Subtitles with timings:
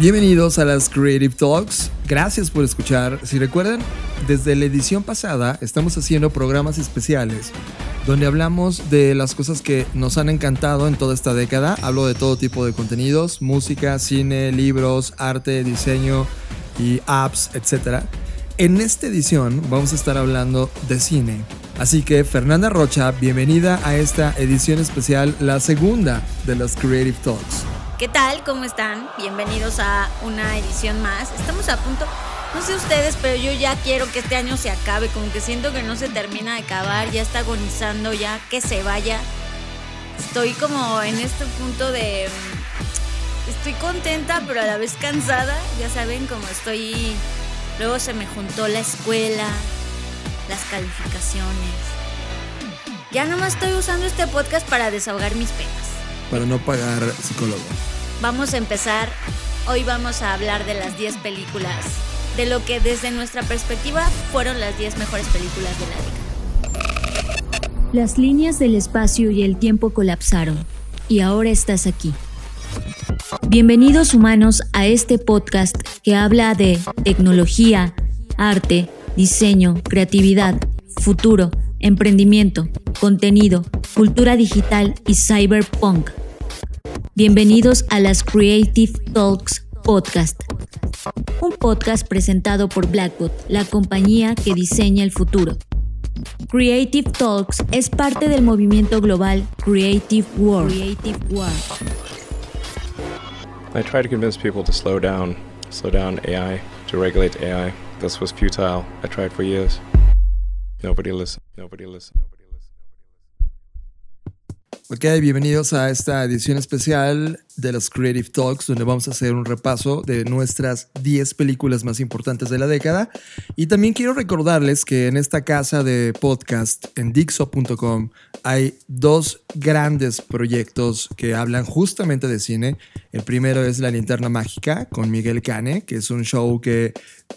[0.00, 1.90] Bienvenidos a las Creative Talks.
[2.06, 3.18] Gracias por escuchar.
[3.24, 3.80] Si recuerdan,
[4.28, 7.50] desde la edición pasada estamos haciendo programas especiales
[8.06, 11.76] donde hablamos de las cosas que nos han encantado en toda esta década.
[11.82, 16.28] Hablo de todo tipo de contenidos, música, cine, libros, arte, diseño
[16.78, 18.04] y apps, etc.
[18.56, 21.42] En esta edición vamos a estar hablando de cine.
[21.76, 27.77] Así que Fernanda Rocha, bienvenida a esta edición especial, la segunda de las Creative Talks.
[27.98, 28.44] ¿Qué tal?
[28.44, 29.10] ¿Cómo están?
[29.18, 31.32] Bienvenidos a una edición más.
[31.32, 32.06] Estamos a punto,
[32.54, 35.72] no sé ustedes, pero yo ya quiero que este año se acabe, como que siento
[35.72, 39.18] que no se termina de acabar, ya está agonizando, ya que se vaya.
[40.16, 42.28] Estoy como en este punto de...
[43.48, 45.58] Estoy contenta, pero a la vez cansada.
[45.80, 47.16] Ya saben, como estoy...
[47.80, 49.48] Luego se me juntó la escuela,
[50.48, 51.74] las calificaciones.
[53.10, 55.87] Ya nomás estoy usando este podcast para desahogar mis penas.
[56.30, 57.62] Para no pagar psicólogo.
[58.20, 59.08] Vamos a empezar.
[59.66, 61.84] Hoy vamos a hablar de las 10 películas,
[62.36, 66.18] de lo que desde nuestra perspectiva fueron las 10 mejores películas de la década.
[67.92, 70.58] Las líneas del espacio y el tiempo colapsaron,
[71.08, 72.12] y ahora estás aquí.
[73.48, 77.94] Bienvenidos humanos a este podcast que habla de tecnología,
[78.36, 80.60] arte, diseño, creatividad,
[81.00, 82.68] futuro, emprendimiento,
[83.00, 86.10] contenido, cultura digital y cyberpunk.
[87.14, 90.40] Bienvenidos a las Creative Talks Podcast,
[91.40, 95.56] un podcast presentado por Blackbot, la compañía que diseña el futuro.
[96.48, 100.72] Creative Talks es parte del movimiento global Creative World.
[100.72, 101.54] Creative World.
[103.74, 105.36] I tried to convince people to slow down,
[105.70, 107.72] slow down AI, to regulate AI.
[108.00, 108.84] This was futile.
[109.02, 109.80] I tried for years.
[110.82, 111.44] Nobody listened.
[111.56, 112.20] Nobody listened.
[112.20, 112.74] Nobody listened.
[114.90, 119.44] Ok, bienvenidos a esta edición especial de los Creative Talks, donde vamos a hacer un
[119.44, 123.10] repaso de nuestras 10 películas más importantes de la década.
[123.56, 128.10] Y también quiero recordarles que en esta casa de podcast, en Dixo.com,
[128.44, 132.76] hay dos grandes proyectos que hablan justamente de cine.
[133.12, 136.94] El primero es La Linterna Mágica con Miguel Cane, que es un show que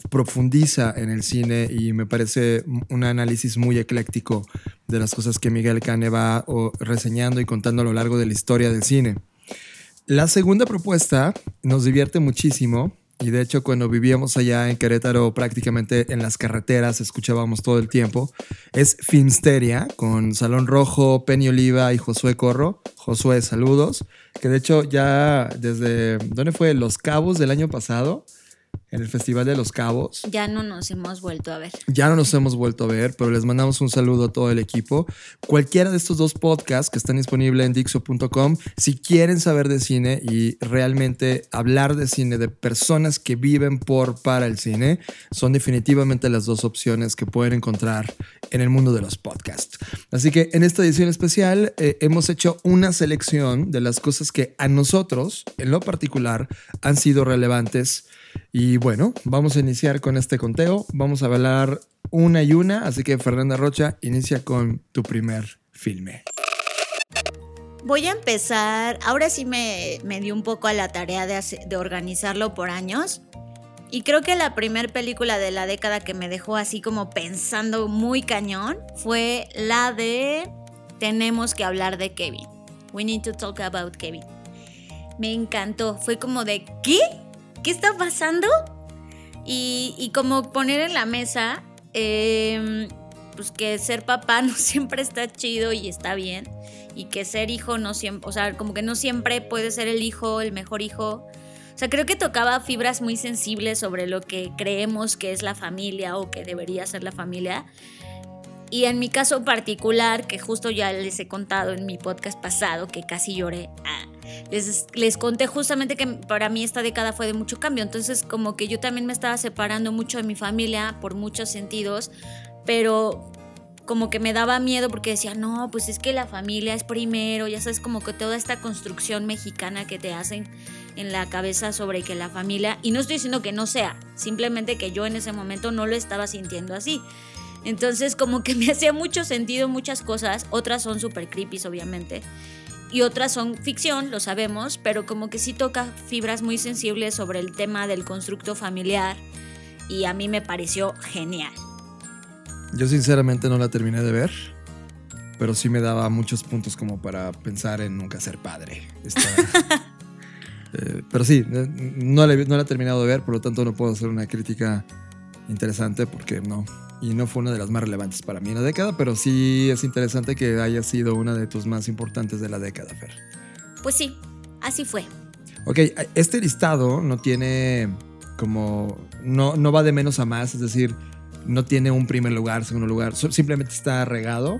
[0.10, 4.46] profundiza en el cine y me parece un análisis muy ecléctico
[4.88, 6.46] de las cosas que Miguel Cane va
[6.80, 9.16] reseñando y contando a lo largo de la historia del cine.
[10.12, 11.34] La segunda propuesta
[11.64, 12.92] nos divierte muchísimo
[13.22, 17.88] y de hecho cuando vivíamos allá en Querétaro prácticamente en las carreteras escuchábamos todo el
[17.88, 18.30] tiempo.
[18.74, 22.82] Es Filmsteria con Salón Rojo, Penny Oliva y Josué Corro.
[22.98, 24.04] Josué, saludos.
[24.42, 26.74] Que de hecho ya desde, ¿dónde fue?
[26.74, 28.26] Los Cabos del año pasado,
[28.92, 30.22] en el Festival de los Cabos.
[30.30, 31.72] Ya no nos hemos vuelto a ver.
[31.88, 34.59] Ya no nos hemos vuelto a ver, pero les mandamos un saludo a todo el
[34.59, 35.08] equipo.
[35.48, 40.22] Cualquiera de estos dos podcasts que están disponibles en Dixo.com, si quieren saber de cine
[40.22, 45.00] y realmente hablar de cine de personas que viven por para el cine,
[45.31, 48.14] son definitivamente las dos opciones que pueden encontrar
[48.52, 49.78] en el mundo de los podcasts.
[50.12, 54.54] Así que en esta edición especial eh, hemos hecho una selección de las cosas que
[54.58, 56.50] a nosotros, en lo particular,
[56.81, 58.06] han sido relevantes.
[58.52, 60.86] Y bueno, vamos a iniciar con este conteo.
[60.94, 62.86] Vamos a hablar una y una.
[62.86, 66.24] Así que Fernanda Rocha, inicia con tu primer filme.
[67.84, 71.75] Voy a empezar, ahora sí me, me di un poco a la tarea de, de
[71.78, 73.22] organizarlo por años.
[73.90, 77.88] Y creo que la primera película de la década que me dejó así como pensando
[77.88, 80.50] muy cañón fue la de
[81.00, 82.48] Tenemos que hablar de Kevin.
[82.94, 84.24] We need to talk about Kevin.
[85.18, 85.98] Me encantó.
[85.98, 87.00] Fue como de ¿qué?
[87.64, 88.48] ¿Qué está pasando?
[89.46, 91.63] Y, como poner en la mesa,
[91.94, 92.88] em,
[93.36, 96.50] pues que ser papá no siempre está chido y está bien.
[96.96, 100.02] Y que ser hijo no siempre, o sea, como que no siempre puede ser el
[100.02, 101.28] hijo, el mejor hijo.
[101.74, 105.56] O sea, creo que tocaba fibras muy sensibles sobre lo que creemos que es la
[105.56, 107.66] familia o que debería ser la familia.
[108.69, 112.88] Y en mi caso particular, que justo ya les he contado en mi podcast pasado,
[112.88, 114.06] que casi lloré, ah,
[114.51, 117.83] les, conté justamente que para mí esta década fue de mucho cambio.
[117.83, 122.12] Entonces, como que yo también me estaba separando mucho de mi familia por muchos sentidos,
[122.65, 123.31] pero
[123.85, 127.47] como que me daba miedo porque decía, no, pues es que la familia es primero,
[127.47, 130.47] ya sabes, como que toda esta construcción mexicana que te hacen
[130.95, 134.77] en la cabeza sobre que la familia, y no estoy diciendo que no sea, simplemente
[134.77, 137.01] que yo en ese momento no lo estaba sintiendo así.
[137.63, 142.21] Entonces como que me hacía mucho sentido muchas cosas, otras son súper creepy obviamente,
[142.92, 147.40] y otras son ficción, lo sabemos, pero como que sí toca fibras muy sensibles sobre
[147.40, 149.16] el tema del constructo familiar
[149.90, 151.54] y a mí me pareció genial.
[152.74, 154.32] Yo sinceramente no la terminé de ver,
[155.40, 158.88] pero sí me daba muchos puntos como para pensar en nunca ser padre.
[160.74, 161.68] Eh, pero sí, eh,
[161.98, 164.26] no la, no la he terminado de ver, por lo tanto no puedo hacer una
[164.26, 164.86] crítica
[165.50, 166.64] interesante porque no.
[167.01, 169.69] Y no fue una de las más relevantes para mí en la década, pero sí
[169.71, 173.12] es interesante que haya sido una de tus más importantes de la década, Fer.
[173.81, 174.15] Pues sí,
[174.62, 175.06] así fue.
[175.65, 175.80] Ok,
[176.15, 177.89] este listado no tiene
[178.38, 178.98] como.
[179.24, 180.95] No, no va de menos a más, es decir,
[181.45, 184.59] no tiene un primer lugar, segundo lugar, simplemente está regado.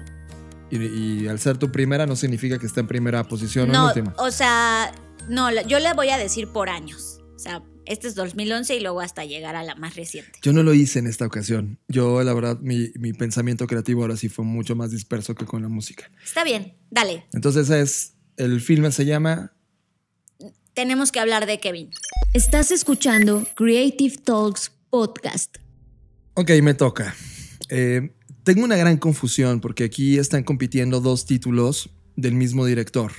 [0.70, 3.88] Y, al ser tu primera no significa que esté en primera posición no, o en
[3.88, 4.14] última.
[4.24, 4.92] O sea,
[5.28, 7.21] no, yo le voy a decir por años.
[7.42, 10.38] O sea, este es 2011 y luego hasta llegar a la más reciente.
[10.44, 11.80] Yo no lo hice en esta ocasión.
[11.88, 15.64] Yo, la verdad, mi, mi pensamiento creativo ahora sí fue mucho más disperso que con
[15.64, 16.12] la música.
[16.24, 17.26] Está bien, dale.
[17.34, 19.54] Entonces es, el filme se llama...
[20.76, 21.90] Tenemos que hablar de Kevin.
[22.36, 25.58] Estás escuchando Creative Talks Podcast.
[26.36, 27.16] Ok, me toca.
[27.70, 28.14] Eh,
[28.44, 33.12] tengo una gran confusión porque aquí están compitiendo dos títulos del mismo director.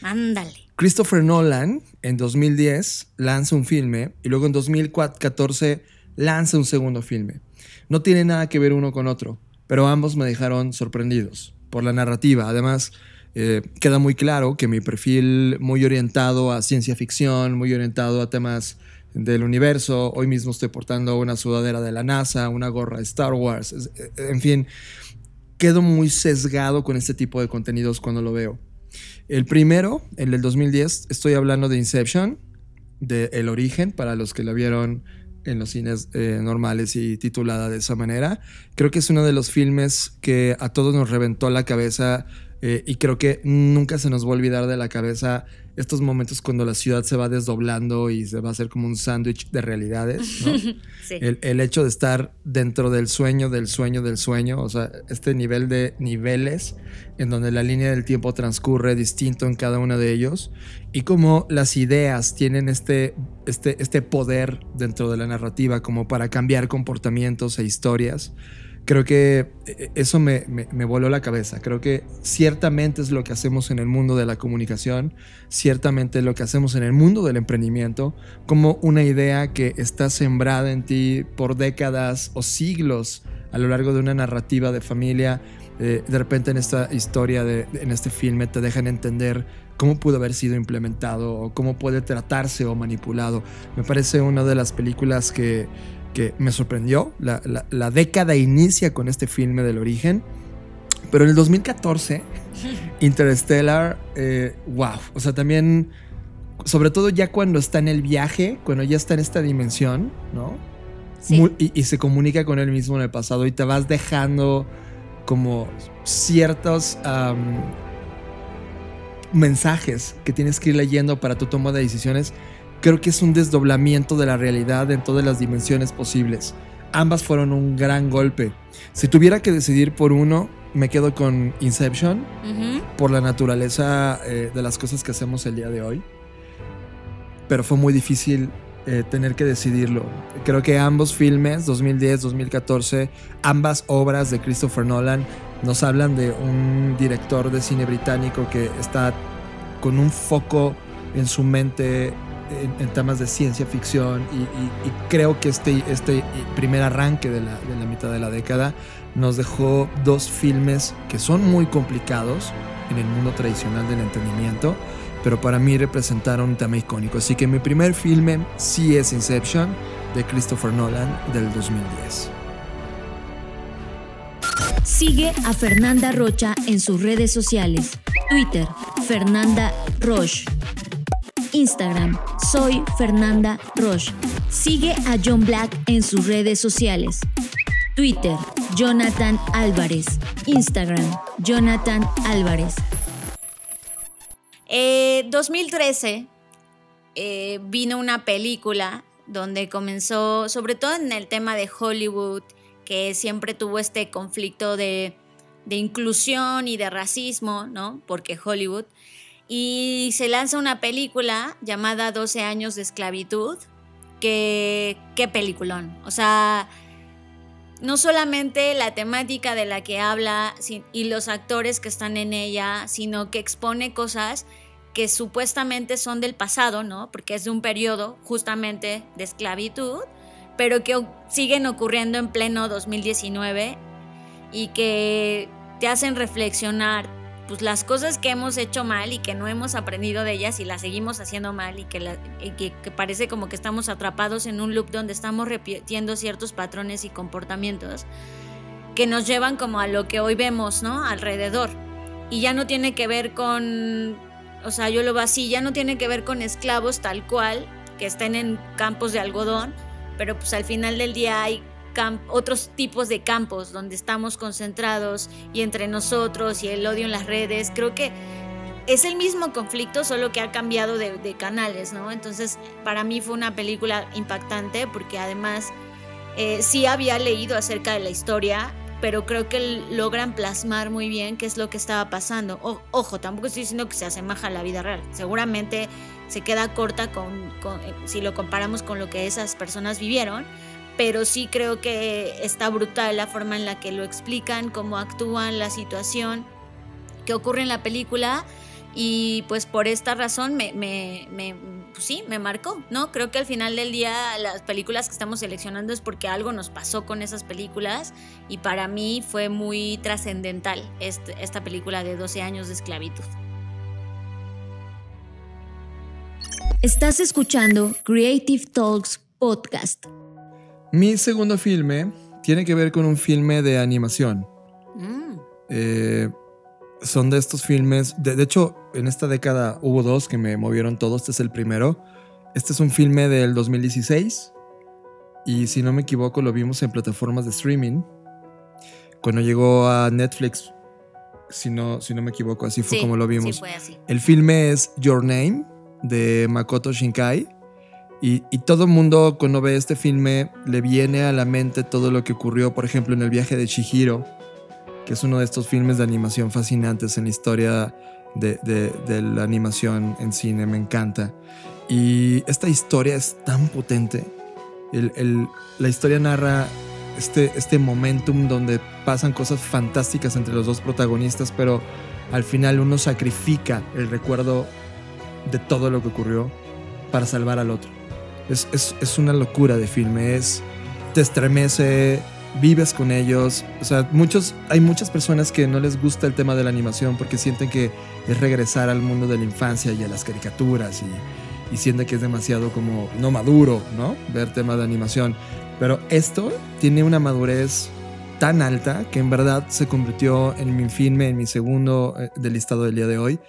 [0.00, 0.67] Ándale.
[0.78, 5.82] Christopher Nolan en 2010 lanza un filme y luego en 2014
[6.14, 7.40] lanza un segundo filme.
[7.88, 11.92] No tiene nada que ver uno con otro, pero ambos me dejaron sorprendidos por la
[11.92, 12.48] narrativa.
[12.48, 12.92] Además,
[13.34, 18.30] eh, queda muy claro que mi perfil muy orientado a ciencia ficción, muy orientado a
[18.30, 18.78] temas
[19.14, 20.12] del universo.
[20.12, 23.72] Hoy mismo estoy portando una sudadera de la NASA, una gorra de Star Wars.
[23.96, 24.68] Eh, en fin,
[25.56, 28.60] quedo muy sesgado con este tipo de contenidos cuando lo veo.
[29.28, 32.38] El primero, el del 2010, estoy hablando de Inception,
[33.00, 35.04] de El Origen, para los que la vieron
[35.44, 38.40] en los cines eh, normales y titulada de esa manera.
[38.74, 42.24] Creo que es uno de los filmes que a todos nos reventó la cabeza
[42.62, 45.44] eh, y creo que nunca se nos va a olvidar de la cabeza
[45.78, 48.96] estos momentos cuando la ciudad se va desdoblando y se va a hacer como un
[48.96, 50.44] sándwich de realidades.
[51.10, 55.68] el, hecho de estar dentro del sueño, del sueño, del sueño, o sea, este nivel
[55.68, 56.74] de niveles
[57.18, 60.50] en donde la línea del tiempo transcurre distinto en cada uno de ellos
[60.92, 63.14] y como las ideas tienen este,
[63.46, 68.34] este, este poder dentro de la narrativa como para cambiar comportamientos e historias
[68.88, 70.46] creo que eh, eso me,
[70.86, 71.60] voló la cabeza.
[71.60, 75.12] Creo que ciertamente es lo que hacemos en el mundo de la comunicación,
[75.50, 78.14] ciertamente es lo que hacemos en el mundo del emprendimiento,
[78.46, 83.92] como una idea que está sembrada en ti por décadas o siglos a lo largo
[83.92, 85.42] de una narrativa de familia.
[85.80, 89.44] Eh, de repente en esta historia, de, en este filme, te dejan entender
[89.76, 93.42] cómo pudo haber sido implementado o cómo puede tratarse o manipulado.
[93.76, 95.68] Me parece una de las películas que
[96.14, 97.12] que me sorprendió.
[97.18, 100.22] La, década inicia con este filme del origen.
[101.10, 102.22] Pero en el 2014,
[103.00, 104.98] Interstellar, eh, wow.
[105.14, 105.90] O sea, también,
[106.64, 110.56] sobre todo ya cuando está en el viaje, cuando ya está en esta dimensión, ¿no?
[111.28, 114.66] y, se comunica con él mismo en el pasado y te vas dejando
[115.26, 115.68] como
[116.04, 116.98] ciertos
[119.32, 122.32] mensajes que tienes que ir leyendo para tu toma de decisiones
[122.80, 126.54] creo que es un desdoblamiento de la realidad en todas las dimensiones posibles.
[126.92, 128.52] Ambas fueron un gran golpe.
[128.92, 132.24] Si tuviera que decidir por uno, me quedo con Inception,
[132.96, 136.02] por la naturaleza eh, de las cosas que hacemos el día de hoy.
[137.48, 138.50] Pero fue muy difícil
[138.86, 140.04] eh, tener que decidirlo.
[140.44, 143.10] Creo que ambos filmes, 2010, 2014,
[143.42, 145.26] ambas obras de Christopher Nolan,
[145.62, 149.12] nos hablan de un director de cine británico que está
[149.80, 150.74] con un foco
[151.14, 152.12] en su mente
[152.50, 156.22] en, temas de ciencia ficción y, creo que este, este
[156.56, 158.74] primer arranque de la, de la, mitad de la década
[159.14, 162.52] nos dejó dos filmes que son muy complicados
[162.90, 164.74] en el mundo tradicional del entendimiento,
[165.24, 167.18] pero para mí representaron un tema icónico.
[167.18, 169.74] Así que mi primer filme sí es Inception
[170.14, 172.30] de Christopher Nolan del 2010.
[174.84, 177.98] Sigue a Fernanda Rocha en sus redes sociales.
[178.30, 178.66] Twitter,
[179.06, 180.44] Fernanda Roche.
[181.52, 182.18] Instagram,
[182.50, 184.12] soy Fernanda Roche.
[184.50, 187.20] Sigue a John Black en sus redes sociales.
[187.96, 188.36] Twitter,
[188.76, 190.06] Jonathan Álvarez.
[190.46, 191.04] Instagram,
[191.38, 192.76] Jonathan Álvarez.
[195.30, 196.26] 2013 eh,
[197.14, 202.42] eh, vino una película donde comenzó, sobre todo en el tema de Hollywood,
[202.84, 205.14] que siempre tuvo este conflicto de
[205.68, 208.00] inclusión y de racismo, ¿no?
[208.06, 208.84] Porque Hollywood.
[209.48, 213.56] Y se lanza una película llamada 12 años de esclavitud,
[214.20, 215.98] que qué peliculón.
[216.04, 216.68] O sea,
[217.80, 220.54] no solamente la temática de la que habla
[220.92, 224.46] y los actores que están en ella, sino que expone cosas
[224.92, 227.10] que supuestamente son del pasado, ¿no?
[227.12, 230.00] Porque es de un periodo justamente de esclavitud,
[230.56, 233.78] pero que siguen ocurriendo en pleno 2019
[234.50, 237.17] y que te hacen reflexionar
[237.48, 240.66] pues las cosas que hemos hecho mal y que no hemos aprendido de ellas y
[240.66, 242.14] las seguimos haciendo mal y que,
[242.56, 247.08] que, parece como que estamos atrapados en un loop donde estamos repitiendo ciertos patrones y
[247.08, 248.04] comportamientos
[248.94, 251.04] que nos llevan como a lo que hoy vemos, ¿no?
[251.04, 251.70] Alrededor.
[252.30, 254.18] Y ya no tiene que ver con,
[254.64, 257.64] o sea, yo lo veo así, ya no tiene que ver con esclavos tal cual,
[257.96, 259.72] que estén en campos de algodón,
[260.18, 261.62] pero pues al final del día hay
[262.28, 267.26] otros tipos de campos donde estamos concentrados y entre nosotros y el odio en las
[267.26, 267.72] redes.
[267.74, 268.12] Creo que
[268.86, 272.10] es el mismo conflicto, solo que ha cambiado de, canales, ¿no?
[272.10, 275.68] Entonces, para mí fue una película impactante porque además
[276.36, 281.36] eh, sí había leído acerca de la historia, pero creo que logran plasmar muy bien
[281.36, 282.58] qué es lo que estaba pasando.
[282.90, 285.02] ojo, tampoco estoy diciendo que se asemeja a la vida real.
[285.12, 285.88] Seguramente
[286.28, 290.46] se queda corta con, eh, si lo comparamos con lo que esas personas vivieron,
[290.98, 295.58] pero sí creo que está brutal la forma en la que lo explican, cómo actúan,
[295.58, 296.44] la situación
[297.24, 298.44] que ocurre en la película
[298.94, 300.72] y pues por esta razón me,
[301.92, 303.12] pues sí, me marcó, ¿no?
[303.12, 306.68] Creo que al final del día las películas que estamos seleccionando es porque algo nos
[306.68, 308.12] pasó con esas películas
[308.48, 313.24] y para mí fue muy trascendental esta película de 12 años de esclavitud.
[316.82, 320.06] Estás escuchando Creative Talks Podcast.
[320.92, 322.10] Mi segundo filme
[322.42, 324.46] tiene que ver con un filme de animación.
[324.94, 325.38] Mm.
[325.68, 326.28] Eh,
[327.02, 328.14] son de estos filmes.
[328.18, 331.22] De, hecho, en esta década hubo dos que me movieron todos.
[331.22, 332.02] Este es el primero.
[332.54, 334.52] Este es un filme del 2016.
[335.46, 338.02] Y si no me equivoco, lo vimos en plataformas de streaming.
[339.22, 340.72] Cuando llegó a Netflix,
[341.50, 343.56] si no, si no me equivoco, así fue como lo vimos.
[343.56, 343.98] Sí fue así.
[344.06, 345.64] El filme es Your Name
[346.02, 347.57] de Makoto Shinkai.
[348.20, 352.24] Y, todo el mundo cuando ve este filme le viene a la mente todo lo
[352.24, 354.24] que ocurrió, por ejemplo, en el viaje de Chihiro,
[355.06, 357.94] que es uno de estos filmes de animación fascinantes en la historia
[358.34, 358.60] de,
[359.22, 361.32] la animación en cine, me encanta.
[361.88, 364.24] Y esta historia es tan potente.
[364.92, 366.66] la historia narra
[367.16, 371.80] este, este momentum donde pasan cosas fantásticas entre los dos protagonistas, pero
[372.32, 374.66] al final uno sacrifica el recuerdo
[375.50, 376.50] de todo lo que ocurrió
[377.10, 377.97] para salvar al otro.
[378.48, 380.62] Es, una locura de filme, es,
[381.14, 382.20] te estremece,
[382.60, 383.64] vives con ellos.
[383.80, 387.16] O sea, muchos, hay muchas personas que no les gusta el tema de la animación
[387.16, 387.90] porque sienten que
[388.26, 392.14] es regresar al mundo de la infancia y a las caricaturas y, y sienten que
[392.14, 394.16] es demasiado como no maduro, ¿no?
[394.32, 395.34] Ver tema de animación.
[395.78, 397.90] Pero esto tiene una madurez
[398.38, 402.52] tan alta que en verdad se convirtió en mi filme, en mi segundo eh, del
[402.54, 403.40] listado del día de hoy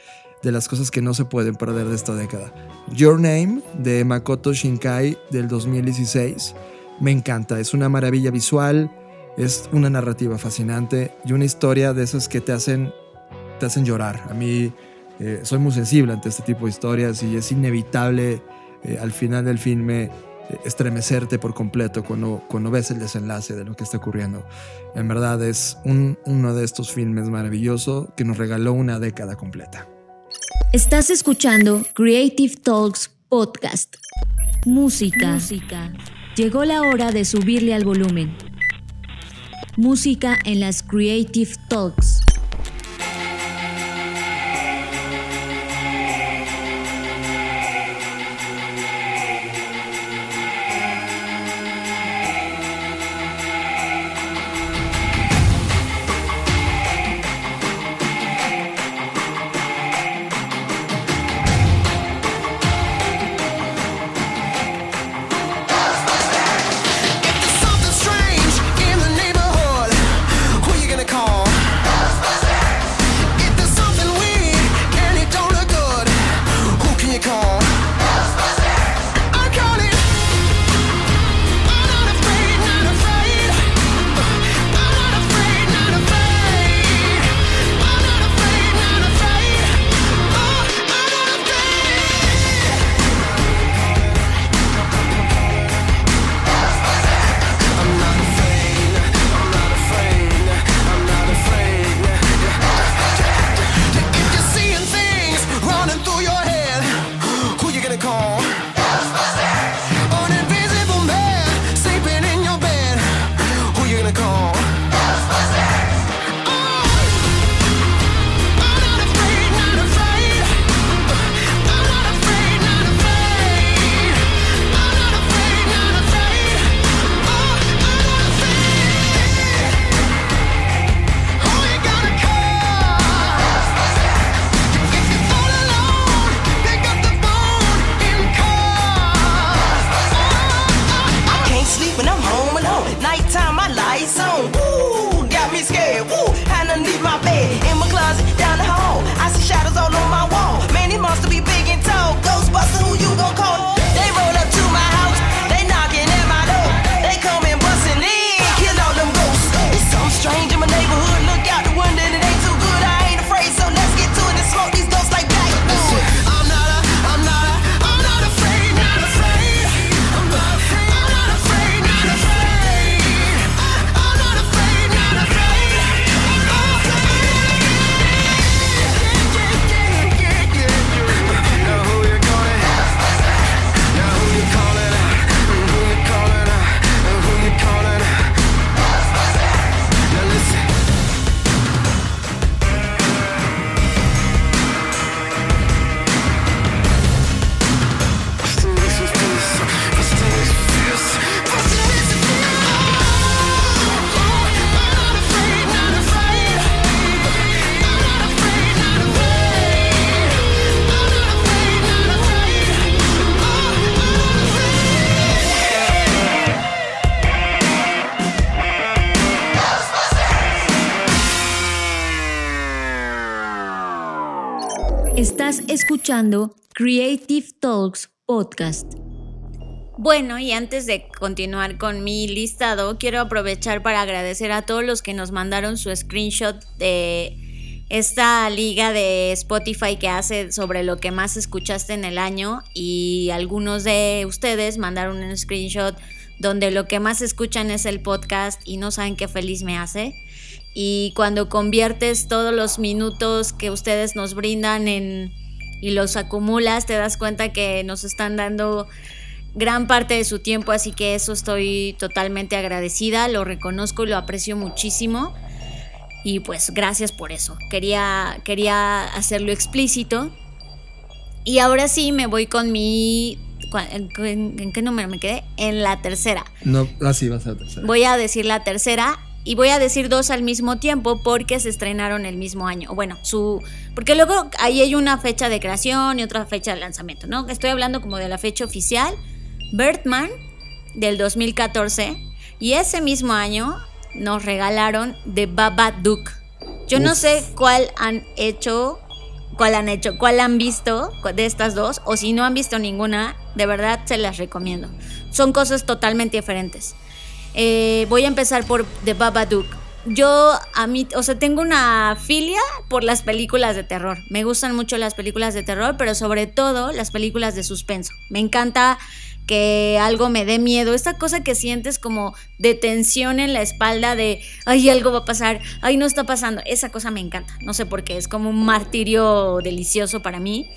[0.42, 2.54] de las cosas que no se pueden perder de esta década.
[2.94, 6.56] Your Name de Makoto Shinkai del 2016
[7.00, 8.92] me encanta, es una maravilla visual,
[9.38, 12.92] es una narrativa fascinante y una historia de esas que te hacen,
[13.60, 14.22] te hacen llorar.
[14.30, 14.74] A mí
[15.20, 18.42] eh, soy muy sensible ante este tipo de historias y es inevitable
[18.84, 20.12] eh, al final del filme eh,
[20.66, 24.46] estremecerte por completo cuando, cuando ves el desenlace de lo que está ocurriendo.
[24.96, 29.88] En verdad es uno de estos filmes maravillosos que nos regaló una década completa.
[30.72, 33.96] Estás escuchando Creative Talks Podcast.
[34.68, 35.34] Música.
[35.34, 35.92] Música.
[36.36, 38.38] Llegó la hora de subirle al volumen.
[39.78, 42.19] Música en las Creative Talks.
[226.00, 228.94] Escuchando Creative Talks Podcast.
[229.98, 235.02] Bueno, y antes de continuar con mi listado, quiero aprovechar para agradecer a todos los
[235.02, 241.12] que nos mandaron su screenshot de esta liga de Spotify que hace sobre lo que
[241.12, 245.98] más escuchaste en el año y algunos de ustedes mandaron un screenshot
[246.40, 250.16] donde lo que más escuchan es el podcast y no saben qué feliz me hace.
[250.74, 255.49] Y cuando conviertes todos los minutos que ustedes nos brindan en
[255.82, 258.88] y los acumulas, te das cuenta que nos están dando
[259.56, 264.18] gran parte de su tiempo, así que eso estoy totalmente agradecida, lo reconozco y lo
[264.18, 265.34] aprecio muchísimo.
[266.24, 267.58] Y pues gracias por eso.
[267.70, 270.32] Quería, quería hacerlo explícito.
[271.46, 273.40] Y ahora sí me voy con mi...
[273.92, 274.10] ¿En,
[274.74, 275.44] qué número me quedé?
[275.56, 276.44] En la tercera.
[276.64, 277.88] No, así vas a la tercera.
[277.88, 281.70] Voy a decir la tercera y voy a decir dos al mismo tiempo porque se
[281.70, 282.94] estrenaron el mismo año.
[282.94, 283.60] Bueno, su
[283.96, 287.48] porque luego ahí hay una fecha de creación y otra fecha de lanzamiento, ¿no?
[287.50, 289.12] Estoy hablando como de la fecha oficial.
[289.74, 290.30] Birdman
[290.94, 292.16] del 2014
[292.60, 293.76] y ese mismo año
[294.14, 296.30] nos regalaron The Babadook.
[296.88, 299.00] Yo no sé cuál han hecho,
[299.58, 303.36] cuál han hecho, cuál han visto de estas dos o si no han visto ninguna,
[303.56, 304.90] de verdad se las recomiendo.
[305.32, 306.94] Son cosas totalmente diferentes.
[307.62, 309.66] Eh, voy a empezar por The Babadook.
[310.06, 314.18] Yo, a mí, o sea, tengo una filia por las películas de terror.
[314.30, 318.14] Me gustan mucho las películas de terror, pero sobre todo las películas de suspenso.
[318.30, 318.98] Me encanta
[319.46, 324.16] que algo me dé miedo, esta cosa que sientes como de tensión en la espalda
[324.16, 327.74] de, ay, algo va a pasar, ay, no está pasando, esa cosa me encanta, no
[327.74, 330.70] sé por qué, es como un martirio delicioso para mí.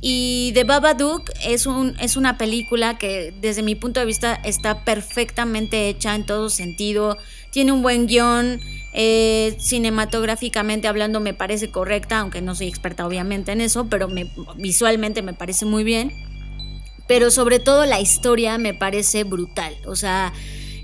[0.00, 4.84] Y The Babadook es, un, es una película que desde mi punto de vista está
[4.84, 7.16] perfectamente hecha en todo sentido,
[7.50, 8.60] tiene un buen guion,
[8.92, 14.30] eh, cinematográficamente hablando me parece correcta, aunque no soy experta obviamente en eso, pero me,
[14.56, 16.12] visualmente me parece muy bien
[17.08, 19.74] pero sobre todo la historia me parece brutal.
[19.86, 20.32] O sea,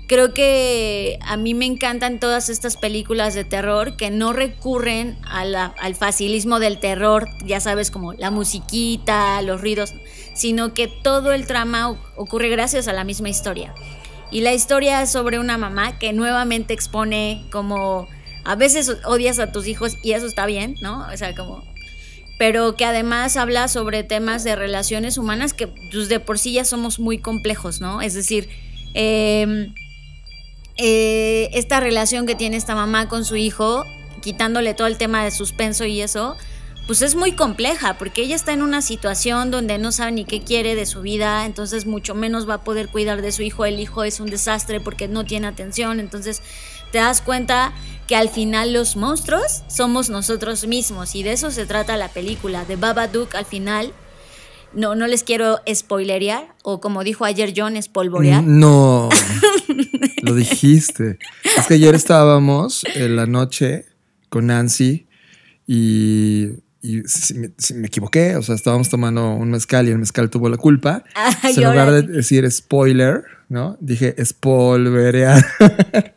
[0.07, 5.95] creo que a mí me encantan todas estas películas de terror que no recurren al
[5.95, 9.93] facilismo del terror, ya sabes, como la musiquita, los ruidos,
[10.33, 13.73] sino que todo el trama ocurre gracias a la misma historia.
[14.31, 18.07] Y la historia es sobre una mamá que nuevamente expone como
[18.43, 21.07] a veces odias a tus hijos y eso está bien, ¿no?
[21.11, 21.63] O sea, como
[22.37, 26.65] pero que además habla sobre temas de relaciones humanas que pues, de por sí ya
[26.65, 28.01] somos muy complejos, ¿no?
[28.01, 28.49] Es decir,
[28.93, 29.73] em,
[30.77, 33.85] eh, esta relación que tiene esta mamá con su hijo,
[34.21, 36.35] quitándole todo el tema de suspenso y eso,
[36.87, 40.41] pues es muy compleja, porque ella está en una situación donde no sabe ni qué
[40.41, 43.79] quiere de su vida, entonces mucho menos va a poder cuidar de su hijo, el
[43.79, 46.41] hijo es un desastre porque no tiene atención, entonces
[46.91, 47.73] te das cuenta
[48.07, 52.65] que al final los monstruos somos nosotros mismos y de eso se trata la película
[52.65, 53.91] de Babadook al final.
[54.73, 58.43] No, no les quiero spoilerear o como dijo ayer John, espolvorear.
[58.43, 59.09] No,
[60.25, 61.19] lo dijiste.
[61.57, 63.85] Es que ayer estábamos en la noche
[64.29, 65.07] con Nancy
[65.67, 66.49] y,
[67.05, 71.03] si, me, equivoqué, o sea, estábamos tomando un mezcal y el mezcal tuvo la culpa.
[71.43, 73.77] en lugar de decir spoiler, ¿no?
[73.79, 75.45] Dije espolvorear.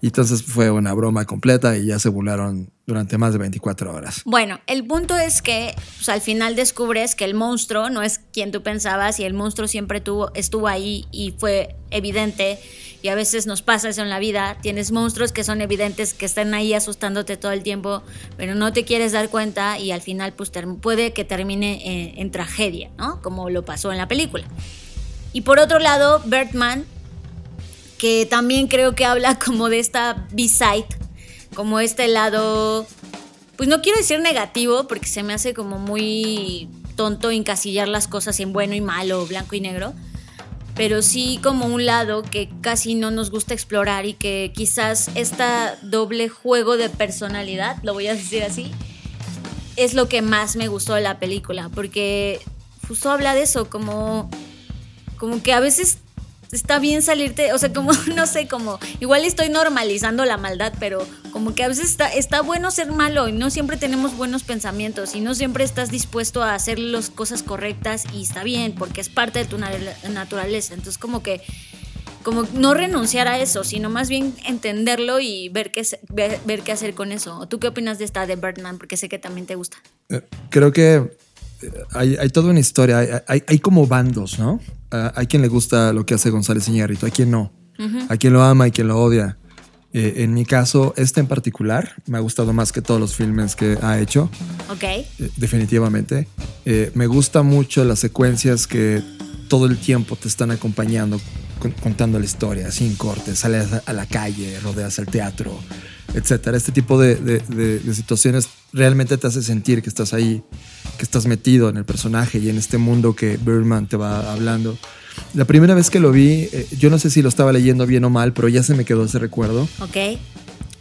[0.00, 4.22] Y entonces fue una broma completa y ya se burlaron durante más de 24 horas.
[4.24, 5.74] Bueno, el punto es que
[6.06, 10.00] al final descubres que el monstruo no es quien tú pensabas y el monstruo siempre
[10.00, 12.58] tuvo, estuvo ahí y fue evidente.
[13.02, 14.58] Y a veces nos pasa eso en la vida.
[14.62, 18.02] Tienes monstruos que son evidentes, que están ahí asustándote todo el tiempo,
[18.36, 22.30] pero no te quieres dar cuenta y al final pues, puede que termine en, en
[22.30, 23.22] tragedia, ¿no?
[23.22, 24.44] Como lo pasó en la película.
[25.32, 26.86] Y por otro lado, Bertman
[27.98, 30.86] que también creo que habla como de esta B-side,
[31.54, 32.86] como este lado,
[33.56, 38.40] pues no quiero decir negativo, porque se me hace como muy tonto encasillar las cosas
[38.40, 39.94] en bueno y malo, blanco y negro,
[40.74, 45.44] pero sí como un lado que casi no nos gusta explorar y que quizás este
[45.82, 48.70] doble juego de personalidad, lo voy a decir así,
[49.76, 52.40] es lo que más me gustó de la película, porque
[52.88, 54.30] justo habla de eso, como,
[55.16, 55.98] como que a veces
[56.52, 61.06] está bien salirte, o sea, como, no sé, como, igual estoy normalizando la maldad, pero
[61.32, 65.14] como que a veces está, está bueno ser malo y no siempre tenemos buenos pensamientos
[65.14, 69.08] y no siempre estás dispuesto a hacer las cosas correctas y está bien, porque es
[69.08, 70.74] parte de tu naturaleza.
[70.74, 71.42] Entonces, como que,
[72.22, 76.94] como no renunciar a eso, sino más bien entenderlo y ver qué, ver, qué hacer
[76.94, 77.46] con eso.
[77.48, 78.78] ¿Tú qué opinas de esta de Birdman?
[78.78, 79.78] Porque sé que también te gusta.
[80.08, 81.10] Eh, creo que
[81.92, 84.60] hay, hay, toda una historia, hay, hay, como bandos, ¿no?
[84.90, 87.52] hay quien le gusta lo que hace González Iñárritu, hay quien no.
[88.08, 89.36] Hay quien lo ama, hay quien lo odia.
[89.92, 93.54] Eh, en mi caso, este en particular me ha gustado más que todos los filmes
[93.56, 94.30] que ha hecho.
[94.70, 94.82] Ok.
[94.84, 96.28] Eh, definitivamente.
[96.64, 99.02] Eh, me gusta mucho las secuencias que
[99.48, 101.20] todo el tiempo te están acompañando,
[101.60, 105.58] con- contando la historia, sin cortes, sales a la calle, rodeas el teatro,
[106.14, 106.56] etcétera.
[106.56, 110.42] Este tipo de, de- de- de situaciones realmente te hace sentir que estás ahí,
[110.98, 114.76] que estás metido en el personaje y en este mundo que Birdman te va hablando.
[115.34, 118.04] La primera vez que lo vi, eh, yo no sé si lo estaba leyendo bien
[118.04, 119.68] o mal, pero ya se me quedó ese recuerdo.
[119.80, 119.96] Ok.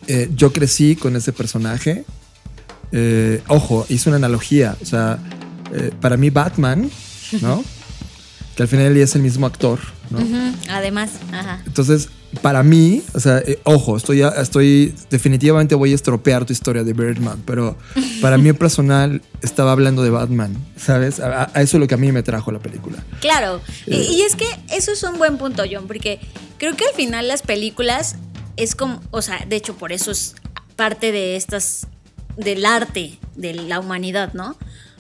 [0.08, 2.06] Eh, yo crecí con ese personaje.
[2.92, 4.78] Eh, ojo, hice una analogía.
[4.82, 5.20] O sea,
[6.02, 6.90] para mí Batman,
[7.42, 7.64] ¿no?
[8.56, 9.80] que al final es el mismo actor,
[10.70, 11.62] Además, ajá.
[11.66, 12.10] Entonces,
[12.42, 16.94] para mí, o sea, eh, ojo, estoy, estoy, definitivamente voy a estropear tu historia de
[16.94, 17.78] Birdman, pero
[18.22, 21.20] para mí personal estaba hablando de Batman, ¿sabes?
[21.20, 23.04] A, a eso es lo que a mí me trajo la película.
[23.22, 23.62] Claro.
[23.86, 24.08] Y, Eh.
[24.12, 26.20] y es que eso es un buen punto, John, porque
[26.58, 28.16] creo que al final las películas
[28.58, 30.36] es como, o sea, de hecho por eso es
[30.76, 31.88] parte de estas,
[32.38, 34.58] del arte de la humanidad, ¿no?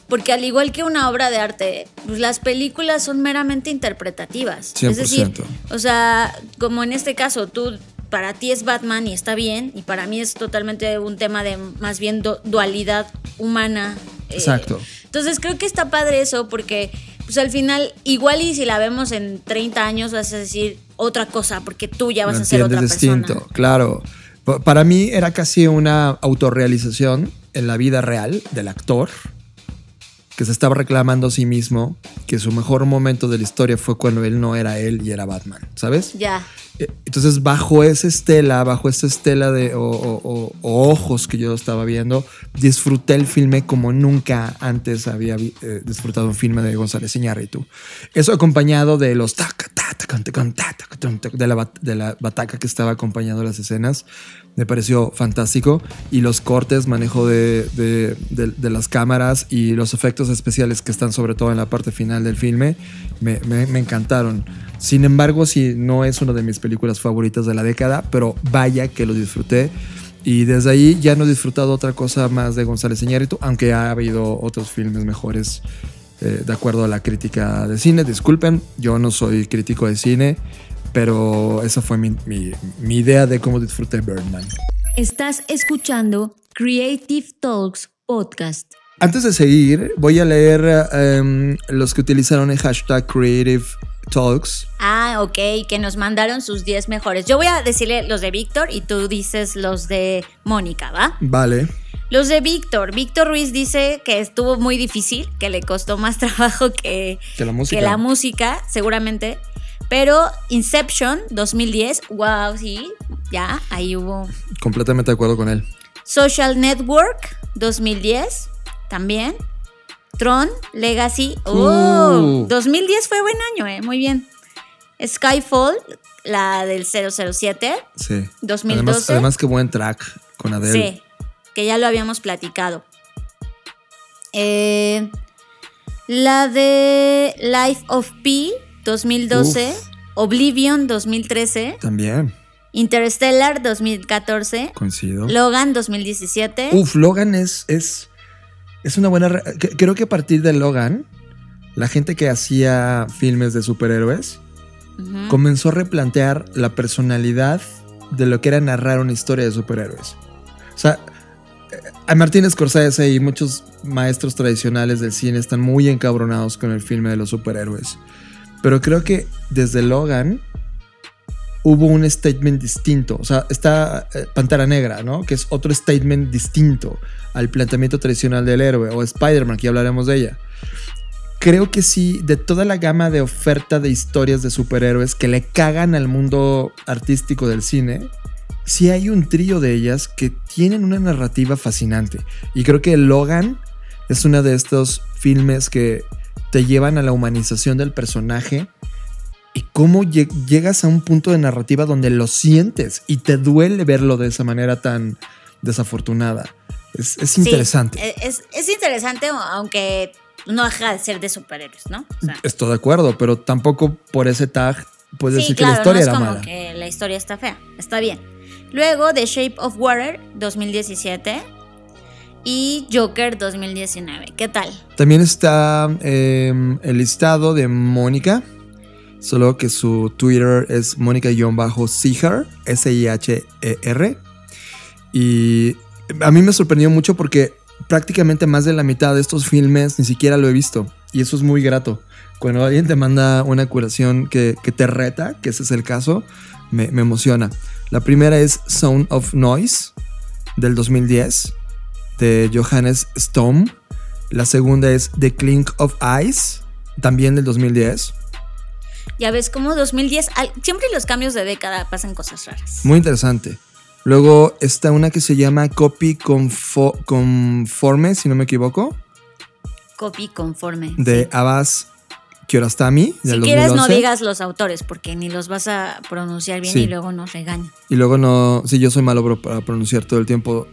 [0.08, 4.74] Porque al igual que una obra de arte, pues las películas son meramente interpretativas.
[4.84, 5.44] Es decir, 100%.
[5.72, 7.78] o sea, como en este caso, tú
[8.10, 11.58] para ti es Batman y está bien, y para mí es totalmente un tema de
[11.80, 13.08] más bien du- dualidad
[13.40, 13.98] humana.
[14.30, 14.80] eh, Exacto.
[15.06, 16.92] entonces creo que está padre eso porque
[17.26, 21.26] pues al final igual y si la vemos en 30 años vas a decir otra
[21.26, 23.16] cosa porque tú ya vas a ser otra persona.
[23.16, 24.04] distinto, claro.
[24.44, 29.10] Pa- Para mí era casi una autorrealización en la vida real del actor
[30.36, 31.96] que se estaba reclamando a sí mismo
[32.28, 35.26] que su mejor momento de la historia fue cuando él no era él y era
[35.26, 36.14] Batman, ¿sabes?
[36.14, 36.46] Ya.
[36.80, 42.26] Eh, entonces, bajo esa estela, bajo esa estela de o, ojos que yo estaba viendo,
[42.60, 47.66] disfruté el filme como nunca antes había eh, disfrutado un filme de González Iñárritu.
[48.14, 49.36] Eso acompañado de los
[51.34, 54.06] de la, de la bataca que estaba acompañando las escenas,
[54.56, 55.82] me pareció fantástico.
[56.12, 57.68] Y los cortes, manejo de,
[58.30, 62.24] de, las cámaras y los efectos especiales que están sobre todo en la parte final
[62.24, 62.76] del filme,
[63.22, 64.46] me encantaron.
[64.86, 68.88] Sin embargo, sí, no es una de mis películas favoritas de la década, pero vaya
[68.88, 69.72] que lo disfruté.
[70.24, 73.90] Y desde ahí ya no he disfrutado otra cosa más de González Iñárritu, aunque ha
[73.90, 75.64] habido otros filmes mejores
[76.22, 78.04] eh, de acuerdo a la crítica de cine.
[78.04, 80.38] Disculpen, yo no soy crítico de cine,
[80.94, 84.44] pero esa fue mi, mi- mi idea de cómo disfruté Birdman.
[84.98, 88.72] Estás escuchando Creative Talks Podcast.
[89.00, 93.95] Antes de seguir, voy a leer em, los que utilizaron el hashtag Creative Talks.
[94.80, 97.26] Ah, ok, que nos mandaron sus 10 mejores.
[97.26, 101.18] Yo voy a decirle los de Víctor y tú dices los de Mónica, ¿va?
[101.20, 101.68] Vale.
[102.10, 102.94] Los de Víctor.
[102.94, 107.52] Víctor Ruiz dice que estuvo muy difícil, que le costó más trabajo que, Que la
[107.52, 107.80] música.
[107.80, 109.40] que la música, seguramente.
[109.90, 112.92] Pero Inception 2010, wow, sí,
[113.32, 114.28] ya, ahí hubo.
[114.60, 115.64] Completamente de acuerdo con él.
[116.04, 118.50] Social Network 2010,
[118.90, 119.36] también.
[120.18, 122.48] Tron Legacy, oh, Uh.
[122.48, 124.28] 2010 fue buen año, eh, muy bien.
[125.06, 125.76] Skyfall,
[126.24, 128.26] la del 007, Sí.
[128.42, 128.74] 2012.
[128.74, 130.04] Además, además qué buen track
[130.38, 130.72] con Adele.
[130.72, 131.02] Sí,
[131.54, 132.84] que ya lo habíamos platicado.
[134.34, 135.10] Eh,
[136.08, 139.88] la de Life of Pi 2012, Uf.
[140.16, 142.34] Oblivion 2013, También,
[142.72, 145.28] Interstellar 2014, coincido.
[145.28, 146.70] Logan 2017.
[146.74, 148.10] Uf, Logan es, es,
[148.86, 149.42] es una buena...
[149.78, 151.06] Creo que a partir de Logan,
[151.74, 154.40] la gente que hacía filmes de superhéroes
[155.28, 157.62] comenzó a replantear la personalidad
[158.12, 160.16] de lo que era narrar una historia de superhéroes.
[160.74, 161.00] O sea,
[161.72, 166.80] eh, a Martín Scorsese y muchos maestros tradicionales del cine están muy encabronados con el
[166.80, 167.98] filme de los superhéroes.
[168.62, 170.42] Pero creo que desde Logan
[171.66, 173.18] hubo un statement distinto.
[173.20, 175.24] O sea, está eh, Pantera Negra, ¿no?
[175.24, 177.00] Que es otro statement distinto
[177.34, 178.92] al planteamiento tradicional del héroe.
[178.92, 180.38] O Spider-Man, que ya hablaremos de ella.
[181.40, 185.42] Creo que sí, de toda la gama de oferta de historias de superhéroes que le
[185.42, 188.10] cagan al mundo artístico del cine,
[188.64, 192.20] sí hay un trío de ellas que tienen una narrativa fascinante.
[192.54, 193.60] Y creo que Logan
[194.08, 196.04] es uno de estos filmes que
[196.52, 198.68] te llevan a la humanización del personaje
[199.56, 203.84] y cómo lle- llegas a un punto de narrativa donde lo sientes y te duele
[203.86, 205.18] verlo de esa manera tan
[205.64, 206.54] desafortunada.
[206.94, 208.00] Es, es interesante.
[208.08, 210.12] eh, es, es interesante, aunque
[210.46, 212.06] no deja de ser de superhéroes, ¿no?
[212.22, 214.86] O sea, Estoy de acuerdo, pero tampoco por ese tag
[215.18, 216.42] puedes sí, decir claro, que la historia no es era como mala.
[216.42, 218.20] que la historia está fea, está bien.
[218.72, 221.42] Luego The Shape of Water 2017
[222.44, 224.34] y Joker 2019.
[224.38, 224.70] ¿Qué tal?
[224.98, 228.44] También está eh, el listado de Mónica.
[229.26, 234.18] Solo que su Twitter es Mónica-Siher, S-I-H-E-R.
[235.12, 235.78] Y
[236.22, 237.54] a mí me sorprendió mucho porque
[237.88, 240.86] prácticamente más de la mitad de estos filmes ni siquiera lo he visto.
[241.12, 242.04] Y eso es muy grato.
[242.38, 246.24] Cuando alguien te manda una curación que, te reta, que ese es el caso,
[246.70, 247.50] me, me emociona.
[247.90, 249.94] La primera es Sound of Noise
[250.56, 251.52] del 2010
[252.20, 253.74] de Johannes Stone.
[254.30, 256.60] La segunda es The Clink of Ice,
[257.02, 258.14] también del 2010.
[259.20, 260.30] Ya ves, como 2010,
[260.62, 262.82] siempre los cambios de década pasan cosas raras.
[262.84, 263.58] Muy interesante.
[264.04, 268.96] Luego está una que se llama Copy Conforme, si no me equivoco.
[269.98, 270.94] Copy Conforme.
[270.98, 271.88] De Abbas
[272.48, 273.16] Kiarostami.
[273.24, 277.12] Si quieres, no digas los autores, porque ni los vas a pronunciar bien y luego
[277.12, 277.72] nos regañan.
[277.90, 278.64] Y luego no.
[278.66, 280.68] Sí, yo soy malo para pronunciar todo el tiempo.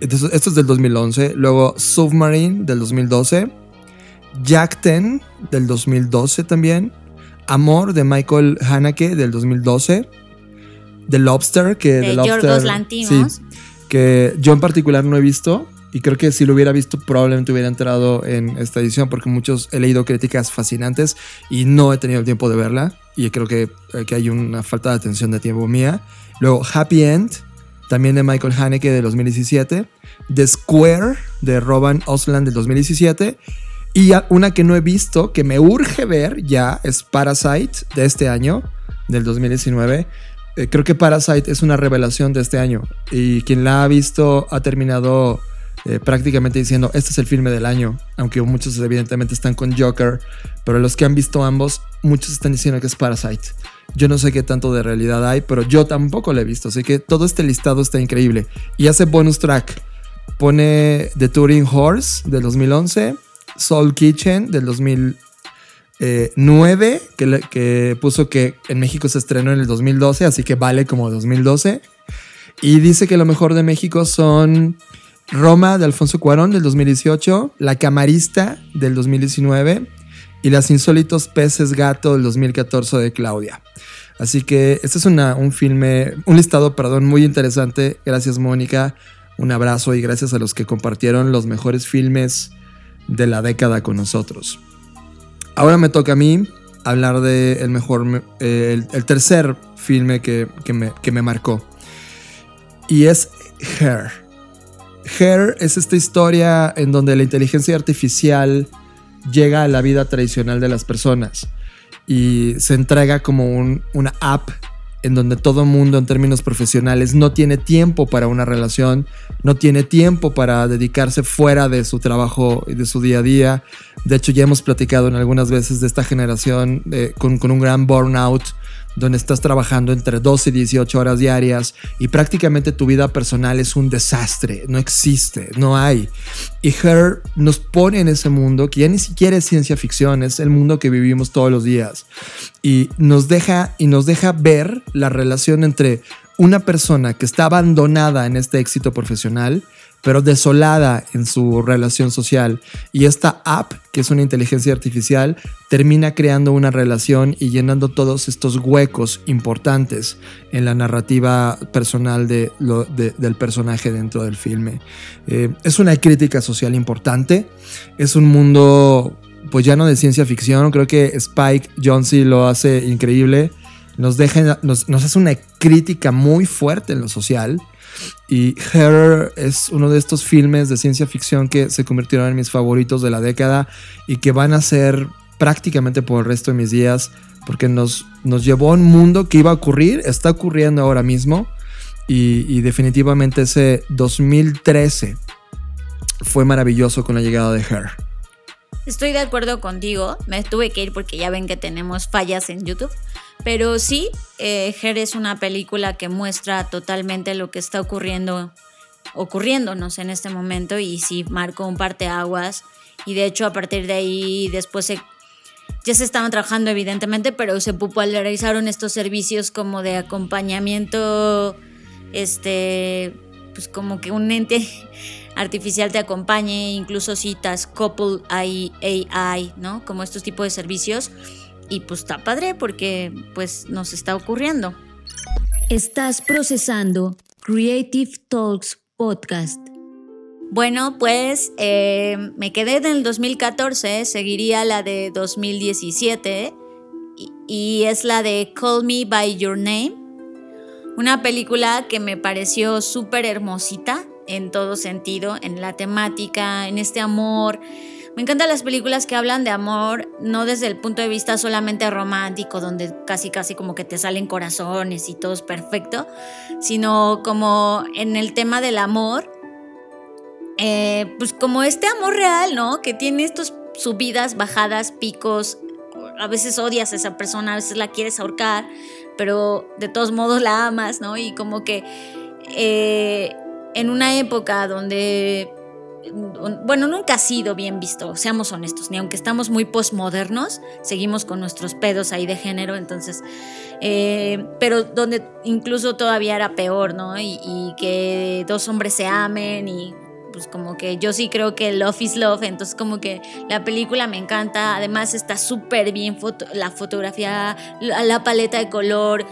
[0.00, 1.34] Esto, es del 2011.
[1.34, 3.50] Luego Submarine del 2012.
[4.42, 5.20] Jack Ten
[5.50, 6.92] del 2012 también.
[7.48, 10.08] Amor de Michael Haneke del 2012.
[11.08, 13.40] The Lobster, que de Lobster, Lantimos.
[13.88, 15.66] que yo en particular no he visto.
[15.90, 19.70] Y creo que si lo hubiera visto, probablemente hubiera entrado en esta edición, porque muchos
[19.72, 21.16] he leído críticas fascinantes
[21.48, 22.94] y no he tenido el tiempo de verla.
[23.16, 26.02] Y creo que, eh, que hay una falta de atención de tiempo mía.
[26.40, 27.32] Luego, Happy End,
[27.88, 29.88] también de Michael Haneke de 2017.
[30.32, 33.38] The Square de Roban Osland del 2017.
[33.98, 38.28] Y una que no he visto, que me urge ver ya, es Parasite de este
[38.28, 38.62] año,
[39.08, 40.06] del 2019.
[40.56, 42.82] Eh, creo que Parasite es una revelación de este año.
[43.10, 45.40] Y quien la ha visto ha terminado
[45.84, 47.98] eh, prácticamente diciendo, este es el filme del año.
[48.16, 50.20] Aunque muchos evidentemente están con Joker.
[50.64, 53.48] Pero los que han visto ambos, muchos están diciendo que es Parasite.
[53.96, 56.68] Yo no sé qué tanto de realidad hay, pero yo tampoco lo he visto.
[56.68, 58.46] Así que todo este listado está increíble.
[58.76, 59.82] Y hace bonus track.
[60.36, 63.16] Pone The Touring Horse del 2011,
[63.58, 70.24] Soul Kitchen del 2009, que, que puso que en México se estrenó en el 2012,
[70.24, 71.82] así que vale como 2012.
[72.62, 74.76] Y dice que lo mejor de México son
[75.30, 79.86] Roma de Alfonso Cuarón del 2018, La Camarista del 2019
[80.42, 83.60] y Las Insólitos Peces Gato del 2014 de Claudia.
[84.18, 87.98] Así que este es un filme, un listado, perdón, muy interesante.
[88.04, 88.96] Gracias, Mónica.
[89.36, 92.50] Un abrazo y gracias a los que compartieron los mejores filmes
[93.08, 94.60] de la década con nosotros.
[95.56, 96.46] Ahora me toca a mí
[96.84, 101.66] hablar del el mejor, el, tercer filme que, me, que me marcó.
[102.88, 103.30] Y es
[103.80, 104.10] Hair.
[105.18, 108.68] Hair es esta historia en donde la inteligencia artificial
[109.32, 111.48] llega a la vida tradicional de las personas
[112.06, 113.56] y se entrega como
[113.92, 114.50] una app
[115.02, 119.06] en donde todo mundo en términos profesionales no tiene tiempo para una relación,
[119.42, 123.62] no tiene tiempo para dedicarse fuera de su trabajo y de su día a día.
[124.04, 127.60] De hecho, ya hemos platicado en algunas veces de esta generación eh, con, con un
[127.60, 128.42] gran burnout
[128.98, 133.76] donde estás trabajando entre 12 y 18 horas diarias y prácticamente tu vida personal es
[133.76, 136.08] un desastre, no existe, no hay.
[136.62, 140.40] Y Her nos pone en ese mundo que ya ni siquiera es ciencia ficción, es
[140.40, 142.06] el mundo que vivimos todos los días.
[142.62, 146.02] Y nos deja y nos deja ver la relación entre
[146.36, 149.64] una persona que está abandonada en este éxito profesional
[150.02, 152.60] pero desolada en su relación social.
[152.92, 155.36] Y esta app, que es una inteligencia artificial,
[155.68, 160.18] termina creando una relación y llenando todos estos huecos importantes
[160.52, 164.80] en la narrativa personal de del personaje dentro del filme.
[165.26, 167.48] Eh, es una crítica social importante,
[167.98, 169.16] es un mundo
[169.50, 173.50] pues ya no de ciencia ficción, creo que Spike Jonze lo hace increíble,
[173.96, 177.60] nos, deja, nos, nos hace una crítica muy fuerte en lo social
[178.28, 182.50] y Her es uno de estos filmes de ciencia ficción que se convirtieron en mis
[182.50, 183.68] favoritos de la década
[184.06, 185.08] y que van a ser
[185.38, 187.10] prácticamente por el resto de mis días
[187.46, 191.48] porque nos, nos llevó a un mundo que iba a ocurrir, está ocurriendo ahora mismo
[192.06, 195.16] y, y definitivamente ese 2013
[196.20, 198.07] fue maravilloso con la llegada de Her.
[198.86, 202.64] Estoy de acuerdo contigo, me tuve que ir porque ya ven que tenemos fallas en
[202.64, 202.90] YouTube.
[203.44, 208.52] Pero sí, eh, es una película que muestra totalmente lo que está ocurriendo,
[209.14, 212.64] ocurriéndonos en este momento y sí marcó un parteaguas.
[213.06, 214.92] Y de hecho, a partir de ahí, después
[215.84, 221.56] ya se estaban trabajando, evidentemente, pero se popularizaron estos servicios como de acompañamiento,
[222.12, 223.14] este,
[223.54, 224.66] pues como que un ente
[225.38, 229.84] artificial te acompañe, incluso citas couple AI, ¿no?
[229.84, 231.12] Como estos tipos de servicios
[231.70, 234.74] y pues está padre porque pues nos está ocurriendo.
[235.70, 239.60] Estás procesando Creative Talks Podcast.
[240.50, 246.52] Bueno, pues eh, me quedé en el 2014, seguiría la de 2017
[247.46, 249.94] y es la de Call Me By Your Name.
[250.96, 257.00] Una película que me pareció súper hermosita en todo sentido, en la temática, en este
[257.00, 257.58] amor.
[258.14, 261.88] Me encantan las películas que hablan de amor, no desde el punto de vista solamente
[261.90, 266.06] romántico, donde casi casi como que te salen corazones y todo es perfecto,
[266.60, 269.32] sino como en el tema del amor,
[270.58, 272.82] eh, pues como este amor real, ¿no?
[272.82, 275.58] Que tiene estos subidas, bajadas, picos,
[276.18, 278.68] a veces odias a esa persona, a veces la quieres ahorcar,
[279.16, 281.16] pero de todos modos la amas, ¿no?
[281.16, 281.84] Y como que
[282.56, 283.36] eh,
[283.78, 285.52] en una época donde,
[286.64, 291.40] bueno, nunca ha sido bien visto, seamos honestos, ni aunque estamos muy postmodernos, seguimos con
[291.40, 293.22] nuestros pedos ahí de género, entonces,
[293.80, 297.18] eh, pero donde incluso todavía era peor, ¿no?
[297.18, 299.94] y que dos hombres se amen y
[300.32, 304.06] pues como que yo sí creo que Love is Love, entonces como que la película
[304.06, 306.16] me encanta, además está súper bien
[306.54, 309.26] la fotografía, la, paleta de color,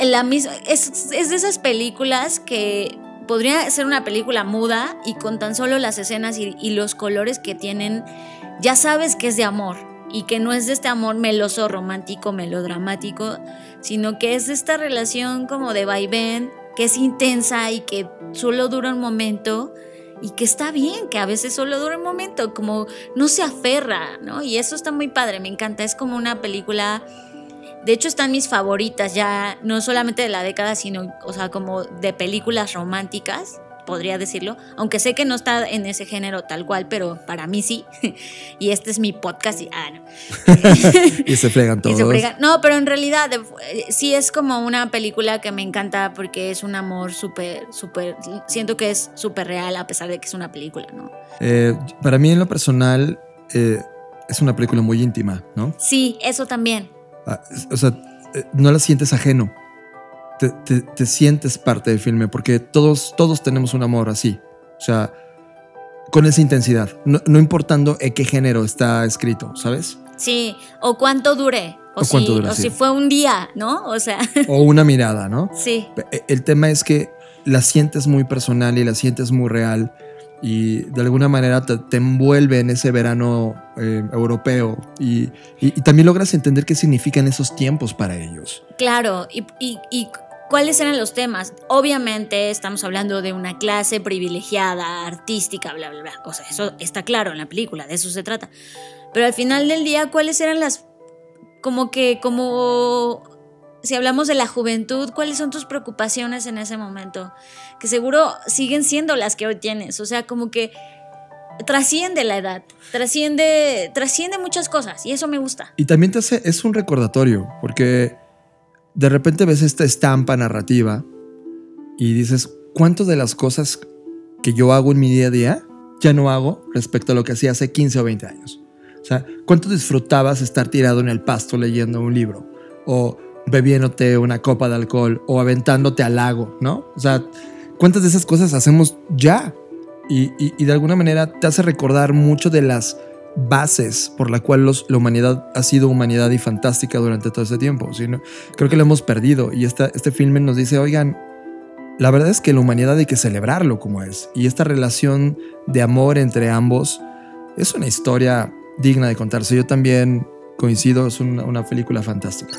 [0.00, 2.96] la misma, es, es de esas películas que
[3.26, 7.54] podría ser una película muda y con tan solo las escenas y, los colores que
[7.54, 8.04] tienen,
[8.60, 9.76] ya sabes que es de amor
[10.10, 13.38] y que no es de este amor meloso, romántico, melodramático,
[13.80, 18.68] sino que es de esta relación como de vaivén, que es intensa y que solo
[18.68, 19.72] dura un momento
[20.22, 24.18] y que está bien, que a veces solo dura un momento, como no se aferra,
[24.22, 24.42] ¿no?
[24.42, 27.02] Y eso está muy padre, me encanta, es como una película,
[27.86, 31.84] de hecho están mis favoritas ya, no solamente de la década, sino, o sea, como
[31.84, 36.88] de películas románticas podría decirlo, aunque sé que no está en ese género tal cual,
[36.88, 37.84] pero para mí sí.
[38.58, 39.92] y este es mi podcast y, ah,
[41.24, 42.22] y se fregan todos.
[42.40, 46.64] No, pero en realidad eh, sí es como una película que me encanta porque es
[46.64, 48.16] un amor súper, súper,
[48.48, 51.12] siento que es súper real a pesar de que es una película, ¿no?
[51.38, 53.20] Eh, para mí en lo personal
[53.54, 53.80] eh,
[54.28, 55.72] es una película muy íntima, ¿no?
[55.78, 56.95] Sí, eso también.
[57.26, 57.92] Ah, o sea,
[58.52, 59.52] no la sientes ajeno
[60.38, 64.38] te, sientes parte del filme, porque todos, todos tenemos un amor así.
[64.78, 65.12] O sea,
[66.10, 69.98] con esa intensidad, no, importando en qué género está escrito, ¿sabes?
[70.16, 71.76] Sí, o cuánto dure.
[71.94, 73.86] O, si, o si fue un día, ¿no?
[73.86, 74.18] O sea.
[74.48, 75.50] O una mirada, ¿no?
[75.54, 75.88] Sí.
[76.12, 77.10] E, el tema es que
[77.46, 79.94] la sientes muy personal y la sientes muy real
[80.42, 85.28] y de alguna manera te, envuelve en ese verano eh, europeo y,
[85.82, 88.62] también logras entender qué significan esos tiempos para ellos.
[88.78, 89.44] Claro, y,
[89.90, 90.08] y
[90.48, 91.54] ¿Cuáles eran los temas?
[91.68, 96.12] Obviamente estamos hablando de una clase privilegiada, artística, bla, bla, bla.
[96.24, 98.48] O sea, eso está claro en la película, de eso se trata.
[99.12, 100.84] Pero al final del día, ¿cuáles eran las...
[101.62, 103.24] como que, como...
[103.86, 107.32] Si hablamos de la juventud, ¿cuáles son tus preocupaciones en ese momento?
[107.78, 110.00] Que seguro siguen siendo las que hoy tienes.
[110.00, 110.72] O sea, como que
[111.64, 115.72] trasciende la edad, trasciende, trasciende muchas cosas y eso me gusta.
[115.76, 118.16] Y también te es un recordatorio, porque
[118.94, 121.04] de repente ves esta estampa narrativa
[121.96, 123.78] y dices, ¿cuántas de las cosas
[124.42, 125.62] que yo hago en mi día a día
[126.00, 128.60] ya no hago respecto a lo que hacía hace 15 o 20 años?
[129.00, 132.50] O sea, ¿cuánto disfrutabas estar tirado en el pasto leyendo un libro?
[132.84, 136.86] O bebiéndote una copa de alcohol o aventándote al lago, ¿no?
[136.96, 137.22] O sea,
[137.78, 139.54] ¿cuántas de esas cosas hacemos ya?
[140.08, 142.96] Y, y de alguna manera te hace recordar mucho de las
[143.36, 147.92] bases por la cual la humanidad ha sido humanidad y fantástica durante todo ese tiempo.
[147.92, 148.06] ¿sí?
[148.56, 151.16] Creo que lo hemos perdido y esta, este filme nos dice, oigan,
[151.98, 154.30] la verdad es que la humanidad hay que celebrarlo como es.
[154.34, 157.00] Y esta relación de amor entre ambos
[157.56, 159.56] es una historia digna de contarse.
[159.56, 160.26] Yo también
[160.56, 162.58] coincido, es una, una película fantástica.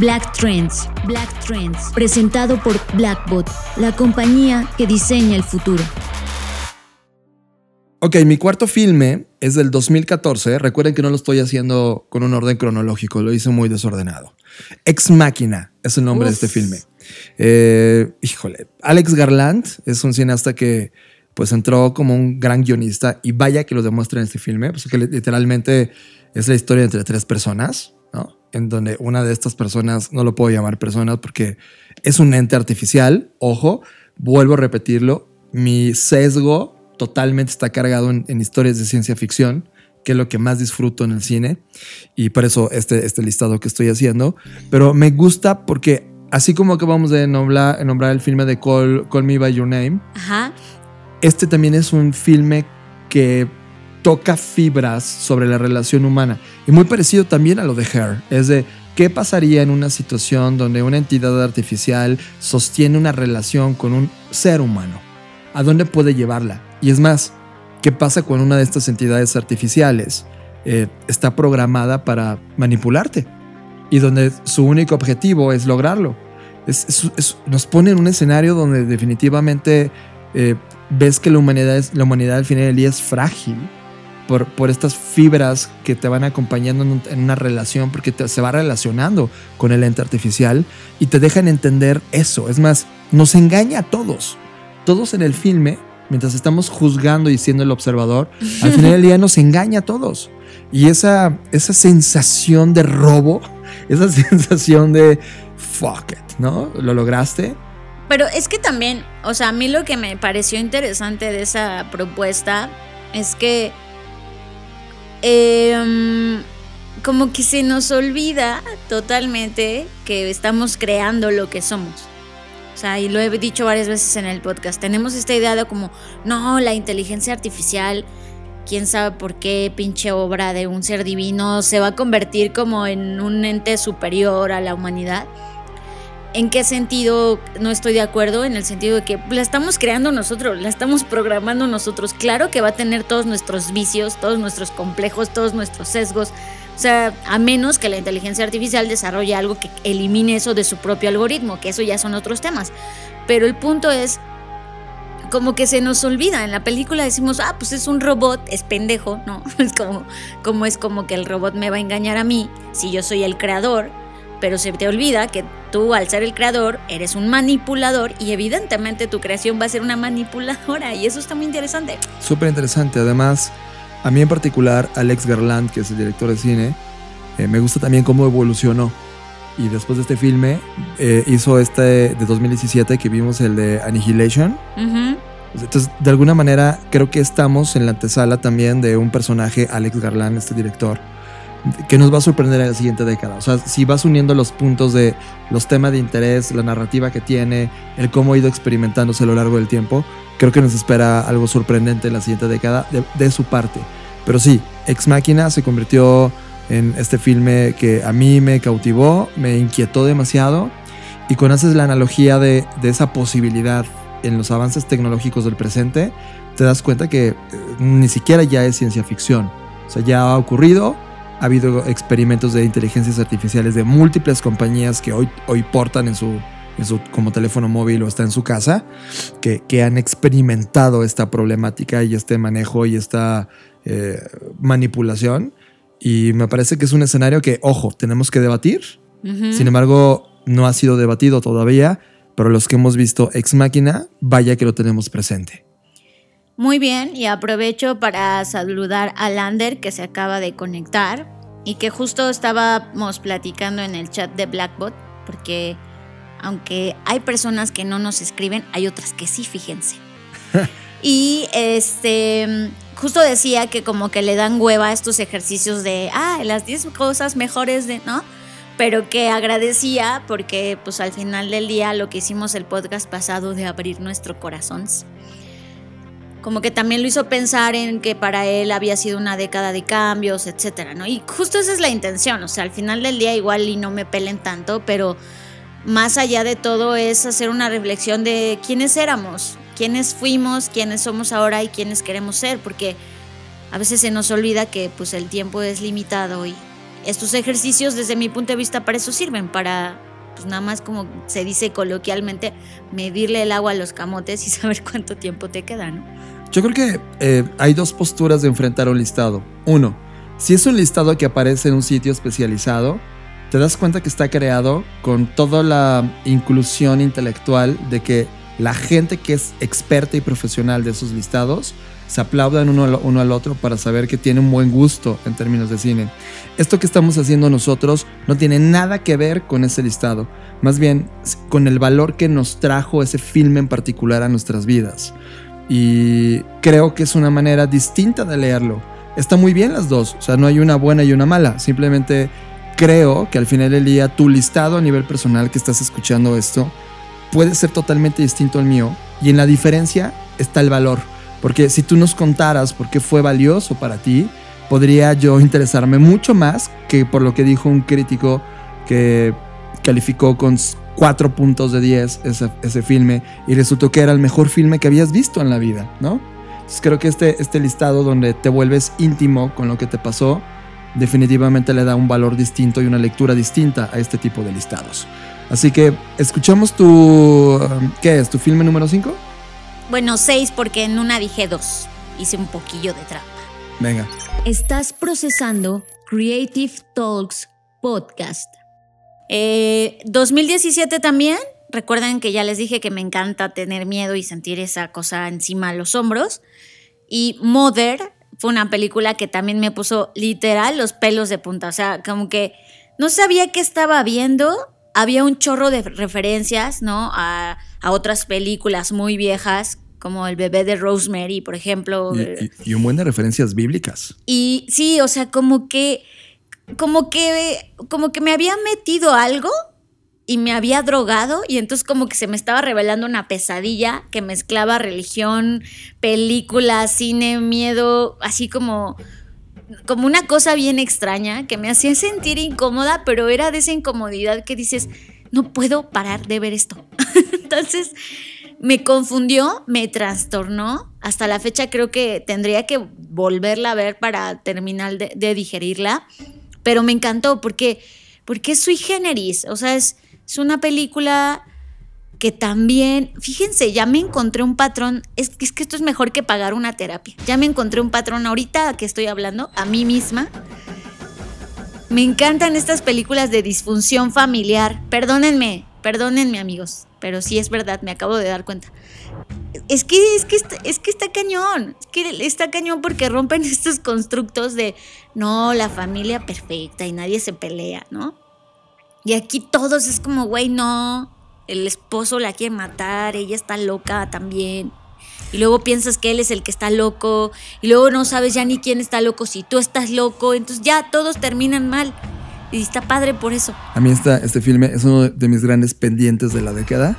[0.00, 3.46] Black Trends, Black Trends, presentado por Blackbot,
[3.76, 5.84] la compañía que diseña el futuro.
[7.98, 10.58] Ok, mi cuarto filme es del 2014.
[10.58, 14.34] Recuerden que no lo estoy haciendo con un orden cronológico, lo hice muy desordenado.
[14.86, 16.78] Ex Máquina es el nombre de este filme.
[17.36, 20.92] Eh, híjole, Alex Garland es un cineasta que
[21.34, 24.88] pues entró como un gran guionista y vaya que lo demuestra en este filme, pues
[24.88, 25.90] que literalmente
[26.34, 27.92] es la historia entre tres personas.
[28.52, 31.56] En donde una de estas personas, no lo puedo llamar personas porque
[32.02, 33.82] es un ente artificial, ojo,
[34.16, 39.68] vuelvo a repetirlo, mi sesgo totalmente está cargado en, historias de ciencia ficción,
[40.04, 41.58] que es lo que más disfruto en el cine,
[42.14, 44.36] y por eso este, este listado que estoy haciendo.
[44.70, 49.24] Pero me gusta porque así como acabamos de nombrar, nombrar el filme de Call, Call
[49.24, 50.52] Me By Your Name, Ajá.
[51.22, 52.64] este también es un filme
[53.08, 53.48] que
[54.02, 56.38] toca fibras sobre la relación humana.
[56.66, 58.22] Y muy parecido también a lo de Her.
[58.30, 58.64] Es de
[58.96, 64.60] qué pasaría en una situación donde una entidad artificial sostiene una relación con un ser
[64.60, 65.00] humano.
[65.54, 66.60] ¿A dónde puede llevarla?
[66.80, 67.32] Y es más,
[67.82, 70.24] ¿qué pasa con una de estas entidades artificiales?
[70.64, 73.26] Eh, está programada para manipularte
[73.90, 76.14] y donde su único objetivo es lograrlo.
[76.66, 79.90] Es- es- es- nos pone en un escenario donde definitivamente
[80.34, 80.54] eh,
[80.90, 83.56] ves que la humanidad, es, la humanidad al final del día es frágil
[84.38, 88.52] por, estas fibras que te van acompañando en, en una relación, porque te- se va
[88.52, 90.64] relacionando con el ente artificial
[91.00, 92.48] y te dejan entender eso.
[92.48, 94.36] Es más, nos engaña a todos.
[94.86, 95.78] Todos en el filme,
[96.10, 98.30] mientras estamos juzgando y siendo el observador,
[98.62, 100.30] al final del día nos engaña a todos.
[100.72, 103.40] Y esa, esa sensación de robo,
[103.88, 105.18] esa sensación de
[105.56, 106.70] fuck it, ¿no?
[106.78, 107.54] ¿Lo lograste?
[108.08, 111.86] Pero es que también, o sea, a mí lo que me pareció interesante de esa
[111.92, 112.68] propuesta
[113.12, 113.70] es que
[115.22, 116.42] em,
[117.04, 122.10] como que se nos olvida totalmente que estamos creando lo que somos.
[122.74, 125.64] O sea, y lo he dicho varias veces en el podcast, tenemos esta idea de
[125.66, 125.90] como,
[126.24, 128.04] no, la inteligencia artificial,
[128.66, 132.86] quién sabe por qué, pinche obra de un ser divino, se va a convertir como
[132.86, 135.26] en un ente superior a la humanidad.
[136.32, 138.44] ¿En qué sentido no estoy de acuerdo?
[138.44, 142.14] En el sentido de que la estamos creando nosotros, la estamos programando nosotros.
[142.14, 146.30] Claro que va a tener todos nuestros vicios, todos nuestros complejos, todos nuestros sesgos.
[146.76, 150.76] O sea, a menos que la inteligencia artificial desarrolle algo que elimine eso de su
[150.76, 152.72] propio algoritmo, que eso ya son otros temas.
[153.26, 154.20] Pero el punto es
[155.32, 156.44] como que se nos olvida.
[156.44, 159.42] En la película decimos, ah, pues es un robot, es pendejo, ¿no?
[159.58, 160.04] Es como,
[160.44, 163.24] como es como que el robot me va a engañar a mí si yo soy
[163.24, 163.90] el creador
[164.40, 169.06] pero se te olvida que tú al ser el creador eres un manipulador y evidentemente
[169.06, 171.98] tu creación va a ser una manipuladora y eso está muy interesante.
[172.20, 172.98] Súper interesante.
[172.98, 173.52] Además,
[174.02, 176.74] a mí en particular, Alex Garland, que es el director de cine,
[177.38, 178.90] eh, me gusta también cómo evolucionó.
[179.58, 180.58] Y después de este filme,
[180.98, 184.58] eh, hizo este de 2017 que vimos el de Annihilation.
[184.76, 185.16] Ujú.
[185.54, 190.00] Entonces, de alguna manera, creo que estamos en la antesala también de un personaje, Alex
[190.00, 191.00] Garland, este director,
[191.88, 193.36] que nos va a sorprender en la siguiente década.
[193.36, 195.14] O sea, si vas uniendo los puntos de
[195.50, 199.34] los temas de interés, la narrativa que tiene, el cómo ha ido experimentándose a lo
[199.34, 200.04] largo del tiempo,
[200.38, 202.86] creo que nos espera algo sorprendente en la siguiente década
[203.18, 203.80] de, su parte.
[204.24, 206.32] Pero sí, Ex Máquina se convirtió
[206.68, 210.70] en este filme que a mí me cautivó, me inquietó demasiado.
[211.28, 213.84] Y cuando haces la analogía de, de esa posibilidad
[214.22, 216.12] en los avances tecnológicos del presente,
[216.56, 217.34] te das cuenta que eh,
[217.78, 219.50] ni siquiera ya es ciencia ficción.
[219.86, 220.96] O sea, ya ha ocurrido,
[221.40, 226.38] ha habido experimentos de inteligencias artificiales de múltiples compañías que hoy, hoy portan en su,
[226.76, 228.84] en su como teléfono móvil o está en su casa,
[229.40, 233.48] que, que han experimentado esta problemática y este manejo y esta
[233.86, 234.20] eh,
[234.60, 235.54] manipulación.
[235.98, 238.82] Y me parece que es un escenario que, ojo, tenemos que debatir.
[239.22, 242.00] Sin embargo, no ha sido debatido todavía,
[242.36, 245.69] pero los que hemos visto Ex Máquina, vaya que lo tenemos presente.
[246.60, 251.26] Muy bien, y aprovecho para saludar a Lander que se acaba de conectar
[251.64, 254.92] y que justo estábamos platicando en el chat de Blackbot,
[255.24, 255.78] porque
[256.38, 259.96] aunque hay personas que no nos escriben, hay otras que sí, fíjense.
[261.02, 266.42] y este, justo decía que como que le dan hueva a estos ejercicios de, ah,
[266.44, 268.22] las 10 cosas mejores de, ¿no?
[268.76, 273.54] Pero que agradecía porque pues al final del día lo que hicimos el podcast pasado
[273.54, 274.88] de abrir nuestro corazón
[276.42, 279.82] como que también lo hizo pensar en que para él había sido una década de
[279.82, 281.06] cambios, etcétera, ¿no?
[281.06, 283.90] Y justo esa es la intención, o sea, al final del día igual y no
[283.90, 285.16] me pelen tanto, pero
[285.84, 291.32] más allá de todo es hacer una reflexión de quiénes éramos, quiénes fuimos, quiénes somos
[291.32, 292.96] ahora y quiénes queremos ser, porque
[293.70, 296.54] a veces se nos olvida que pues el tiempo es limitado y
[297.06, 299.98] estos ejercicios desde mi punto de vista para eso sirven, para
[300.34, 302.52] pues nada más como se dice coloquialmente,
[302.92, 306.04] medirle el agua a los camotes y saber cuánto tiempo te queda, ¿no?
[306.52, 309.42] Yo creo que eh, hay dos posturas de enfrentar un listado.
[309.66, 309.96] Uno,
[310.36, 312.98] si es un listado que aparece en un sitio especializado,
[313.50, 318.26] te das cuenta que está creado con toda la inclusión intelectual de que
[318.58, 321.74] la gente que es experta y profesional de esos listados
[322.10, 325.78] se aplaudan uno al, otro para saber que tiene un buen gusto en términos de
[325.78, 326.10] cine.
[326.58, 330.26] Esto que estamos haciendo nosotros no tiene nada que ver con ese listado,
[330.60, 331.08] más bien
[331.48, 335.14] con el valor que nos trajo ese filme en particular a nuestras vidas.
[335.68, 338.82] Y creo que es una manera distinta de leerlo.
[339.16, 342.28] Está muy bien las dos, o sea, no hay una buena y una mala, simplemente
[342.76, 346.72] creo que al final del día tu listado a nivel personal que estás escuchando esto
[347.30, 351.09] puede ser totalmente distinto al mío y en la diferencia está el valor.
[351.40, 354.28] Porque si tú nos contaras por qué fue valioso para ti,
[354.68, 358.40] podría yo interesarme mucho más que por lo que dijo un crítico
[358.86, 359.34] que
[359.82, 360.58] calificó con
[360.96, 364.88] 4 puntos de 10 ese, ese filme y resultó que era el mejor filme que
[364.88, 366.20] habías visto en la vida, ¿no?
[366.52, 370.40] Entonces creo que este, este listado donde te vuelves íntimo con lo que te pasó,
[370.94, 375.06] definitivamente le da un valor distinto y una lectura distinta a este tipo de listados.
[375.50, 377.58] Así que escuchamos tu...
[378.00, 378.30] ¿Qué es?
[378.30, 379.12] ¿Tu filme número 5?
[379.90, 381.88] Bueno, 6 porque en una dije 2.
[382.20, 383.26] Hice un poquillo de trampa.
[383.80, 384.08] Venga.
[384.44, 387.48] Estás procesando Creative Talks
[387.82, 388.54] Podcast.
[389.28, 391.38] Eh, 2017 también.
[391.70, 395.72] Recuerden que ya les dije que me encanta tener miedo y sentir esa cosa encima
[395.72, 396.40] de los hombros.
[397.08, 401.66] Y Mother fue una película que también me puso literal los pelos de punta.
[401.66, 402.52] O sea, como que
[402.96, 404.69] no sabía qué estaba viendo.
[404.94, 407.10] Había un chorro de referencias, ¿no?
[407.12, 412.12] A, a otras películas muy viejas, como El bebé de Rosemary, por ejemplo.
[412.14, 414.16] Y, y- y un buen de referencias bíblicas.
[414.26, 416.02] Y sí, o sea, como que,
[416.76, 419.50] como que, como que me había metido algo
[420.26, 424.22] y me había drogado y entonces como que se me estaba revelando una pesadilla que
[424.22, 425.62] mezclaba religión,
[425.98, 428.96] películas, cine, miedo, así como
[429.86, 434.44] como una cosa bien extraña que me hacía sentir incómoda, pero era de esa incomodidad
[434.44, 434.88] que dices,
[435.30, 436.84] no puedo parar de ver esto.
[437.32, 437.92] Entonces
[438.60, 440.92] me confundió, me trastornó.
[441.00, 446.06] Hasta la fecha creo que tendría que volverla a ver para terminar de, digerirla.
[446.62, 447.80] Pero me encantó porque,
[448.24, 449.46] porque es sui generis.
[449.46, 449.96] O sea, es,
[450.26, 451.42] es una película
[452.20, 456.22] que también, fíjense, ya me encontré un patrón, es, es que esto es mejor que
[456.22, 457.16] pagar una terapia.
[457.26, 460.28] Ya me encontré un patrón ahorita que estoy hablando, a mí misma.
[461.88, 464.82] Me encantan estas películas de disfunción familiar.
[464.90, 468.70] Perdónenme, perdónenme amigos, pero sí es verdad, me acabo de dar cuenta.
[469.68, 473.42] Es que, es que, está, es que está cañón, es que está cañón porque rompen
[473.44, 474.74] estos constructos de,
[475.14, 478.14] no, la familia perfecta y nadie se pelea, ¿no?
[479.06, 481.10] Y aquí todos es como, güey, no,
[481.50, 484.72] el esposo la quiere matar, ella está loca también.
[485.32, 487.30] Y luego piensas que él es el que está loco.
[487.62, 490.34] Y luego no sabes ya ni quién está loco si tú estás loco.
[490.34, 491.94] Entonces ya todos terminan mal.
[492.52, 493.54] Y está padre por eso.
[493.74, 496.98] A mí esta, este filme es uno de mis grandes pendientes de la década.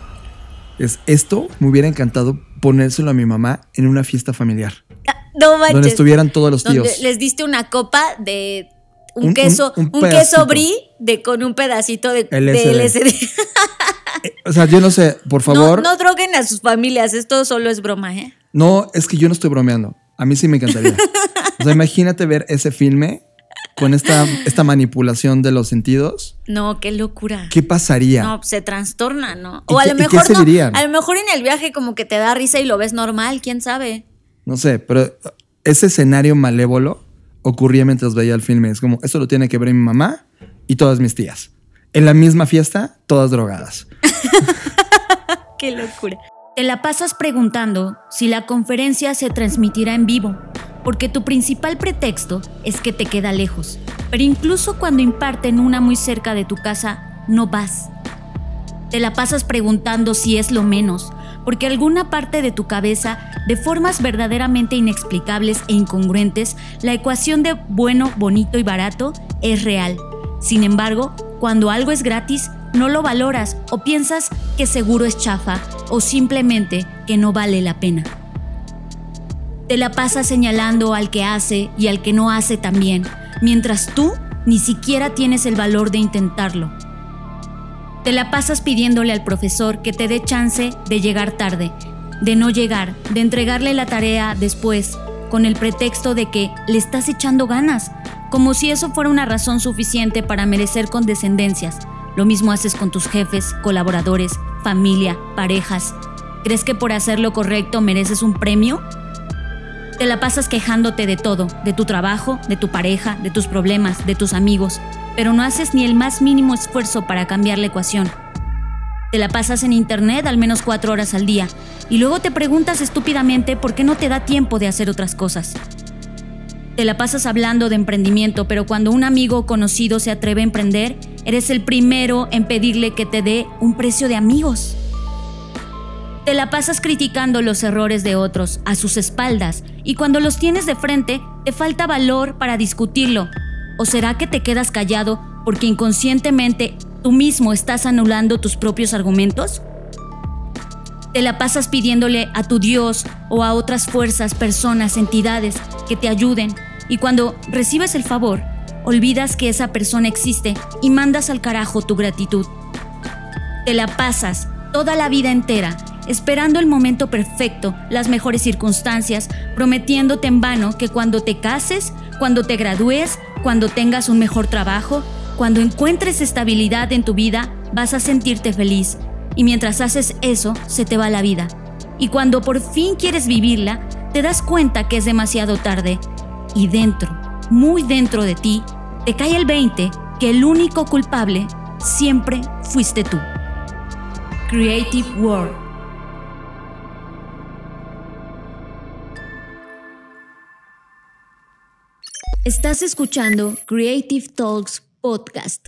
[0.79, 4.73] Es esto, me hubiera encantado ponérselo a mi mamá en una fiesta familiar.
[5.07, 5.73] Ah, No manches.
[5.73, 6.99] Donde estuvieran todos los Donde tíos.
[7.01, 8.69] les diste una copa de
[9.13, 13.07] un, Un- queso, un- un, un queso brie de con un pedacito de, de LSD.
[14.23, 14.49] LSD.
[14.49, 15.81] O sea, yo no sé, por favor.
[15.81, 18.33] No, no droguen a sus familias, esto solo es broma, ¿eh?
[18.53, 19.95] No, es que yo no estoy bromeando.
[20.17, 20.95] A mí sí me encantaría.
[21.59, 23.21] O sea, imagínate ver ese filme
[23.77, 26.39] con esta, esta manipulación de los sentidos.
[26.47, 27.47] No, qué locura.
[27.51, 28.23] ¿Qué pasaría?
[28.23, 29.63] No, se trastorna, ¿no?
[29.69, 30.39] ¿Y O a lo mejor no.
[30.73, 33.41] A lo mejor en el viaje como que te da risa y lo ves normal,
[33.41, 34.05] quién sabe.
[34.45, 35.15] No sé, pero
[35.63, 37.03] ese escenario malévolo
[37.41, 38.69] ocurría mientras veía el filme.
[38.69, 40.25] Es como, esto lo tiene que ver mi mamá
[40.67, 41.51] y todas mis tías.
[41.93, 43.85] En la misma fiesta, todas drogadas.
[45.59, 46.17] Qué locura.
[46.55, 50.37] Te la pasas preguntando si la conferencia se transmitirá en vivo,
[50.85, 53.77] porque tu principal pretexto es que te queda lejos.
[54.09, 57.89] Pero incluso cuando imparten una muy cerca de tu casa, no vas.
[58.89, 61.11] Te la pasas preguntando si es lo menos,
[61.43, 67.57] porque alguna parte de tu cabeza, de formas verdaderamente inexplicables e incongruentes, la ecuación de
[67.67, 69.11] bueno, bonito y barato
[69.41, 69.97] es real.
[70.39, 75.59] Sin embargo, cuando algo es gratis, no lo valoras o piensas que seguro es chafa
[75.89, 78.03] o simplemente que no vale la pena.
[79.67, 83.07] Te la pasas señalando al que hace y al que no hace también,
[83.41, 84.13] mientras tú
[84.45, 86.71] ni siquiera tienes el valor de intentarlo.
[88.03, 91.71] Te la pasas pidiéndole al profesor que te dé chance de llegar tarde,
[92.21, 94.95] de no llegar, de entregarle la tarea después,
[95.31, 97.91] con el pretexto de que le estás echando ganas,
[98.31, 101.79] como si eso fuera una razón suficiente para merecer condescendencias.
[102.15, 104.31] Lo mismo haces con tus jefes, colaboradores,
[104.63, 105.93] familia, parejas.
[106.43, 108.81] ¿Crees que por hacer lo correcto mereces un premio?
[109.99, 114.05] Te la pasas quejándote de todo, de tu trabajo, de tu pareja, de tus problemas,
[114.07, 114.79] de tus amigos,
[115.17, 118.09] pero no haces ni el más mínimo esfuerzo para cambiar la ecuación.
[119.11, 121.49] Te la pasas en internet al menos cuatro horas al día
[121.89, 125.53] y luego te preguntas estúpidamente por qué no te da tiempo de hacer otras cosas.
[126.81, 130.97] Te la pasas hablando de emprendimiento, pero cuando un amigo conocido se atreve a emprender,
[131.25, 134.75] eres el primero en pedirle que te dé un precio de amigos.
[136.25, 140.65] Te la pasas criticando los errores de otros a sus espaldas y cuando los tienes
[140.65, 143.29] de frente te falta valor para discutirlo.
[143.77, 149.61] ¿O será que te quedas callado porque inconscientemente tú mismo estás anulando tus propios argumentos?
[151.13, 155.57] ¿Te la pasas pidiéndole a tu Dios o a otras fuerzas, personas, entidades
[155.87, 156.55] que te ayuden
[156.91, 158.43] y cuando recibes el favor,
[158.83, 162.45] olvidas que esa persona existe y mandas al carajo tu gratitud?
[163.65, 165.77] Te la pasas toda la vida entera
[166.07, 172.43] esperando el momento perfecto, las mejores circunstancias, prometiéndote en vano que cuando te cases, cuando
[172.43, 175.03] te gradúes, cuando tengas un mejor trabajo,
[175.37, 178.97] cuando encuentres estabilidad en tu vida, vas a sentirte feliz.
[179.35, 181.47] Y mientras haces eso, se te va la vida.
[181.97, 183.79] Y cuando por fin quieres vivirla,
[184.11, 185.97] te das cuenta que es demasiado tarde.
[186.53, 187.09] Y dentro,
[187.49, 188.63] muy dentro de ti,
[189.05, 189.89] te cae el 20
[190.19, 191.47] que el único culpable
[191.79, 193.17] siempre fuiste tú.
[194.49, 195.61] Creative World
[202.43, 205.67] Estás escuchando Creative Talks Podcast.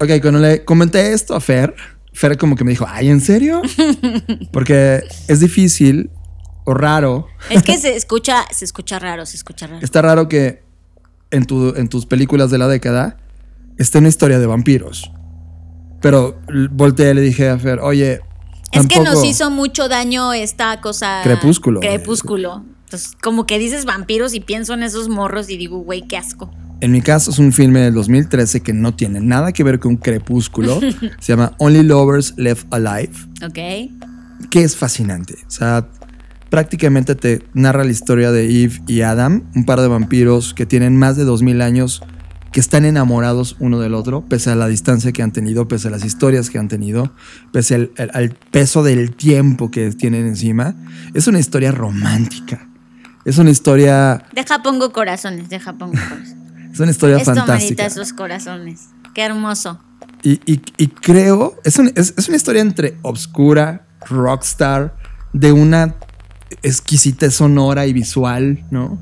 [0.00, 1.76] Ok, cuando le comenté esto a Fer,
[2.12, 3.62] Fer como que me dijo, ay, ¿en serio?
[4.52, 6.10] Porque es difícil
[6.68, 7.26] o raro.
[7.48, 9.82] Es que se escucha, se escucha raro, se escucha raro.
[9.82, 10.62] Está raro que
[11.30, 13.16] en, tu, en tus películas de la década
[13.78, 15.10] esté una historia de vampiros.
[16.02, 16.38] Pero
[16.70, 18.20] volteé y le dije a Fer, oye.
[18.70, 21.22] Es que nos hizo mucho daño esta cosa.
[21.22, 21.80] Crepúsculo.
[21.80, 22.64] Crepúsculo.
[22.84, 26.50] Entonces, como que dices vampiros y pienso en esos morros y digo, güey, qué asco.
[26.82, 29.96] En mi caso es un filme del 2013 que no tiene nada que ver con
[29.96, 30.80] Crepúsculo.
[31.18, 33.12] Se llama Only Lovers Left Alive.
[33.42, 34.50] Ok.
[34.50, 35.34] Que es fascinante.
[35.46, 35.88] O sea,
[36.50, 40.96] prácticamente te narra la historia de Eve y Adam, un par de vampiros que tienen
[40.96, 42.02] más de 2000 años
[42.52, 45.90] que están enamorados uno del otro, pese a la distancia que han tenido, pese a
[45.90, 47.12] las historias que han tenido,
[47.52, 50.74] pese al, al peso del tiempo que tienen encima.
[51.14, 52.66] Es una historia romántica.
[53.24, 54.24] Es una historia.
[54.32, 56.34] Deja pongo corazones, deja pongo corazones.
[56.72, 57.84] es una historia Esto fantástica.
[57.84, 58.88] esos corazones.
[59.14, 59.78] Qué hermoso.
[60.22, 64.96] Y, y, creo, es, es, es, una historia entre obscura, rockstar,
[65.32, 65.94] de una
[66.62, 68.98] exquisita sonora y visual, ¿no?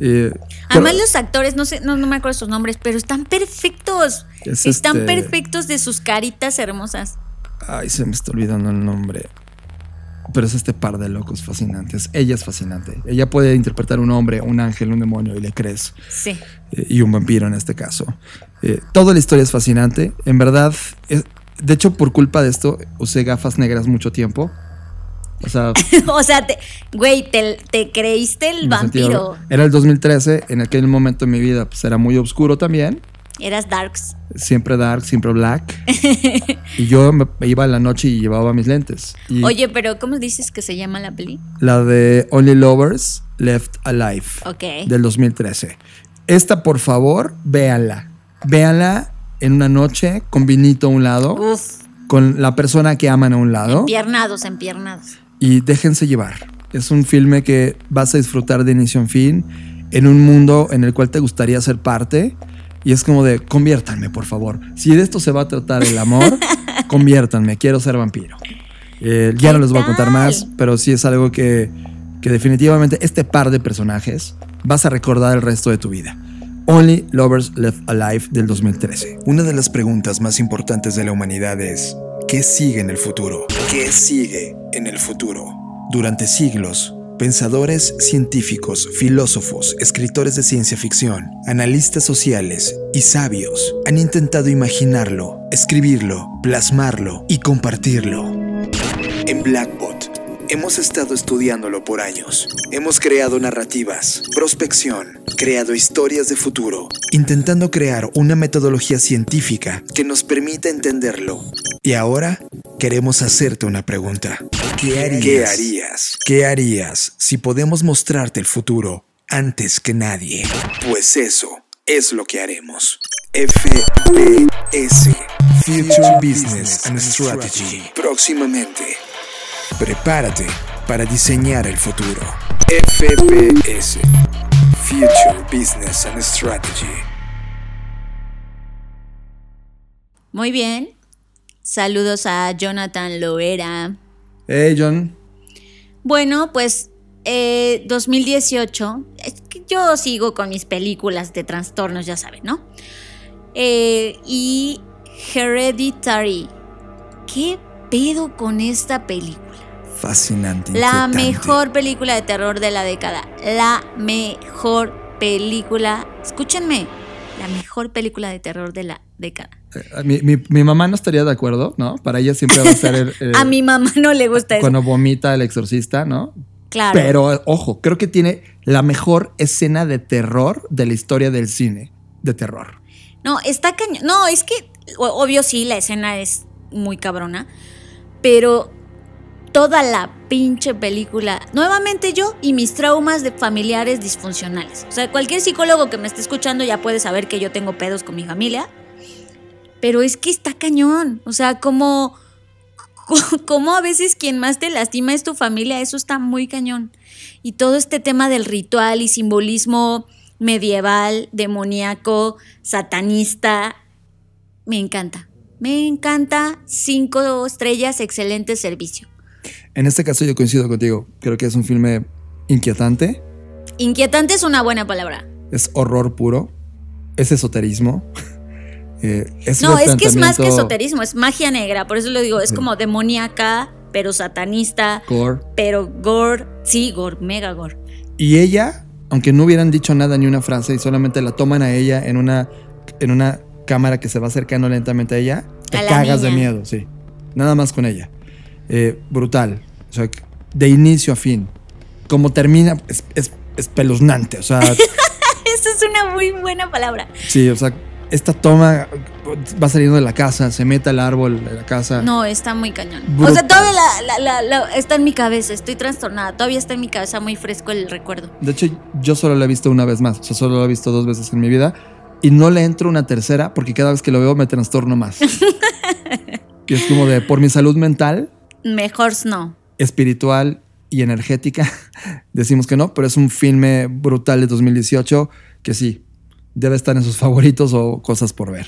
[0.00, 0.32] Eh,
[0.68, 4.26] Además los actores, no sé, no, no, me acuerdo sus nombres, pero están perfectos.
[4.44, 7.16] están este perfectos de sus caritas hermosas.
[7.66, 9.28] Ay, se me está olvidando el nombre.
[10.32, 12.10] Pero es este par de locos fascinantes.
[12.12, 13.00] Ella es fascinante.
[13.06, 15.94] Ella puede interpretar un hombre, un ángel, un demonio y le crees.
[16.10, 16.38] Sí.
[16.70, 18.06] Eh, y un vampiro en este caso.
[18.60, 20.12] Eh, toda la historia es fascinante.
[20.26, 20.74] En verdad,
[21.08, 24.50] de hecho, por culpa de esto, usé gafas negras mucho tiempo.
[25.44, 25.72] O sea,
[26.06, 26.46] o sea,
[26.92, 29.36] güey, te, creíste el vampiro.
[29.50, 33.00] era el 2013, en aquel momento de mi vida, pues era muy oscuro también.
[33.40, 34.16] Eras darks.
[34.34, 35.80] Siempre dark, siempre black.
[36.78, 39.14] y yo me iba a la noche y llevaba mis lentes.
[39.44, 41.38] Oye, pero ¿cómo dices que se llama la peli?
[41.60, 44.26] La de Only Lovers Left Alive.
[44.44, 44.88] Ok.
[44.88, 45.78] Del 2013.
[46.26, 48.10] Esta, por favor, véanla.
[48.44, 51.34] Véanla en una noche con vinito a un lado.
[51.34, 51.82] Uf.
[52.08, 53.80] Con la persona que aman a un lado.
[53.80, 55.18] Empiernados, empiernados.
[55.40, 56.34] Y déjense llevar.
[56.72, 59.44] Es un filme que vas a disfrutar de inicio en fin.
[59.90, 62.36] En un mundo en el cual te gustaría ser parte
[62.84, 64.60] y es como de, conviértanme, por favor.
[64.76, 66.38] Si de esto se va a tratar el amor,
[66.88, 68.36] conviértanme, quiero ser vampiro.
[69.00, 71.70] Eh, ya no les voy a contar más, pero sí es algo que,
[72.20, 74.34] que definitivamente este par de personajes
[74.64, 76.16] vas a recordar el resto de tu vida.
[76.66, 79.20] Only Lovers Left Alive del 2013.
[79.24, 81.96] Una de las preguntas más importantes de la humanidad es,
[82.28, 83.46] ¿qué sigue en el futuro?
[83.70, 85.46] ¿Qué sigue en el futuro?
[85.90, 94.50] Durante siglos, Pensadores científicos, filósofos, escritores de ciencia ficción, analistas sociales y sabios han intentado
[94.50, 98.24] imaginarlo, escribirlo, plasmarlo y compartirlo.
[99.26, 99.87] En Blackbot
[100.48, 102.48] hemos estado estudiándolo por años.
[102.70, 110.24] Hemos creado narrativas, prospección, creado historias de futuro, intentando crear una metodología científica que nos
[110.24, 111.44] permita entenderlo.
[111.82, 112.40] Y ahora
[112.78, 114.38] queremos hacerte una pregunta.
[114.80, 116.18] ¿Qué harías?
[116.24, 117.12] ¿Qué harías?
[117.18, 120.44] si podemos mostrarte el futuro antes que nadie?
[120.88, 123.00] Pues eso es lo que haremos.
[123.32, 125.10] FBS
[125.64, 127.82] Future Business and Strategy.
[127.94, 129.07] Próximamente.
[129.76, 130.46] Prepárate
[130.86, 132.20] para diseñar el futuro.
[132.66, 134.00] FBS
[134.82, 136.86] Future Business and Strategy.
[140.32, 140.90] Muy bien.
[141.62, 143.96] Saludos a Jonathan Loera.
[144.48, 145.16] Hey, John.
[146.02, 146.90] Bueno, pues
[147.24, 149.04] 2018.
[149.18, 149.32] Eh,
[149.68, 152.60] yo sigo con mis películas de trastornos, ya saben, ¿no?
[153.54, 154.80] Eh, y
[155.34, 156.48] Hereditary.
[157.32, 157.58] ¿Qué
[157.90, 159.44] pedo con esta película?
[160.00, 160.72] Fascinante.
[160.72, 163.22] La mejor película de terror de la década.
[163.44, 166.06] La mejor película.
[166.22, 166.86] Escúchenme.
[167.40, 169.50] La mejor película de terror de la década.
[169.74, 171.96] Eh, Mi, mi- mi mamá no estaría de acuerdo, ¿no?
[171.96, 174.60] Para ella siempre va a ser el, el- A mi mamá no le gusta eso.
[174.62, 176.32] cuando vomita el exorcista, ¿no?
[176.68, 176.92] Claro.
[177.00, 181.92] Pero ojo, creo que tiene la mejor escena de terror de la historia del cine.
[182.22, 182.80] De terror.
[183.24, 184.04] No, está cañón.
[184.04, 184.54] No, es que,
[184.98, 187.46] obvio sí, la escena es muy cabrona,
[188.22, 188.70] pero
[189.52, 194.86] toda la pinche película, nuevamente yo y mis traumas de familiares disfuncionales.
[194.88, 198.02] O sea, cualquier psicólogo que me esté escuchando ya puede saber que yo tengo pedos
[198.02, 198.68] con mi familia,
[199.80, 201.22] pero es que está cañón.
[201.24, 202.14] O sea, como,
[203.46, 206.92] como a veces quien más te lastima es tu familia, eso está muy cañón.
[207.42, 210.06] Y todo este tema del ritual y simbolismo
[210.38, 213.76] medieval, demoníaco, satanista,
[214.66, 215.27] me encanta.
[215.60, 216.58] Me encanta.
[216.66, 219.08] Cinco estrellas, excelente servicio.
[219.74, 221.06] En este caso yo coincido contigo.
[221.20, 222.04] Creo que es un filme
[222.48, 223.22] inquietante.
[223.78, 225.26] Inquietante es una buena palabra.
[225.52, 226.50] Es horror puro.
[227.16, 228.04] Es esoterismo.
[229.00, 231.86] Eh, es No, es que es más que esoterismo, es magia negra.
[231.86, 232.56] Por eso lo digo, es Sí.
[232.56, 235.38] como demoníaca, pero satanista, gore.
[235.54, 236.46] pero gore.
[236.64, 237.78] Sí, gore, mega gore.
[238.16, 241.72] Y ella, aunque no hubieran dicho nada ni una frase y solamente la toman a
[241.72, 242.48] ella en una,
[242.98, 243.38] en una
[243.68, 246.88] cámara que se va acercando lentamente a ella, te A cagas de miedo, sí.
[247.36, 248.10] Nada más con ella.
[248.68, 249.62] Eh, brutal.
[249.90, 250.08] O sea,
[250.54, 251.46] de inicio a fin.
[252.08, 254.38] Como termina, es, es espeluznante.
[254.38, 257.06] O sea, Esa es una muy buena palabra.
[257.28, 257.72] sí, o sea,
[258.10, 258.86] esta toma
[259.62, 262.00] va saliendo de la casa, se mete al árbol de la casa.
[262.00, 263.02] No, está muy cañón.
[263.20, 266.32] O sea, todavía la- la- la- la- está en mi cabeza, estoy trastornada.
[266.32, 268.30] Todavía está en mi cabeza muy fresco el recuerdo.
[268.40, 268.66] De hecho,
[269.02, 270.20] yo solo la he visto una vez más.
[270.20, 271.74] O sea, solo la he visto dos veces en mi vida.
[272.22, 275.20] Y no le entro una tercera porque cada vez que lo veo me trastorno más.
[276.66, 278.30] y es como de, por mi salud mental,
[278.64, 279.56] Mejor no.
[279.78, 281.70] espiritual y energética,
[282.32, 285.30] decimos que no, pero es un filme brutal de 2018
[285.62, 286.04] que sí,
[286.54, 288.66] debe estar en sus favoritos o cosas por ver.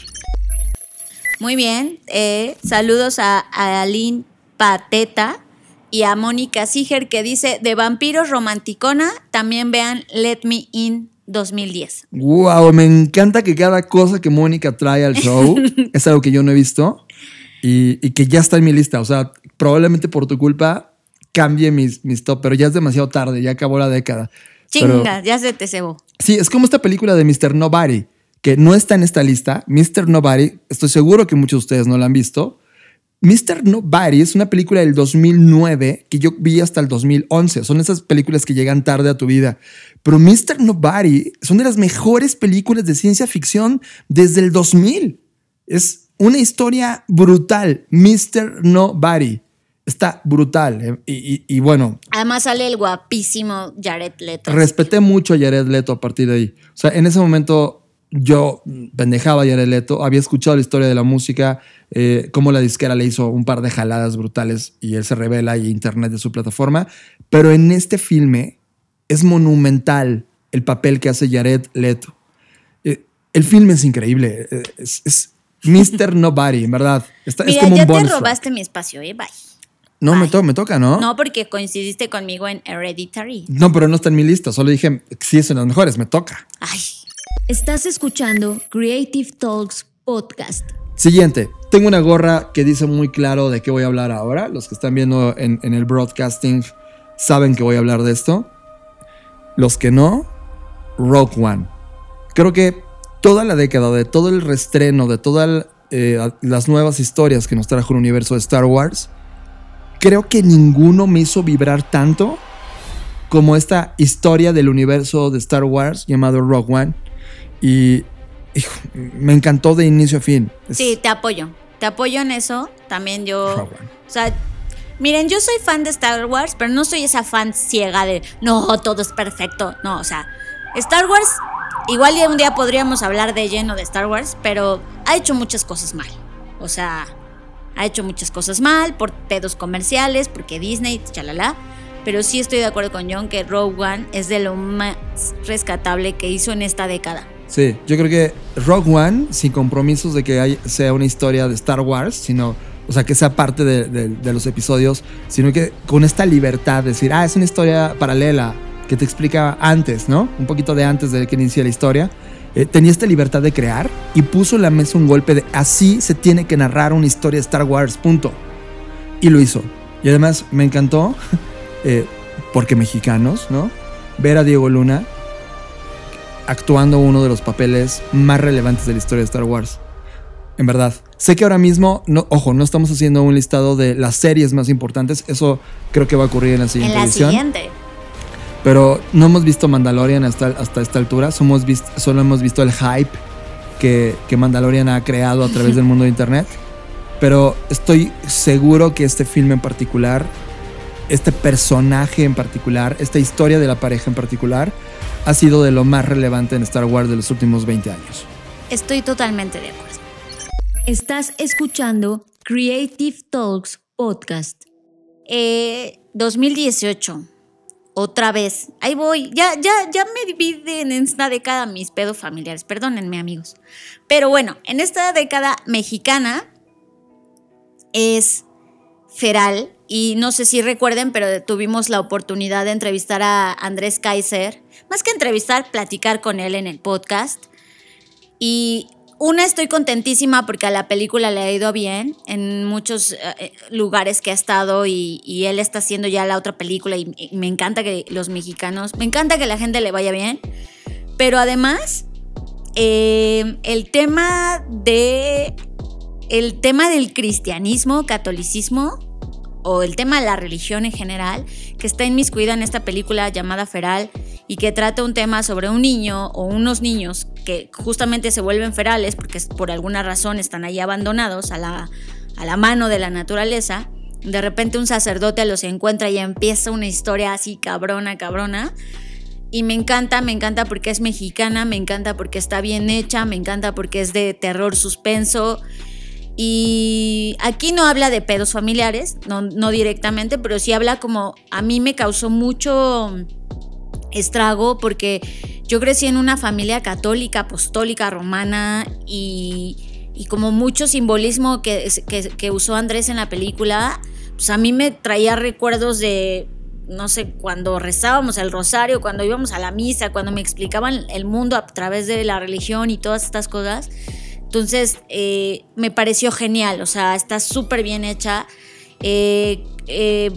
[1.41, 1.99] Muy bien.
[2.07, 4.25] eh, saludos a, a Aline
[4.59, 5.39] Pateta
[5.91, 12.09] y a Mónica Siger que dice, de vampiros romanticona, también vean Let Me In 2010.
[12.11, 15.57] Wow, me encanta que cada cosa que Mónica trae al show
[15.93, 17.07] es algo que yo no he visto
[17.63, 19.01] y, y que ya está en mi lista.
[19.01, 20.93] O sea, probablemente por tu culpa
[21.33, 24.31] cambie mis, mis top, pero ya es demasiado tarde, ya acabó la década.
[24.73, 25.97] Pero- Chinga, ya se te cebó.
[26.19, 27.55] Sí, es como esta película de Mr.
[27.55, 28.07] Nobody,
[28.43, 29.65] que no está en esta lista.
[29.67, 30.09] Mr.
[30.09, 32.59] Nobody, estoy seguro que muchos de ustedes no la han visto.
[33.23, 33.65] Mr.
[33.65, 37.65] Nobody es una película del 2009 que yo vi hasta el 2011.
[37.65, 39.59] Son esas películas que llegan tarde a tu vida.
[40.03, 40.59] Pero Mr.
[40.61, 45.21] Nobody son de las mejores películas de ciencia ficción desde el 2000.
[45.67, 47.87] Es una historia brutal.
[47.91, 48.65] Mr.
[48.65, 49.43] Nobody.
[49.85, 50.81] Está brutal.
[50.83, 54.53] eh, Y, y- y bueno, Además sale el guapísimo Jared Leto.
[54.53, 56.55] respeté mucho a Jared Leto a partir de ahí.
[56.69, 57.80] O sea, en ese momento
[58.11, 58.63] yo
[58.97, 61.61] pendejaba a Jared Leto, había escuchado la historia de la música,
[61.93, 65.57] eh, cómo la disquera le hizo un par de jaladas brutales y él se revela
[65.57, 66.89] y internet de su plataforma.
[67.29, 68.59] Pero en este filme
[69.09, 72.15] es monumental el papel que hace Jared Leto.
[72.85, 74.49] Eh, el filme es increíble.
[74.51, 75.33] eh, Es, es
[75.63, 76.15] Mr.
[76.17, 77.05] Nobody, en verdad.
[77.25, 78.21] Está- es Mira, como un ya te bonus track.
[78.21, 79.27] robaste mi espacio, eh, bye.
[80.01, 80.99] No, me, to- me toca, ¿no?
[80.99, 83.45] No, porque coincidiste conmigo en Hereditary.
[83.49, 84.51] No, pero no está en mi lista.
[84.51, 86.49] Solo dije, sí, es en las mejores, me toca.
[86.59, 86.81] Ay,
[87.51, 90.65] Estás escuchando Creative Talks Podcast.
[90.95, 94.47] Siguiente, tengo una gorra que dice muy claro de qué voy a hablar ahora.
[94.47, 96.63] Los que están viendo en, el broadcasting
[97.19, 98.49] saben que voy a hablar de esto.
[99.57, 100.29] Los que no,
[100.97, 101.67] Rogue One.
[102.37, 102.85] Creo que
[103.21, 107.67] toda la década, de todo el restreno, de todas eh, las nuevas historias que nos
[107.67, 109.11] trajo el universo de Star Wars,
[109.99, 112.39] creo que ninguno me hizo vibrar tanto
[113.29, 117.10] como esta historia del universo de Star Wars llamado Rogue One.
[117.61, 118.05] Y
[118.55, 120.51] hijo, me encantó de inicio a fin.
[120.69, 121.51] Es sí, te apoyo.
[121.79, 122.69] Te apoyo en eso.
[122.89, 123.55] También yo.
[123.55, 123.89] One.
[124.07, 124.35] O sea,
[124.99, 128.79] miren, yo soy fan de Star Wars, pero no soy esa fan ciega de no,
[128.81, 129.75] todo es perfecto.
[129.83, 130.27] No, o sea,
[130.77, 131.29] Star Wars,
[131.89, 135.95] igual un día podríamos hablar de lleno de Star Wars, pero ha hecho muchas cosas
[135.95, 136.09] mal.
[136.61, 137.07] O sea,
[137.77, 141.57] ha hecho muchas cosas mal por pedos comerciales, porque Disney, chalala.
[142.05, 144.97] Pero sí estoy de acuerdo con John que Rogue One es de lo más
[145.47, 147.27] rescatable que hizo en esta década.
[147.47, 148.33] Sí, yo creo que
[148.65, 152.55] Rogue One, sin compromisos de que hay- sea una historia de Star Wars, sino,
[152.89, 156.85] o sea, que sea parte de, de- de los episodios, sino que con esta libertad
[156.85, 158.55] de decir, ah, es una historia paralela
[158.89, 160.29] que te explica antes, ¿no?
[160.39, 162.11] Un poquito de antes de que inicie la historia.
[162.55, 166.01] Eh, tenía esta libertad de crear y puso en la mesa un golpe de así
[166.01, 168.33] se tiene que narrar una historia de Star Wars, punto.
[169.21, 169.63] Y lo hizo.
[170.03, 171.15] Y además me encantó,
[171.85, 172.05] eh,
[172.53, 173.71] porque mexicanos, ¿no?
[174.19, 175.05] Ver a Diego Luna
[176.47, 179.79] actuando uno de los papeles más relevantes de la historia de Star Wars.
[180.59, 180.93] En verdad.
[181.17, 184.69] Sé que ahora mismo, no, ojo, no estamos haciendo un listado de las series más
[184.69, 185.25] importantes.
[185.27, 185.59] Eso
[185.93, 187.31] creo que va a ocurrir en la siguiente En la edición.
[187.31, 187.71] siguiente.
[188.65, 191.31] Pero no hemos visto Mandalorian hasta, hasta esta altura.
[191.31, 193.11] Somos vist- solo hemos visto el hype
[193.79, 196.47] que, que Mandalorian ha creado a través del mundo de Internet.
[197.21, 200.27] Pero estoy seguro que este filme en particular,
[201.11, 204.73] este personaje en particular, esta historia de la pareja en particular,
[205.27, 208.25] ha sido de lo más relevante en Star Wars de los últimos 20 años.
[208.71, 209.99] Estoy totalmente de acuerdo.
[210.87, 214.63] Estás escuchando Creative Talks Podcast.
[215.29, 217.27] Eh, 2018.
[217.95, 218.69] Otra vez.
[218.81, 219.31] Ahí voy.
[219.35, 222.65] Ya, ya, ya me divide en esta década mis pedos familiares.
[222.65, 223.57] Perdónenme, amigos.
[224.09, 226.49] Pero bueno, en esta década mexicana
[227.93, 228.45] es
[229.15, 229.71] Feral.
[229.93, 234.63] Y no sé si recuerden, pero tuvimos la oportunidad de entrevistar a Andrés Kaiser.
[234.89, 237.47] Más que entrevistar, platicar con él en el podcast.
[238.39, 238.87] Y
[239.19, 244.21] una, estoy contentísima porque a la película le ha ido bien en muchos eh, lugares
[244.21, 248.05] que ha estado y, él está haciendo ya la otra película y me encanta que
[248.11, 250.39] los mexicanos, me encanta que la gente le vaya bien.
[251.19, 252.05] Pero además,
[252.77, 255.57] eh, el tema de.
[256.29, 259.10] El tema del cristianismo, catolicismo,
[259.63, 261.45] o el tema de la religión en general,
[261.79, 264.11] que está inmiscuida en esta película llamada Feral
[264.47, 268.75] y que trata un tema sobre un niño o unos niños que justamente se vuelven
[268.75, 271.91] ferales porque por alguna razón están ahí abandonados a la,
[272.37, 273.91] a la mano de la naturaleza.
[274.23, 278.75] De repente un sacerdote los encuentra y empieza una historia así cabrona, cabrona.
[279.53, 283.35] Y me encanta, me encanta porque es mexicana, me encanta porque está bien hecha, me
[283.35, 285.61] encanta porque es de terror suspenso.
[286.43, 291.61] Y aquí no habla de pedos familiares, no, no directamente, pero sí habla como a
[291.61, 293.15] mí me causó mucho
[294.11, 295.21] estrago porque
[295.69, 299.77] yo crecí en una familia católica, apostólica, romana y,
[300.31, 304.01] como mucho simbolismo que, usó Andrés en la película,
[304.33, 306.49] pues a mí me traía recuerdos de,
[306.89, 311.27] no sé, cuando rezábamos el rosario, cuando íbamos a la misa, cuando me explicaban el
[311.27, 313.91] mundo a través de la religión y todas estas cosas.
[314.51, 318.49] Entonces, eh, me pareció genial, o sea, está súper bien hecha.
[319.01, 320.33] Eh, eh,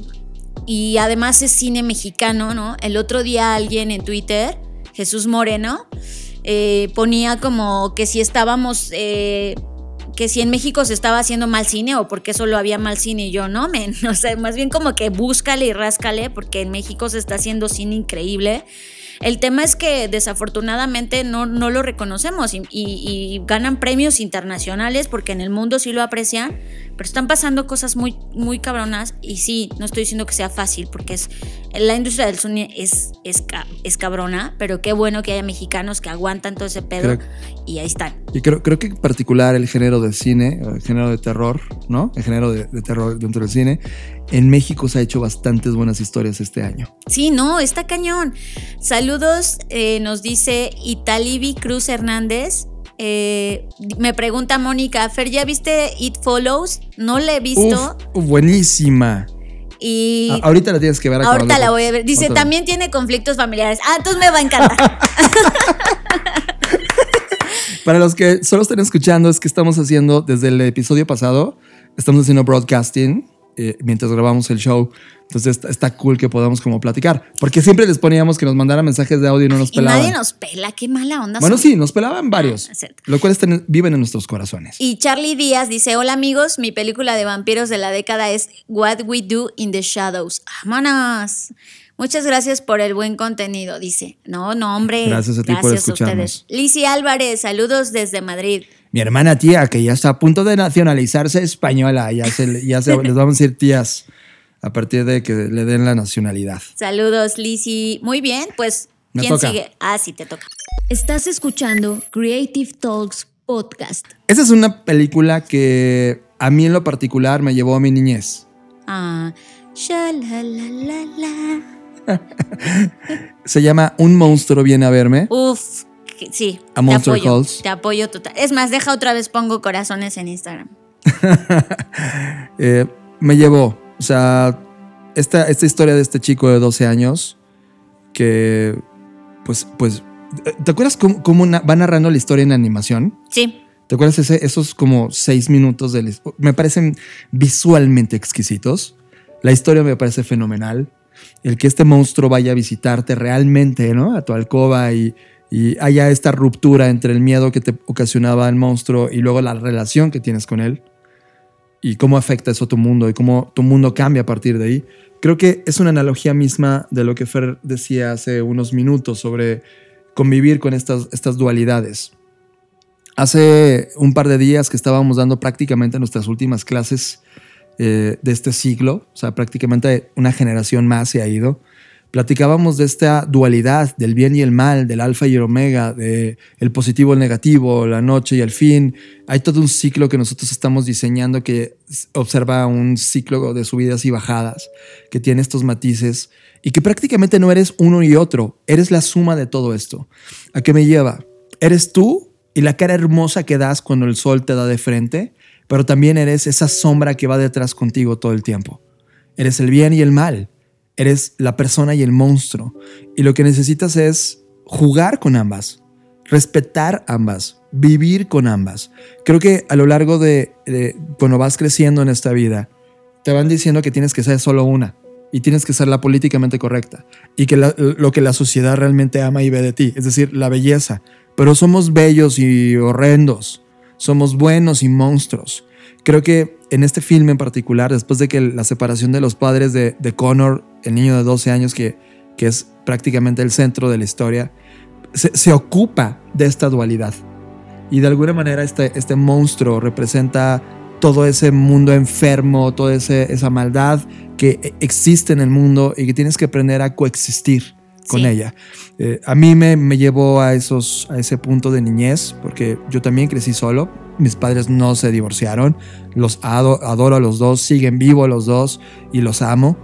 [0.67, 2.77] y además es cine mexicano, ¿no?
[2.83, 4.55] El otro día alguien en Twitter,
[4.93, 5.87] Jesús Moreno,
[6.93, 9.55] ponía como que si estábamos, que
[10.27, 13.31] si en México se estaba haciendo mal cine o porque solo había mal cine y
[13.31, 13.67] yo no.
[14.07, 17.67] O sea, más bien como que búscale y ráscale porque en México se está haciendo
[17.67, 18.63] cine increíble.
[19.21, 25.07] El tema es que desafortunadamente no, no lo reconocemos y, y, y, ganan premios internacionales
[25.07, 26.57] porque en el mundo sí lo aprecian,
[26.97, 30.87] pero están pasando cosas muy, muy cabronas y sí, no estoy diciendo que sea fácil
[30.91, 31.29] porque es,
[31.73, 33.43] la industria del cine es, es,
[33.83, 37.29] es cabrona, pero qué bueno que haya mexicanos que aguantan todo ese pedo creo,
[37.65, 38.13] y ahí están.
[38.33, 42.11] Y creo, creo que en particular el género de cine, el género de terror, ¿no?
[42.15, 43.79] El género de, de terror dentro del cine,
[44.33, 46.93] en México se ha hecho bastantes buenas historias este año.
[47.05, 48.33] Sí, no, está cañón.
[48.81, 52.65] Saludos, eh, nos dice Italibi Cruz Hernández.
[52.97, 53.69] Eh,
[53.99, 56.81] me pregunta Mónica, Fer, ¿ya viste It Follows?
[56.97, 57.95] No la he visto.
[58.15, 59.27] Uf, buenísima.
[59.79, 61.21] Y a ahorita la tienes que ver.
[61.21, 62.03] Ahorita la voy a ver.
[62.03, 63.77] Dice, también tiene conflictos familiares.
[63.87, 64.99] Ah, entonces me va a encantar.
[67.85, 71.55] Para los que solo estén escuchando, es que estamos haciendo desde el episodio pasado,
[71.97, 74.91] estamos haciendo broadcasting eh, mientras grabamos el show.
[75.23, 77.31] Entonces está, está, cool que podamos como platicar.
[77.39, 80.01] Porque siempre les poníamos que nos mandaran mensajes de audio y no nos y pelaban.
[80.01, 81.39] Nadie nos pela, qué mala onda.
[81.39, 81.63] Bueno, son.
[81.63, 82.69] sí, nos pelaban varios.
[82.69, 83.35] Ah, lo cual
[83.67, 84.75] viven en nuestros corazones.
[84.79, 89.01] Y Charlie Díaz dice: Hola amigos, mi película de vampiros de la década es What
[89.05, 90.43] We Do in the Shadows.
[90.65, 91.53] ¡Vámonos!
[91.97, 94.17] Muchas gracias por el buen contenido, dice.
[94.25, 95.07] No, no, hombre.
[95.07, 96.19] Gracias a ti gracias por escucharnos.
[96.19, 96.45] a ustedes.
[96.49, 98.63] Lizzie Álvarez, saludos desde Madrid.
[98.93, 102.95] Mi hermana tía, que ya está a punto de nacionalizarse española, ya, se, ya se,
[103.03, 104.05] les vamos a decir tías
[104.61, 106.61] a partir de que le den la nacionalidad.
[106.75, 107.99] Saludos, Lizzie.
[108.03, 109.47] Muy bien, pues, Me ¿quién toca.
[109.47, 109.71] sigue?
[109.79, 110.45] Ah, sí, te toca.
[110.89, 114.05] Estás escuchando Creative Talks Podcast.
[114.27, 118.45] Esa es una película que a mí en lo particular me llevó a mi niñez.
[118.85, 119.33] Ah,
[121.17, 121.61] la.
[123.45, 125.25] Se llama Un monstruo viene a verme.
[125.31, 125.85] Uf,
[126.31, 126.59] sí.
[126.75, 127.61] A Monster te apoyo, Calls.
[127.63, 128.33] Te apoyo total.
[128.35, 130.69] Es más, deja otra vez pongo corazones en Instagram.
[132.57, 132.85] eh,
[133.19, 133.77] me llevó.
[133.99, 134.59] O sea,
[135.15, 137.37] esta, esta historia de este chico de 12 años
[138.13, 138.79] que,
[139.45, 140.03] pues, pues,
[140.63, 143.17] ¿te acuerdas cómo, cómo va narrando la historia en animación?
[143.29, 143.63] Sí.
[143.87, 146.95] ¿Te acuerdas ese, esos como seis minutos de Me parecen
[147.31, 148.95] visualmente exquisitos.
[149.41, 150.89] La historia me parece fenomenal.
[151.43, 154.15] El que este monstruo vaya a visitarte realmente, ¿no?
[154.15, 155.13] A tu alcoba y,
[155.53, 159.53] y haya esta ruptura entre el miedo que te ocasionaba el monstruo y luego la
[159.53, 160.81] relación que tienes con él
[161.79, 164.65] y cómo afecta eso a tu mundo y cómo tu mundo cambia a partir de
[164.65, 164.85] ahí.
[165.21, 169.61] Creo que es una analogía misma de lo que Fer decía hace unos minutos sobre
[170.15, 172.13] convivir con estas, estas dualidades.
[173.15, 177.21] Hace un par de días que estábamos dando prácticamente nuestras últimas clases
[177.77, 181.59] eh, de este siglo, o sea, prácticamente una generación más se ha ido
[182.13, 186.37] platicábamos de esta dualidad del bien y el mal, del alfa y el omega, de
[186.59, 188.95] el positivo y el negativo, la noche y el fin.
[189.25, 191.75] Hay todo un ciclo que nosotros estamos diseñando que
[192.13, 194.69] observa un ciclo de subidas y bajadas,
[195.09, 196.29] que tiene estos matices
[196.61, 200.07] y que prácticamente no eres uno y otro, eres la suma de todo esto.
[200.53, 201.25] ¿A qué me lleva?
[201.61, 205.33] Eres tú y la cara hermosa que das cuando el sol te da de frente,
[205.67, 208.83] pero también eres esa sombra que va detrás contigo todo el tiempo.
[209.35, 210.51] Eres el bien y el mal
[210.95, 212.73] Eres la persona y el monstruo.
[213.15, 215.83] Y lo que necesitas es jugar con ambas,
[216.25, 218.91] respetar ambas, vivir con ambas.
[219.25, 220.53] Creo que a lo largo de,
[221.19, 222.69] cuando vas creciendo en esta vida,
[223.23, 224.95] te van diciendo que tienes que ser solo una
[225.31, 229.41] y tienes que ser la políticamente correcta y que lo que la sociedad realmente ama
[229.41, 231.01] y ve de ti, es decir, la belleza.
[231.35, 233.63] Pero somos bellos y horrendos,
[233.97, 235.65] somos buenos y monstruos.
[236.03, 239.73] Creo que en este filme en particular, después de que la separación de los padres
[239.73, 241.97] de, Connor, el niño de 12 años que,
[242.37, 244.51] que es prácticamente el centro de la historia,
[245.13, 247.13] se, ocupa de esta dualidad.
[247.91, 250.63] Y de alguna manera este, este monstruo representa
[250.99, 254.01] todo ese mundo enfermo, toda esa maldad
[254.37, 257.75] que e, existe en el mundo y que tienes que aprender a coexistir
[258.07, 258.53] con ella.
[258.97, 263.01] Eh, a mí me, me, llevó a, esos, a ese punto de niñez, porque yo
[263.01, 265.77] también crecí solo, mis padres no se divorciaron,
[266.15, 268.79] los adoro a los dos, siguen vivos los dos
[269.11, 269.77] y los amo.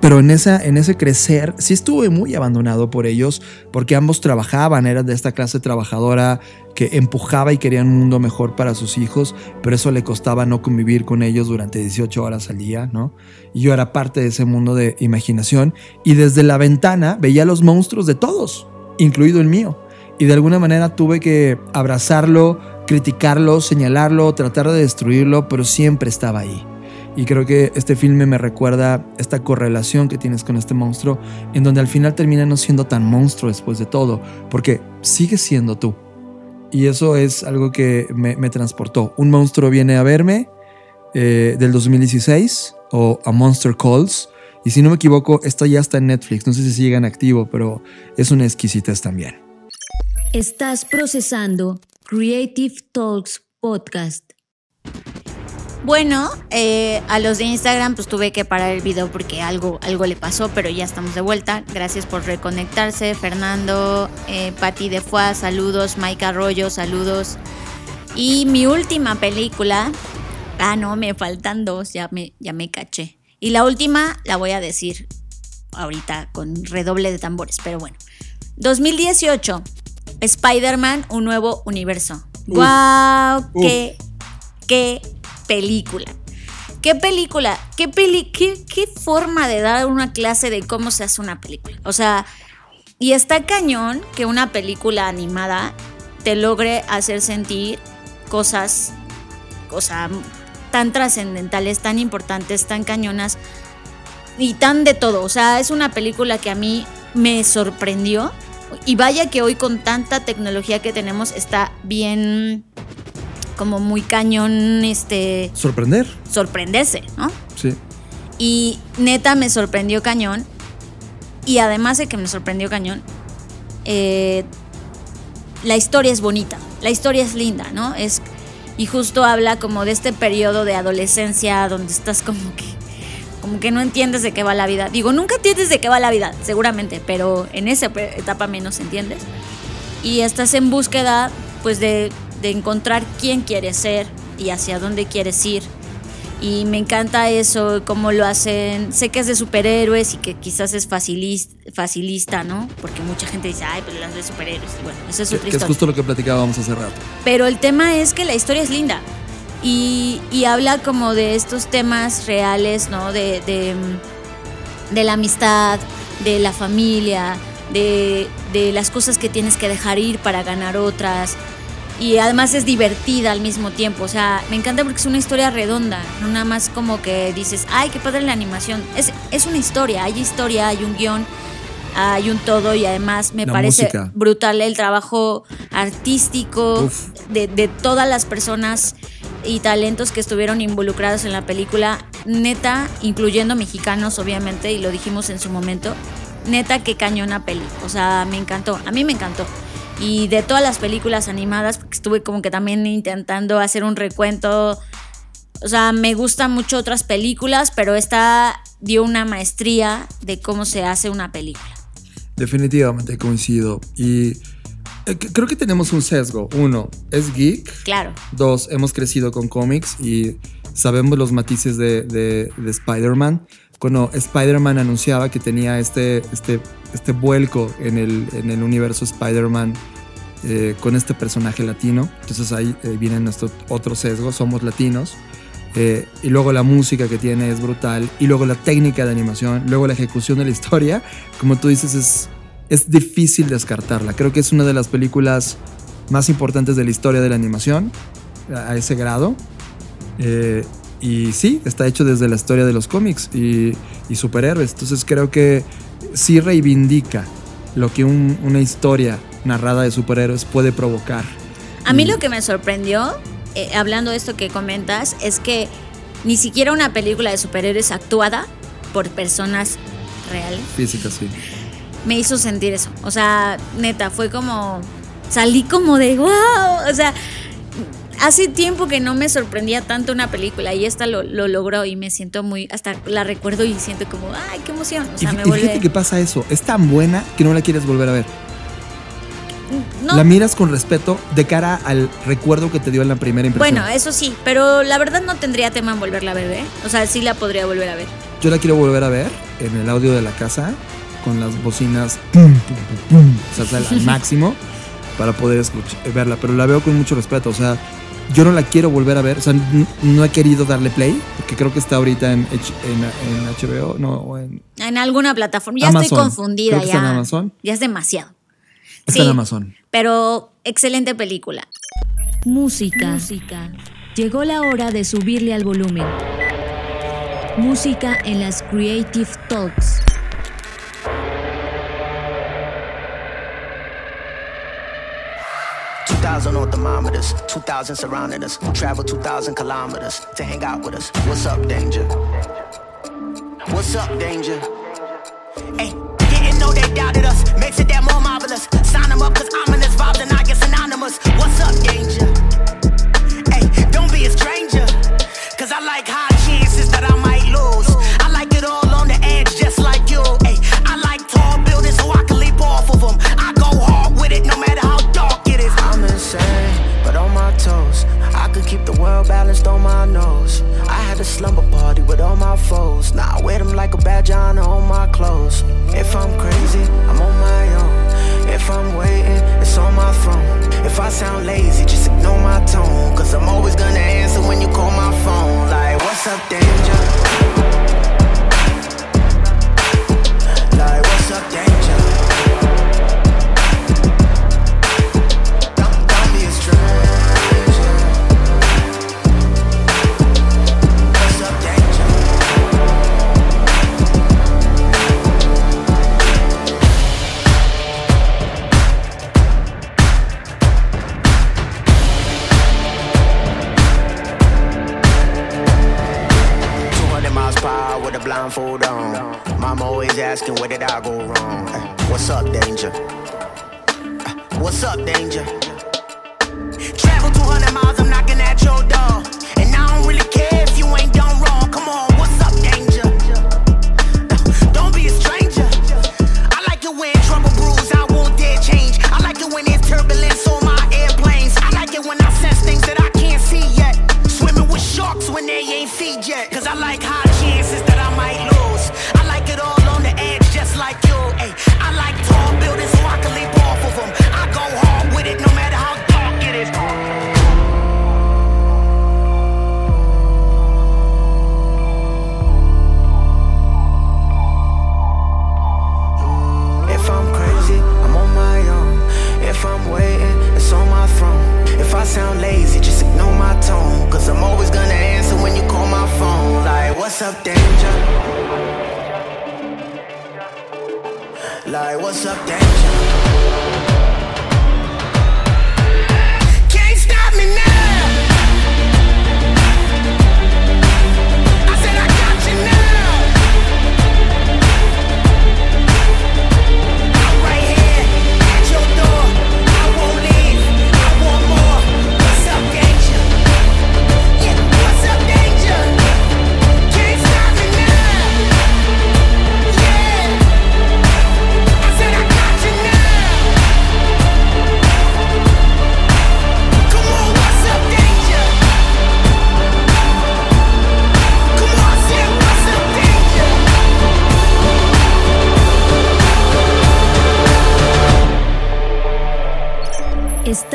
[0.00, 3.42] Pero en ese crecer sí estuve muy abandonado por ellos
[3.72, 6.40] porque ambos trabajaban, eran de esta clase trabajadora
[6.74, 10.60] que empujaba y quería un mundo mejor para sus hijos, pero eso le costaba no
[10.60, 13.14] convivir con ellos durante 18 horas al día, ¿no?
[13.52, 17.62] Y yo era parte de ese mundo de imaginación y desde la ventana veía los
[17.62, 18.66] monstruos de todos,
[18.98, 19.78] incluido el mío.
[20.18, 26.40] Y de alguna manera tuve que abrazarlo, criticarlo, señalarlo, tratar de destruirlo, pero siempre estaba
[26.40, 26.64] ahí.
[27.16, 31.18] Y creo que este filme me recuerda esta correlación que tienes con este monstruo,
[31.52, 35.76] en donde al final termina no siendo tan monstruo después de todo, porque sigue siendo
[35.76, 35.94] tú.
[36.72, 39.14] Y eso es algo que me, transportó.
[39.16, 40.48] Un monstruo viene a verme
[41.14, 44.28] eh, del 2016, o A Monster Calls.
[44.64, 46.46] Y si no me equivoco, esto ya está en Netflix.
[46.46, 47.82] No sé si sigue en activo, pero
[48.16, 49.36] es una exquisitez también.
[50.32, 54.24] Estás procesando Creative Talks Podcast.
[55.84, 60.06] Bueno, eh, a los de Instagram pues tuve que parar el video porque algo, algo
[60.06, 61.62] le pasó, pero ya estamos de vuelta.
[61.74, 63.14] Gracias por reconectarse.
[63.14, 65.98] Fernando, eh, Patti de Fuá, saludos.
[65.98, 67.36] Mike Arroyo, saludos.
[68.16, 69.92] Y mi última película.
[70.58, 73.18] Ah, no, me faltan dos, ya me, ya me caché.
[73.38, 75.06] Y la última la voy a decir
[75.72, 77.98] ahorita con redoble de tambores, pero bueno.
[78.56, 79.62] 2018,
[80.20, 82.24] Spider-Man, un nuevo universo.
[82.46, 83.42] ¡Guau!
[83.52, 83.98] Wow, ¡Qué,
[84.66, 85.02] qué
[85.46, 86.12] película.
[86.82, 87.58] ¿Qué película?
[87.76, 91.78] ¿Qué, peli qué, ¿Qué forma de dar una clase de cómo se hace una película?
[91.84, 92.26] O sea,
[92.98, 95.72] y está cañón que una película animada
[96.24, 97.78] te logre hacer sentir
[98.28, 98.92] cosas,
[99.68, 100.10] cosas
[100.70, 103.38] tan trascendentales, tan importantes, tan cañonas
[104.38, 105.22] y tan de todo.
[105.22, 106.84] O sea, es una película que a mí
[107.14, 108.32] me sorprendió.
[108.86, 112.64] Y vaya que hoy con tanta tecnología que tenemos está bien
[113.56, 115.50] como muy cañón, este...
[115.54, 116.06] Sorprender.
[116.30, 117.30] Sorprenderse, ¿no?
[117.56, 117.74] Sí.
[118.38, 120.44] Y neta me sorprendió cañón.
[121.46, 123.02] Y además de que me sorprendió cañón,
[123.84, 124.44] eh,
[125.62, 127.94] la historia es bonita, la historia es linda, ¿no?
[127.94, 128.22] Es,
[128.76, 132.64] y justo habla como de este periodo de adolescencia donde estás como que,
[133.40, 134.88] como que no entiendes de qué va la vida.
[134.88, 139.22] Digo, nunca entiendes de qué va la vida, seguramente, pero en esa etapa menos entiendes.
[140.02, 141.30] Y estás en búsqueda,
[141.62, 142.10] pues, de
[142.44, 145.62] de encontrar quién quieres ser y hacia dónde quieres ir.
[146.42, 148.92] Y me encanta eso, cómo lo hacen.
[148.92, 152.68] Sé que es de superhéroes y que quizás es facilista, facilista ¿no?
[152.82, 154.70] Porque mucha gente dice, ay, pero las de superhéroes.
[154.82, 156.92] bueno, eso es otra que, es justo lo que platicábamos hace rato.
[157.24, 159.00] Pero el tema es que la historia es linda.
[159.62, 163.10] Y, y habla como de estos temas reales, ¿no?
[163.14, 163.74] De, de,
[164.90, 165.80] de la amistad,
[166.24, 167.38] de la familia,
[167.72, 171.38] de, de las cosas que tienes que dejar ir para ganar otras,
[172.00, 174.04] y además es divertida al mismo tiempo.
[174.04, 177.66] O sea, me encanta porque es una historia redonda, no nada más como que dices,
[177.70, 178.82] ay, qué padre la animación.
[178.96, 181.26] Es, es una historia, hay historia, hay un guion.
[181.96, 184.10] hay un todo y además me La parece música.
[184.14, 186.90] brutal el trabajo artístico
[187.28, 188.96] de, de todas las personas
[189.44, 195.30] y talentos que estuvieron involucrados en la película, neta, incluyendo mexicanos obviamente, y lo dijimos
[195.30, 195.94] en su momento,
[196.46, 199.46] neta que cañona peli, o sea, me encantó, a mí me encantó.
[200.00, 204.78] Y de todas las películas animadas, porque estuve como que también intentando hacer un recuento,
[205.62, 210.84] o sea, me gustan mucho otras películas, pero esta dio una maestría de cómo se
[210.84, 211.74] hace una película.
[212.36, 213.80] Definitivamente coincido.
[213.96, 214.32] Y
[215.06, 216.48] eh, creo que tenemos un sesgo.
[216.56, 217.84] Uno, es geek.
[217.84, 218.12] Claro.
[218.32, 220.36] Dos, hemos crecido con cómics y
[220.74, 223.46] sabemos los matices de, de- de Spider-Man.
[223.78, 226.60] Cuando Spider-Man anunciaba que tenía este, este,
[226.94, 229.74] este vuelco en el, en el universo Spider-Man
[230.44, 235.14] eh, con este personaje latino, entonces ahí eh, viene nuestro otro sesgo, somos latinos.
[235.76, 238.08] Eh, y luego la música que tiene es brutal.
[238.20, 239.64] Y luego la técnica de animación.
[239.66, 241.02] Luego la ejecución de la historia.
[241.40, 242.28] Como tú dices, es,
[242.68, 244.12] es difícil descartarla.
[244.12, 245.56] Creo que es una de las películas
[246.10, 247.90] más importantes de la historia de la animación.
[248.54, 249.34] A ese grado.
[250.18, 250.64] Eh,
[251.00, 253.74] y sí, está hecho desde la historia de los cómics y
[254.14, 254.72] superhéroes.
[254.72, 255.64] Entonces creo que
[256.14, 257.24] sí reivindica
[257.74, 261.24] lo que un- una historia narrada de superhéroes puede provocar.
[261.84, 263.14] A mí Y- lo que me sorprendió,
[263.54, 265.68] eh, hablando de esto que comentas, es que
[266.24, 268.46] ni siquiera una película de superhéroes actuada
[268.92, 269.76] por personas
[270.30, 271.28] reales Física, sí.
[272.06, 272.88] me hizo sentir eso.
[273.02, 274.80] O sea, neta, fue como.
[275.28, 276.28] Salí como de wow.
[276.90, 277.12] O sea,
[278.20, 281.96] hace tiempo que no me sorprendía tanto una película y esta lo, lo logró y
[281.96, 282.68] me siento muy.
[282.72, 285.06] Hasta la recuerdo y siento como, ay, qué emoción.
[285.12, 285.80] O Y, sea, fí- me y fíjate vuelve.
[285.80, 286.44] que pasa eso.
[286.50, 288.24] Es tan buena que no la quieres volver a ver.
[290.04, 293.46] No, La miras con respeto de cara al recuerdo que te dio en la primera
[293.48, 293.74] impresión.
[293.76, 296.64] bueno, eso sí, pero la verdad no tendría tema en volverla a ver, ¿eh?
[296.84, 298.06] O sea, sí la podría volver a ver.
[298.42, 299.26] Yo la quiero volver a ver
[299.60, 300.72] en el audio de la casa
[301.24, 302.76] con las bocinas pum, pum,
[303.08, 304.54] pum, pum, o sea, al, al máximo
[305.16, 307.78] para poder escuchar, verla, pero la veo con mucho respeto, o sea,
[308.32, 309.52] yo no la quiero volver a ver, o sea,
[310.02, 313.04] no he querido darle play porque creo que está ahorita en, H- en,
[313.36, 313.46] en
[313.80, 315.78] HBO, no, o en, En alguna plataforma.
[315.80, 316.70] Ya estoy confundida.
[316.76, 316.94] Creo que ya.
[316.94, 317.52] está en Amazon.
[317.62, 318.32] Ya es demasiado.
[319.06, 319.74] está en Amazon.
[319.90, 321.68] Pero excelente película.
[322.46, 323.08] Música.
[323.12, 323.72] Música.
[324.16, 326.06] Llegó la hora de subirle al volumen.
[327.58, 330.00] Música en las Creative Talks.
[336.34, 338.58] Thousand on thermometers, two thousand surrounding us.
[338.72, 341.10] Travel two thousand kilometers to hang out with us.
[341.28, 342.02] What's up, danger?
[343.70, 344.58] What's up, danger?
[345.78, 347.44] Hey, didn't know they doubted us.
[347.60, 348.64] Makes it that more marvelous.
[348.82, 351.18] Sign them up, cause ominous vibes and I get synonymous.
[351.38, 351.93] What's up, danger?
[372.14, 373.12] With all my foes.
[373.12, 374.54] Now I wear them like a badge on
[374.88, 375.64] my clothes.
[376.02, 378.48] If I'm crazy, I'm on my own.
[378.48, 380.86] If I'm waiting, it's on my throne.
[380.86, 383.16] If I sound lazy, just ignore my tone.
[383.16, 385.68] Cause I'm always gonna answer when you call my phone.
[385.70, 387.93] Like, what's up, danger?
[420.34, 421.64] Asking where did I go wrong.
[422.10, 422.90] What's up, danger?
[424.58, 425.53] What's up, danger?
[477.22, 477.60] Up, danger?
[481.66, 483.33] Like, what's up, danger?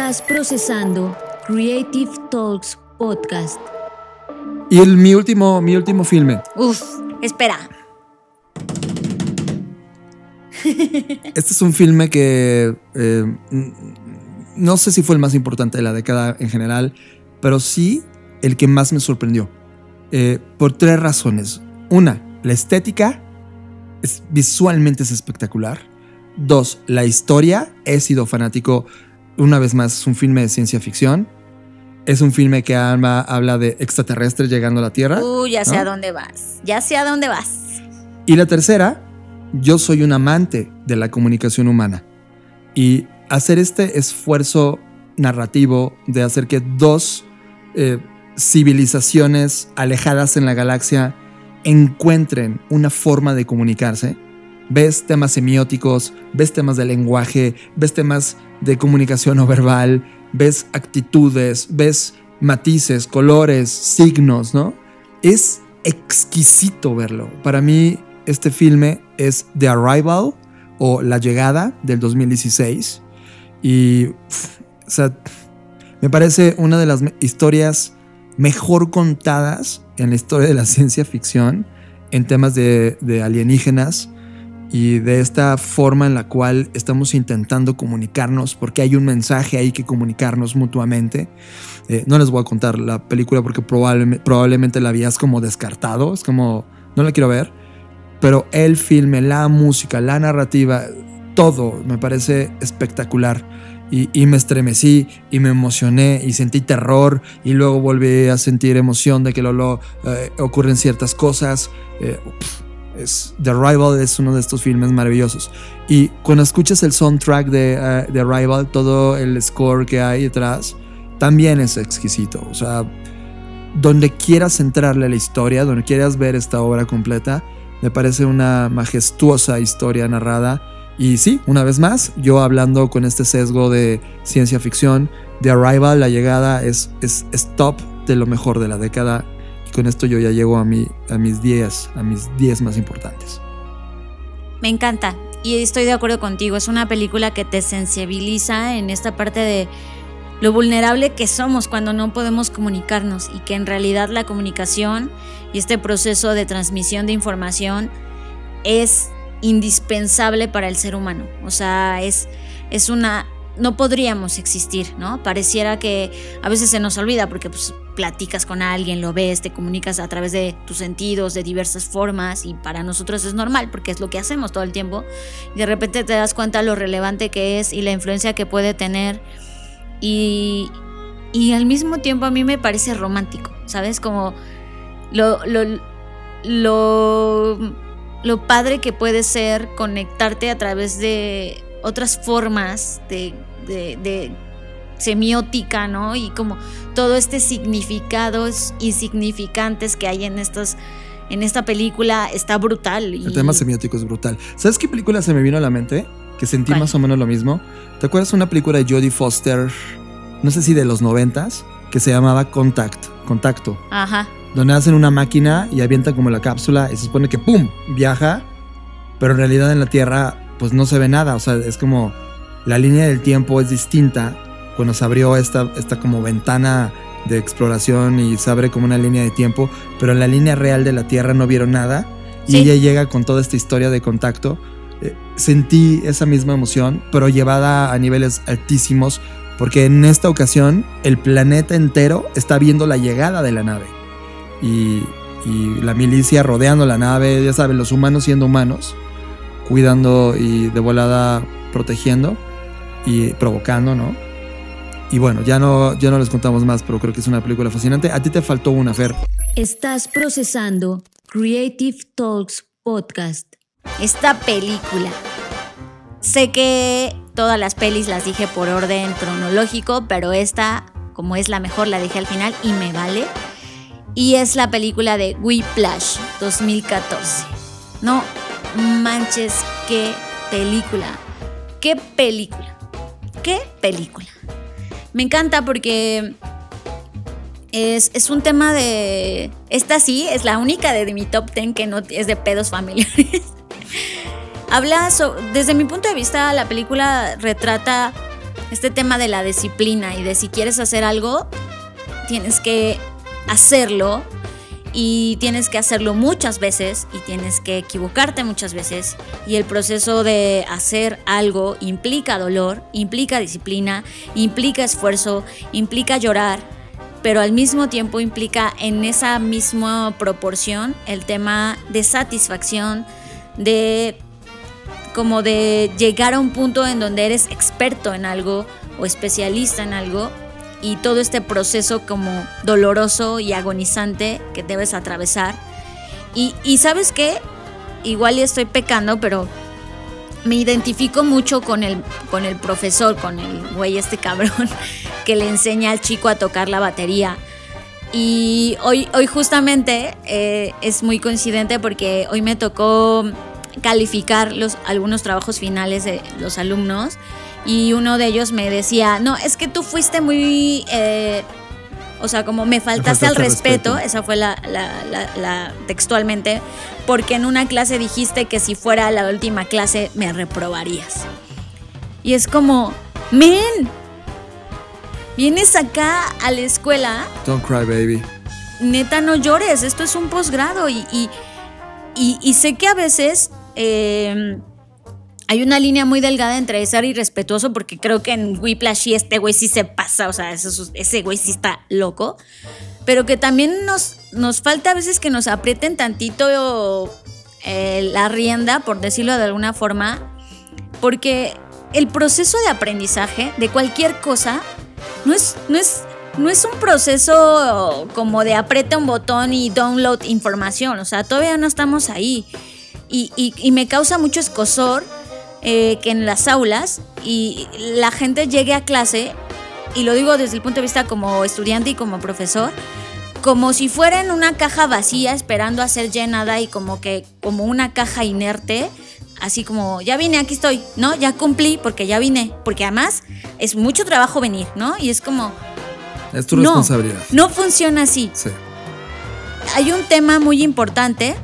[0.10, 1.16] Estás procesando
[1.46, 3.60] Creative Talks Podcast.
[4.72, 6.42] Y el, mi, último, mi último filme.
[6.56, 6.82] Uf,
[7.22, 7.60] espera.
[10.66, 13.38] Este es un filme que eh,
[14.56, 16.96] no sé si fue el más importante de la década en general,
[17.40, 18.02] pero sí
[18.42, 19.48] el que más me sorprendió.
[20.12, 21.62] Eh, por tres razones.
[21.92, 23.22] Una, la estética
[24.02, 25.88] es, visualmente es espectacular.
[26.36, 27.76] Dos, la historia.
[27.86, 28.88] He sido fanático,
[29.40, 31.28] una vez más, es un filme de ciencia ficción.
[32.06, 35.24] Es un filme que habla, habla de extraterrestres llegando a la Tierra.
[35.24, 35.82] Uh, ya sé ¿no?
[35.82, 36.60] a dónde vas.
[36.64, 37.82] Ya sé a dónde vas.
[38.26, 39.04] Y la tercera,
[39.54, 42.04] yo soy un amante de la comunicación humana.
[42.76, 44.80] Y hacer este esfuerzo
[45.18, 47.26] narrativo de hacer que dos
[47.76, 48.00] eh,
[48.38, 51.16] civilizaciones alejadas en la galaxia
[51.64, 54.18] encuentren una forma de comunicarse.
[54.70, 60.04] Ves temas semióticos, ves temas de lenguaje, ves temas de comunicación no verbal,
[60.34, 64.74] ves actitudes, ves matices, colores, signos, ¿no?
[65.22, 67.30] Es exquisito verlo.
[67.44, 70.34] Para mí, este filme es The Arrival
[70.78, 73.02] o La Llegada del 2016.
[73.62, 74.16] Y, o
[74.88, 75.18] sea,
[76.02, 77.94] me parece una de las historias
[78.38, 81.66] mejor contadas en la historia de la ciencia ficción
[82.12, 84.10] en temas de, de alienígenas
[84.72, 89.72] y de esta forma en la cual estamos intentando comunicarnos porque hay un mensaje ahí
[89.72, 91.28] que comunicarnos mutuamente.
[91.88, 96.24] Eh, no les voy a contar la película porque probablemente, la habías como descartado, es
[96.24, 96.66] como,
[96.96, 97.52] no la quiero ver,
[98.22, 100.84] pero el filme, la música, la narrativa,
[101.36, 103.48] todo me parece espectacular.
[103.92, 108.78] Y, y me estremecí y me emocioné y sentí terror y luego volví a sentir
[108.78, 111.72] emoción de que lo, lo, eh, ocurren ciertas cosas.
[112.00, 112.59] Eh, pf,
[113.42, 115.52] The Arrival es uno de estos filmes maravillosos.
[115.88, 120.76] Y cuando escuchas el soundtrack de, eh, The Arrival, todo el score que hay detrás,
[121.18, 122.46] también es exquisito.
[122.50, 122.84] O sea,
[123.82, 127.44] donde quieras entrarle a la historia, donde quieras ver esta obra completa,
[127.82, 130.62] me parece una majestuosa historia narrada.
[130.98, 135.10] Y sí, una vez más, yo hablando con este sesgo de ciencia ficción,
[135.42, 139.24] The Arrival, la llegada, es, es, es top de lo mejor de la década.
[139.74, 140.66] Con esto yo ya llego a, a
[141.18, 143.42] mis 10, a mis 10 más importantes.
[144.62, 145.16] Me encanta.
[145.44, 146.58] Y estoy de acuerdo contigo.
[146.58, 149.68] Es una película que te sensibiliza en esta parte de
[150.42, 155.12] lo vulnerable que somos cuando no podemos comunicarnos y que en realidad la comunicación
[155.54, 157.90] y este proceso de transmisión de información
[158.64, 159.10] es
[159.42, 161.26] indispensable para el ser humano.
[161.44, 162.28] O sea, es,
[162.72, 163.26] es una...
[163.60, 165.22] No podríamos existir, ¿no?
[165.22, 166.12] Pareciera que
[166.42, 170.08] a veces se nos olvida porque pues, platicas con alguien, lo ves, te comunicas a
[170.08, 174.10] través de tus sentidos de diversas formas y para nosotros es normal porque es lo
[174.10, 175.04] que hacemos todo el tiempo.
[175.56, 178.74] Y de repente te das cuenta lo relevante que es y la influencia que puede
[178.74, 179.22] tener
[180.00, 180.72] y,
[181.34, 184.00] y al mismo tiempo a mí me parece romántico, ¿sabes?
[184.00, 184.34] Como
[185.12, 185.80] lo, lo,
[186.44, 187.60] lo,
[188.24, 193.34] lo padre que puede ser conectarte a través de otras formas de,
[193.70, 194.32] de, de
[194.98, 196.16] semiótica, ¿no?
[196.16, 196.58] Y como
[196.94, 200.76] todo este significados insignificantes que hay en estos
[201.30, 203.14] en esta película está brutal.
[203.14, 204.38] Y El tema semiótico es brutal.
[204.56, 206.08] ¿Sabes qué película se me vino a la mente?
[206.40, 206.80] Que sentí ¿Cuál?
[206.82, 207.62] más o menos lo mismo.
[208.00, 209.72] ¿Te acuerdas de una película de Jodie Foster,
[210.42, 213.78] no sé si de los noventas, que se llamaba Contact, Contacto?
[213.92, 214.28] Ajá.
[214.56, 217.70] donde hacen una máquina y avientan como la cápsula y se supone que ¡pum!
[217.96, 218.42] viaja,
[219.20, 222.12] pero en realidad en la Tierra pues no se ve nada, o sea, es como
[222.66, 224.36] la línea del tiempo es distinta.
[224.76, 226.94] Cuando se abrió esta, esta como ventana
[227.26, 229.70] de exploración y se abre como una línea de tiempo,
[230.00, 232.08] pero en la línea real de la Tierra no vieron nada.
[232.48, 234.58] Y ella llega con toda esta historia de contacto.
[235.02, 239.22] Eh, sentí esa misma emoción, pero llevada a niveles altísimos,
[239.58, 243.86] porque en esta ocasión el planeta entero está viendo la llegada de la nave.
[244.62, 245.04] Y,
[245.46, 248.96] y la milicia rodeando la nave, ya saben, los humanos siendo humanos,
[249.68, 252.36] cuidando y de volada protegiendo
[253.06, 254.16] y provocando, ¿no?
[255.12, 257.72] Y bueno, ya no, ya no les contamos más, pero creo que es una película
[257.72, 258.12] fascinante.
[258.12, 259.16] A ti te faltó una, Fer.
[259.56, 263.48] Estás procesando Creative Talks Podcast.
[264.00, 265.10] Esta película.
[266.22, 271.60] Sé que todas las pelis las dije por orden cronológico, pero esta, como es la
[271.60, 273.26] mejor, la dije al final y me vale.
[274.14, 277.46] Y es la película de Whiplash 2014.
[278.02, 278.24] No
[278.76, 279.54] manches,
[279.88, 280.14] qué
[280.52, 281.08] película.
[281.80, 282.79] Qué película.
[283.44, 284.28] Qué película.
[285.14, 286.34] Me encanta porque
[287.72, 289.52] es, es, un tema de...
[289.70, 293.44] Esta sí, es la única de, mi top 10 que no es de pedos familiares.
[294.72, 295.10] Habla,
[295.54, 298.14] desde mi punto de vista, la película retrata
[298.72, 301.48] este tema de la disciplina y de si quieres hacer algo,
[302.28, 303.00] tienes que
[303.48, 304.24] hacerlo
[304.94, 309.16] y tienes que hacerlo muchas veces y tienes que equivocarte muchas veces.
[309.48, 314.04] Y el proceso de hacer algo implica dolor, implica disciplina,
[314.36, 316.60] implica esfuerzo, implica llorar,
[317.22, 323.06] pero al mismo tiempo implica en esa misma proporción el tema de satisfacción,
[323.58, 324.18] de
[325.14, 328.66] como de llegar a un punto en donde eres experto en algo
[329.00, 330.32] o especialista en algo
[330.82, 335.56] y todo este proceso como doloroso y agonizante que debes atravesar.
[336.36, 337.38] Y, sabes qué,
[338.04, 339.48] igual estoy pecando, pero
[340.46, 342.02] me identifico mucho con el,
[342.32, 344.70] con el profesor, con el güey este cabrón
[345.26, 347.38] que le enseña al chico a tocar la batería.
[348.14, 353.26] Y hoy, hoy justamente eh, es muy coincidente porque hoy me tocó
[353.82, 357.18] calificar los, algunos trabajos finales de los alumnos
[357.66, 360.86] y uno de ellos me decía, no, es que tú fuiste muy...
[360.92, 361.44] Eh,
[362.22, 366.62] o sea, como me faltaste al respeto, esa fue la, la, textualmente,
[367.08, 371.26] porque en una clase dijiste que si fuera la última clase me reprobarías.
[372.22, 372.94] Y es como,
[373.32, 373.90] men,
[375.38, 377.26] vienes acá a la escuela.
[377.46, 378.22] Don't cry, baby.
[378.82, 381.30] Neta, no llores, esto es un posgrado y, y,
[382.16, 384.60] y, sé que a veces eh,
[385.50, 389.40] hay una línea muy delgada entre ser irrespetuoso, porque creo que en Whiplash y este
[389.40, 392.38] güey sí se pasa, o sea, ese güey sí está loco,
[393.04, 397.12] pero que también nos, nos falta a veces que nos aprieten tantito
[397.66, 400.38] eh, la rienda, por decirlo de alguna forma,
[401.02, 401.56] porque
[401.94, 404.62] el proceso de aprendizaje de cualquier cosa
[405.26, 406.04] no es, no es,
[406.38, 411.58] no es un proceso como de aprieta un botón y download información, o sea, todavía
[411.58, 412.46] no estamos ahí.
[413.12, 415.04] Y, y me causa mucho escosor
[415.62, 419.34] eh, que en las aulas y la gente llegue a clase,
[419.96, 422.72] y lo digo desde el punto de vista como estudiante y como profesor,
[423.42, 427.64] como si fuera en una caja vacía esperando a ser llenada y como que como
[427.64, 428.90] una caja inerte,
[429.42, 431.16] así como ya vine, aquí estoy, ¿no?
[431.16, 433.24] Ya cumplí porque ya vine, porque además
[433.58, 434.96] es mucho trabajo venir, ¿no?
[435.00, 435.52] Y es como...
[436.34, 437.20] Es tu responsabilidad.
[437.32, 438.30] No funciona así.
[438.34, 438.50] Sí.
[439.76, 441.36] Hay un tema muy importante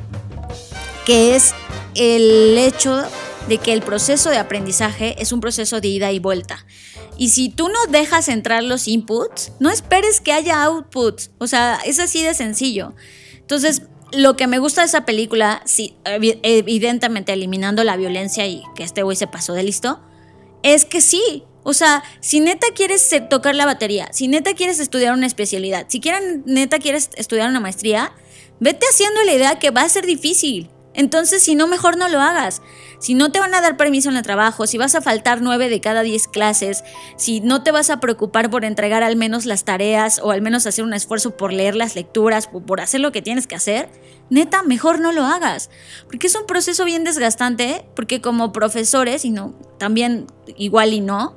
[1.04, 1.54] que es
[1.94, 3.04] el hecho
[3.48, 6.66] de que el proceso de aprendizaje es un proceso de ida y vuelta.
[7.16, 11.30] Y si tú no dejas entrar los inputs, no esperes que haya outputs.
[11.38, 12.94] O sea, es así de sencillo.
[13.38, 13.82] Entonces,
[14.12, 19.02] lo que me gusta de esa película, sí, evidentemente eliminando la violencia y que este
[19.02, 20.00] güey se pasó de listo,
[20.62, 21.44] es que sí.
[21.62, 26.00] O sea, si neta quieres tocar la batería, si neta quieres estudiar una especialidad, si
[26.44, 28.12] neta quieres estudiar una maestría,
[28.60, 30.70] vete haciendo la idea que va a ser difícil.
[30.96, 32.62] Entonces, si no, mejor no lo hagas.
[32.98, 35.68] Si no te van a dar permiso en el trabajo, si vas a faltar nueve
[35.68, 36.82] de cada diez clases,
[37.16, 40.66] si no te vas a preocupar por entregar al menos las tareas o al menos
[40.66, 43.90] hacer un esfuerzo por leer las lecturas, por hacer lo que tienes que hacer,
[44.30, 45.68] neta, mejor no lo hagas.
[46.06, 51.36] Porque es un proceso bien desgastante, porque como profesores, y no, también igual y no,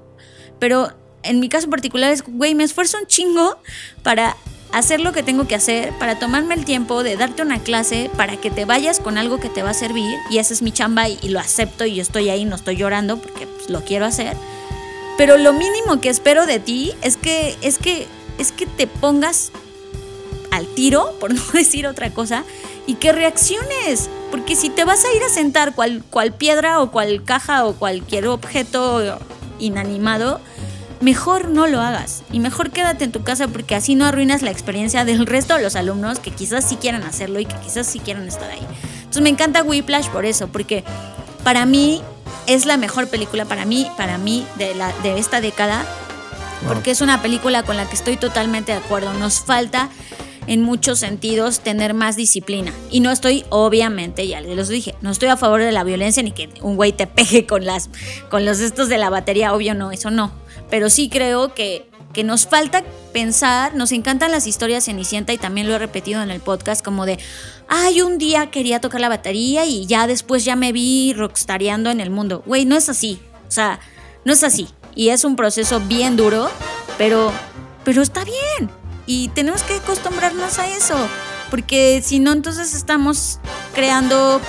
[0.57, 3.57] pero en mi caso particular es, güey, me esfuerzo un chingo
[4.03, 4.37] para
[4.71, 8.37] hacer lo que tengo que hacer, para tomarme el tiempo de darte una clase, para
[8.37, 11.09] que te vayas con algo que te va a servir, y esa es mi chamba
[11.09, 14.35] y, lo acepto y yo estoy ahí, no estoy llorando porque pues, lo quiero hacer.
[15.17, 19.51] Pero lo mínimo que espero de ti es que, es que, es que te pongas
[20.51, 22.43] al tiro, por no decir otra cosa,
[22.87, 24.09] y que reacciones.
[24.31, 27.73] Porque si te vas a ir a sentar cual, cual piedra o cual caja o
[27.73, 29.19] cualquier objeto
[29.59, 30.39] inanimado,
[31.01, 34.51] mejor no lo hagas y mejor quédate en tu casa porque así no arruinas la
[34.51, 37.99] experiencia del resto de los alumnos que quizás sí quieran hacerlo y que quizás sí
[37.99, 38.65] quieran estar ahí.
[38.97, 40.83] Entonces me encanta Whiplash por eso, porque
[41.43, 42.01] para mí
[42.47, 45.85] es la mejor película para mí, para mí de, la, de esta década,
[46.67, 49.13] porque es una película con la que estoy totalmente de acuerdo.
[49.13, 49.89] Nos falta
[50.47, 52.73] en muchos sentidos tener más disciplina.
[52.89, 56.31] Y no estoy, obviamente, ya les dije, no estoy a favor de la violencia ni
[56.31, 57.89] que un güey te pegue con las
[58.29, 60.31] con los estos de la batería, obvio no, eso no.
[60.69, 62.83] Pero sí creo que que nos falta
[63.13, 67.05] pensar, nos encantan las historias Cenicienta y también lo he repetido en el podcast como
[67.05, 67.19] de,
[67.67, 71.99] ay, un día quería tocar la batería y ya después ya me vi rockstareando en
[71.99, 72.43] el mundo.
[72.45, 73.19] Güey, no es así.
[73.47, 73.79] O sea,
[74.25, 74.69] no es así.
[74.95, 76.49] Y es un proceso bien duro,
[76.97, 77.31] pero,
[77.83, 78.69] pero está bien.
[79.05, 80.95] Y tenemos que acostumbrarnos a eso.
[81.49, 83.39] Porque si no, entonces estamos
[83.73, 84.39] creando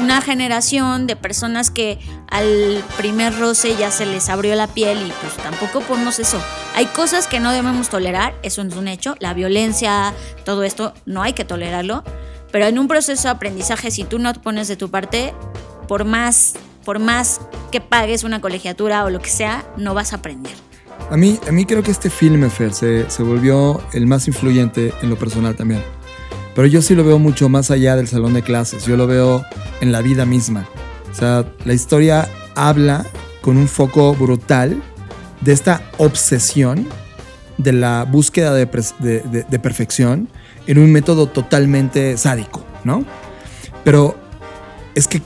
[0.00, 1.98] una generación de personas que
[2.28, 6.40] al primer roce ya se les abrió la piel y pues tampoco podemos eso.
[6.74, 10.12] Hay cosas que no debemos tolerar, eso es un hecho, la violencia,
[10.44, 12.04] todo esto no hay que tolerarlo,
[12.52, 15.34] pero en un proceso de aprendizaje si tú no pones de tu parte,
[15.88, 16.54] por más
[16.84, 17.40] por más
[17.72, 20.54] que pagues una colegiatura o lo que sea, no vas a aprender.
[21.10, 24.94] A mí, a mí creo que este filme, Fer, se, se volvió el más influyente
[25.02, 25.82] en lo personal también.
[26.56, 29.44] Pero yo sí lo veo mucho más allá del salón de clases, yo lo veo
[29.82, 30.66] en la vida misma.
[31.12, 33.04] O sea, la historia habla
[33.42, 34.82] con un foco brutal
[35.42, 36.88] de esta obsesión
[37.58, 40.28] de la búsqueda de, perfección
[40.66, 43.04] en un método totalmente sádico, ¿no?
[43.84, 44.16] Pero
[44.94, 45.20] es que,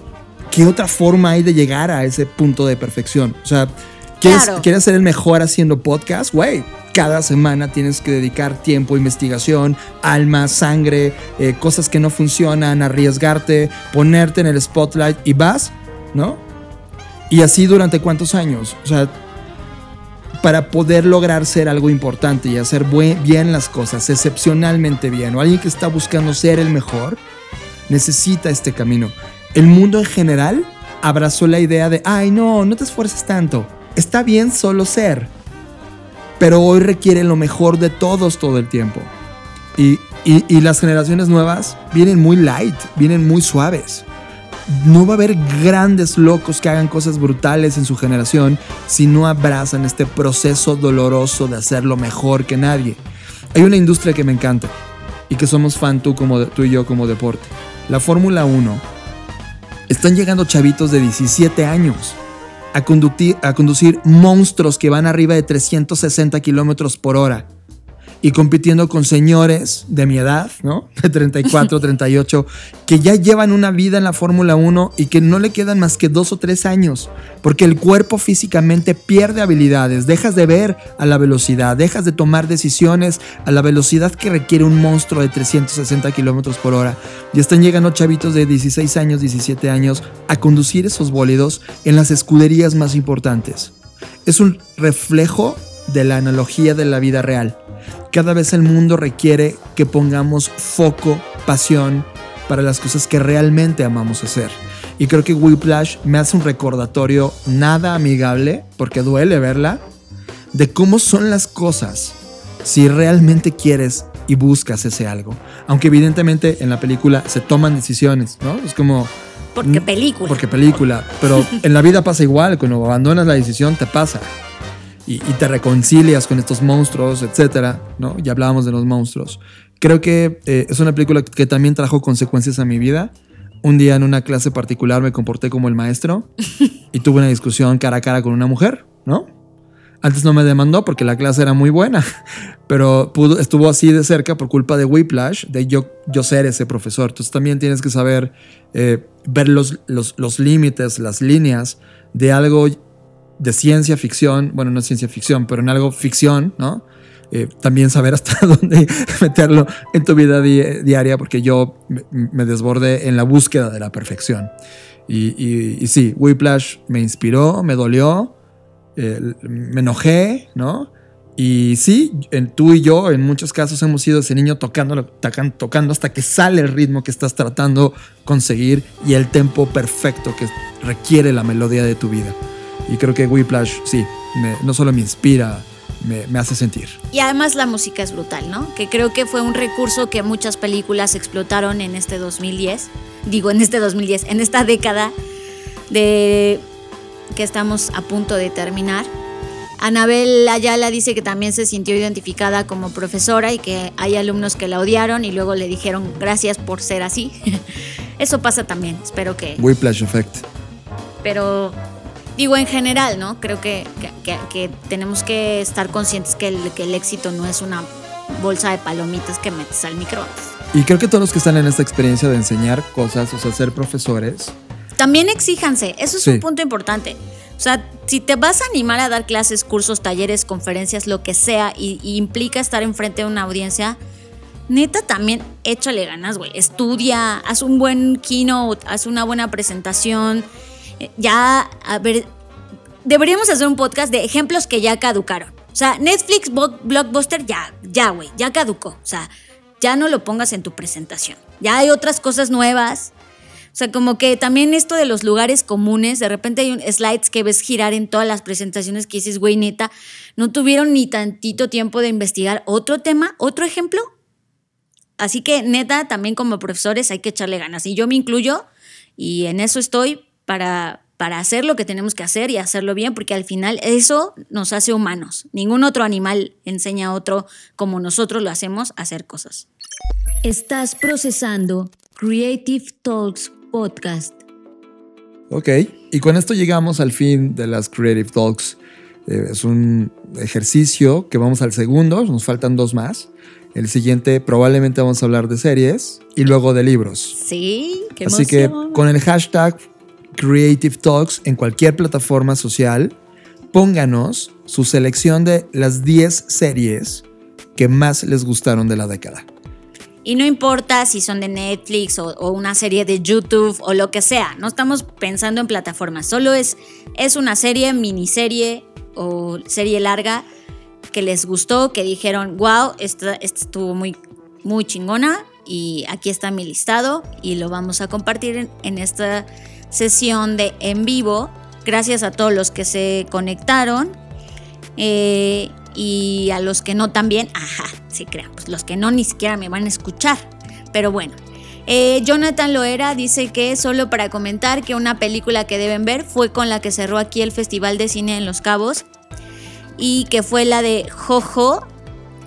[0.51, 3.37] ¿qué otra forma hay de llegar a ese punto de perfección?
[3.43, 3.69] O sea,
[4.21, 6.33] ¿quieres, ¿quieres ser el mejor haciendo podcast?
[6.33, 12.83] Güey, cada semana tienes que dedicar tiempo, investigación, alma, sangre, eh, cosas que no funcionan,
[12.83, 15.73] arriesgarte, ponerte en el spotlight y vas,
[16.15, 16.37] ¿no?
[17.31, 18.77] Y así durante cuántos años.
[18.85, 19.09] O sea,
[20.43, 25.61] para poder lograr ser algo importante y hacer bien las cosas, excepcionalmente bien, o alguien
[25.61, 27.19] que está buscando ser el mejor,
[27.89, 29.11] necesita este camino.
[29.55, 30.65] El mundo en general
[31.03, 35.29] abrazó la idea de, ay no, no te esfuerces tanto, está bien solo ser
[36.41, 39.01] pero hoy requiere lo mejor de todos todo el tiempo.
[39.77, 40.01] Y,
[40.61, 44.05] las generaciones nuevas vienen muy light, vienen muy suaves.
[44.85, 49.27] No va a haber grandes locos que hagan cosas brutales en su generación si no
[49.27, 52.97] abrazan este proceso doloroso de hacerlo mejor que nadie.
[53.55, 54.69] Hay una industria que me encanta
[55.29, 57.47] y que somos fan tú, como, tú y yo como deporte.
[57.89, 58.81] La Fórmula 1.
[59.89, 62.15] Están llegando chavitos de 17 años
[62.73, 67.47] a, conducir, a conducir monstruos que van arriba de 360 kilómetros por hora
[68.23, 70.89] y compitiendo con señores de mi edad, ¿no?
[71.03, 72.47] De 34, 38,
[72.87, 75.97] que ya llevan una vida en la Fórmula 1 y que no le quedan más
[75.97, 77.09] que dos o tres años,
[77.43, 82.49] porque el cuerpo físicamente pierde habilidades, dejas de ver a la velocidad, dejas de tomar
[82.49, 86.97] decisiones a la velocidad que requiere un monstruo de 360 kilómetros por hora.
[87.33, 92.11] Y están llegando chavitos de 16 años, 17 años a conducir esos bólidos en las
[92.11, 93.73] escuderías más importantes.
[94.27, 95.57] Es un reflejo
[95.93, 97.57] de la analogía de la vida real.
[98.13, 102.05] Cada vez el mundo requiere que pongamos foco, pasión
[102.49, 104.51] para las cosas que realmente amamos hacer.
[104.99, 109.79] Y creo que Whiplash me hace un recordatorio nada amigable, porque duele verla,
[110.53, 112.13] de cómo son las cosas
[112.65, 115.35] si realmente quieres y buscas ese algo.
[115.69, 118.57] Aunque evidentemente en la película se toman decisiones, ¿no?
[118.65, 119.07] Es como...
[119.55, 120.29] Porque película.
[120.29, 121.05] Porque película.
[121.21, 124.21] Pero en la vida pasa igual, cuando abandonas la decisión te pasa
[125.11, 128.17] y, te reconcilias con estos monstruos, etcétera, ¿no?
[128.19, 129.41] Ya hablábamos de los monstruos.
[129.81, 133.13] Creo que eh, es una película que también trajo consecuencias a mi vida.
[133.63, 136.31] Un día en una clase particular me comporté como el maestro
[136.93, 139.27] y tuve una discusión cara a cara con una mujer, ¿no?
[140.01, 142.05] Antes no me demandó porque la clase era muy buena,
[142.69, 145.89] pero estuvo así de cerca por culpa de Whiplash, de yo,
[146.23, 147.11] ser ese profesor.
[147.11, 148.33] Entonces también tienes que saber
[148.75, 151.81] eh, ver los límites, las líneas
[152.15, 152.69] de algo
[153.41, 156.85] de ciencia ficción, bueno, no ciencia ficción, pero en algo ficción, ¿no?
[157.33, 158.87] Eh, también saber hasta dónde
[159.21, 164.51] meterlo en tu vida diaria, porque yo me, desbordé en la búsqueda de la perfección.
[165.09, 168.37] Y, sí, Whiplash me inspiró, me dolió,
[168.95, 170.93] me enojé, ¿no?
[171.37, 175.07] Y sí, en, tú y yo en muchos casos hemos sido ese niño tocando,
[175.57, 177.93] tocando hasta que sale el ritmo que estás tratando
[178.25, 180.47] conseguir y el tempo perfecto que
[180.85, 182.33] requiere la melodía de tu vida.
[182.91, 184.05] Y creo que Whiplash, sí,
[184.63, 185.63] no solo me inspira,
[186.05, 186.89] me, hace sentir.
[187.13, 188.75] Y además la música es brutal, ¿no?
[188.75, 192.89] Que creo que fue un recurso que muchas películas explotaron en este 2010.
[193.27, 195.13] Digo, en este 2010, en esta década
[195.91, 196.61] de
[197.35, 199.05] que estamos a punto de terminar.
[199.79, 204.69] Anabel Ayala dice que también se sintió identificada como profesora y que hay alumnos que
[204.69, 207.33] la odiaron y luego le dijeron gracias por ser así.
[208.19, 209.57] Eso pasa también, espero que...
[209.59, 210.45] Whiplash Effect.
[211.23, 211.73] Pero
[212.41, 213.39] digo en general, ¿no?
[213.39, 213.87] Creo que,
[214.89, 217.85] tenemos que estar conscientes que el, que el, éxito no es una
[218.41, 220.53] bolsa de palomitas que metes al microondas.
[220.73, 223.53] Y creo que todos los que están en esta experiencia de enseñar cosas, o sea,
[223.53, 224.53] ser profesores,
[224.97, 226.31] También exíjanse, eso es Sí.
[226.31, 227.17] un punto importante.
[227.57, 231.35] O sea, si te vas a animar a dar clases, cursos, talleres, conferencias, lo que
[231.35, 233.97] sea, y, y implica estar enfrente de una audiencia,
[234.69, 236.51] neta también échale ganas, güey.
[236.55, 240.45] Estudia, haz un buen keynote, haz una buena presentación.
[241.17, 242.27] Ya, a ver,
[243.05, 245.53] deberíamos hacer un podcast de ejemplos que ya caducaron.
[245.73, 248.91] O sea, Netflix Blockbuster ya, ya, güey, ya caducó.
[248.91, 249.31] O sea,
[249.81, 251.39] ya no lo pongas en tu presentación.
[251.61, 253.13] Ya hay otras cosas nuevas.
[253.73, 257.31] O sea, como que también esto de los lugares comunes, de repente hay un slides
[257.31, 259.93] que ves girar en todas las presentaciones que dices, güey, neta,
[260.37, 264.03] no tuvieron ni tantito tiempo de investigar otro tema, otro ejemplo.
[265.19, 267.87] Así que neta, también como profesores hay que echarle ganas.
[267.87, 268.67] Y yo me incluyo
[269.17, 273.15] y en eso estoy para, para hacer lo que tenemos que hacer y hacerlo bien,
[273.15, 275.47] porque al final eso nos hace humanos.
[275.53, 277.47] Ningún otro animal enseña a otro
[277.77, 279.69] como nosotros lo hacemos a hacer cosas.
[280.43, 284.35] Estás procesando Creative Talks Podcast.
[285.51, 285.69] Ok,
[286.11, 288.77] y con esto llegamos al fin de las Creative Talks.
[289.29, 293.29] Eh, es un ejercicio que vamos al segundo, nos faltan dos más.
[293.77, 297.21] El siguiente probablemente vamos a hablar de series y luego de libros.
[297.21, 298.93] Sí, qué Así que emoción.
[298.93, 299.79] con el hashtag
[300.41, 303.15] Creative Talks en cualquier plataforma social,
[303.75, 307.25] pónganos su selección de las 10 series
[307.77, 309.45] que más les gustaron de la década.
[310.25, 314.23] Y no importa si son de Netflix o, una serie de YouTube o lo que
[314.23, 316.79] sea, no estamos pensando en plataformas, solo es,
[317.19, 318.83] es una serie, miniserie
[319.15, 320.45] o serie larga
[321.13, 324.17] que les gustó, que dijeron, wow, esta, estuvo muy,
[324.65, 329.45] muy chingona y aquí está mi listado y lo vamos a compartir en esta
[329.91, 331.51] sesión de en vivo.
[331.85, 334.11] Gracias a todos los que se conectaron.
[334.97, 339.25] Eh, y a los que no también, ajá, sí crean, pues los que no ni
[339.25, 340.39] siquiera me van a escuchar.
[340.93, 341.35] Pero bueno,
[341.87, 346.53] Eh, Jonathan Loera dice que solo para comentar que una película que deben ver fue
[346.53, 349.07] con la que cerró aquí el Festival de Cine en Los Cabos
[349.99, 351.85] y que fue la de Jojo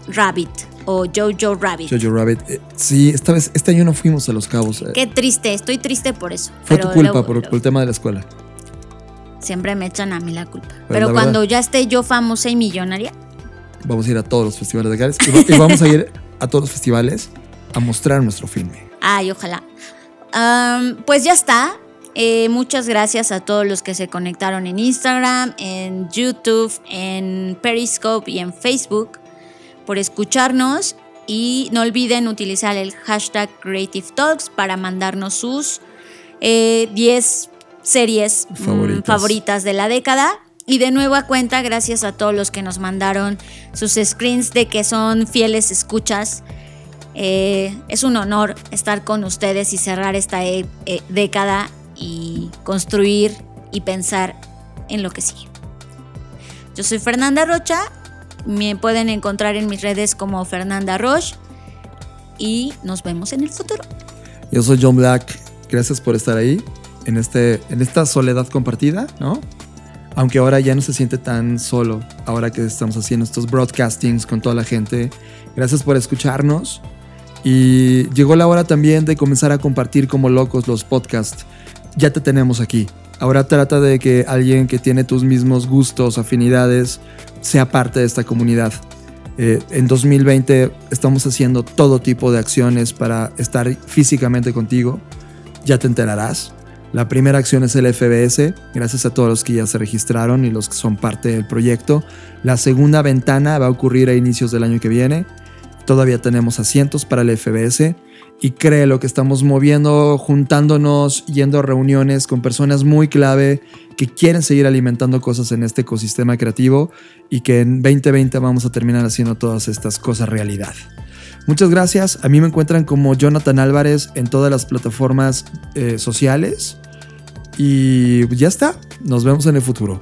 [0.08, 0.50] Rabbit
[0.86, 1.90] o Jojo Rabbit.
[1.90, 2.40] Jojo Rabbit.
[2.50, 4.82] eh, sí, esta vez, este año no fuimos a Los Cabos.
[4.82, 4.88] eh.
[4.94, 6.52] Qué triste, estoy triste por eso.
[6.66, 8.26] Fue tu culpa por, por el tema de la escuela.
[9.40, 10.68] Siempre me echan a mí la culpa.
[10.70, 13.12] Pero Pero la cuando verdad- ya esté yo famosa y millonaria,
[13.86, 16.10] Vamos a ir a todos los festivales de Gales y, va- y vamos a ir
[16.40, 17.30] a todos los festivales
[17.74, 18.88] a mostrar nuestro filme.
[19.02, 19.62] Ay, ojalá.
[21.06, 21.74] Pues ya está.
[22.16, 28.30] Eh, muchas gracias a todos los que se conectaron en Instagram, en YouTube, en Periscope
[28.32, 29.20] y en Facebook
[29.86, 30.96] por escucharnos.
[31.26, 35.80] Y no olviden utilizar el hashtag Creative Talks para mandarnos sus
[36.42, 37.50] eh, 10
[37.82, 39.06] series mm, Favoritas.
[39.06, 40.40] favoritas de la década.
[40.66, 43.38] Y de nueva cuenta, gracias a todos los que nos mandaron
[43.74, 46.44] sus screens de que son fieles escuchas.
[47.16, 53.36] Eh, es un honor estar con ustedes y cerrar esta e- eh, década y construir
[53.72, 54.36] y pensar
[54.90, 55.48] en lo que sigue.
[56.76, 57.80] Yo soy Fernanda Rocha,
[58.46, 61.36] me pueden encontrar en mis redes como Fernanda Roche
[62.38, 63.84] y nos vemos en el futuro.
[64.52, 65.40] Yo soy John Black.
[65.70, 66.64] Gracias por estar ahí
[67.06, 69.40] en, este, en esta soledad compartida, ¿no?
[70.16, 74.42] Aunque ahora ya no se siente tan solo, ahora que estamos haciendo estos broadcastings con
[74.42, 75.10] toda la gente.
[75.56, 76.82] Gracias por escucharnos.
[77.44, 81.46] Y llegó la hora también de comenzar a compartir como locos los podcasts.
[81.98, 82.88] Ya te tenemos aquí.
[83.24, 87.00] Ahora trata de que alguien que tiene tus mismos gustos, afinidades,
[87.40, 88.74] sea parte de esta comunidad.
[89.38, 95.00] Eh, en 2020 estamos haciendo todo tipo de acciones para estar físicamente contigo.
[95.64, 96.54] Ya te enterarás.
[96.92, 100.52] La primera acción es el FBS, gracias a todos los que ya se registraron y
[100.52, 102.04] los que son parte del proyecto.
[102.44, 105.26] La segunda ventana va a ocurrir a inicios del año que viene.
[105.86, 107.96] Todavía tenemos asientos para el FBS
[108.44, 113.62] y créelo que estamos moviendo, juntándonos, yendo a reuniones con personas muy clave
[113.96, 116.92] que quieren seguir alimentando cosas en este ecosistema creativo
[117.30, 120.74] y que en 2020 vamos a terminar haciendo todas estas cosas realidad.
[121.48, 122.20] Muchas gracias.
[122.22, 125.46] A mí me encuentran como Jonathan Álvarez en todas las plataformas
[125.76, 126.78] eh, sociales.
[127.58, 128.76] Y ya está.
[129.06, 130.02] Nos vemos en el futuro.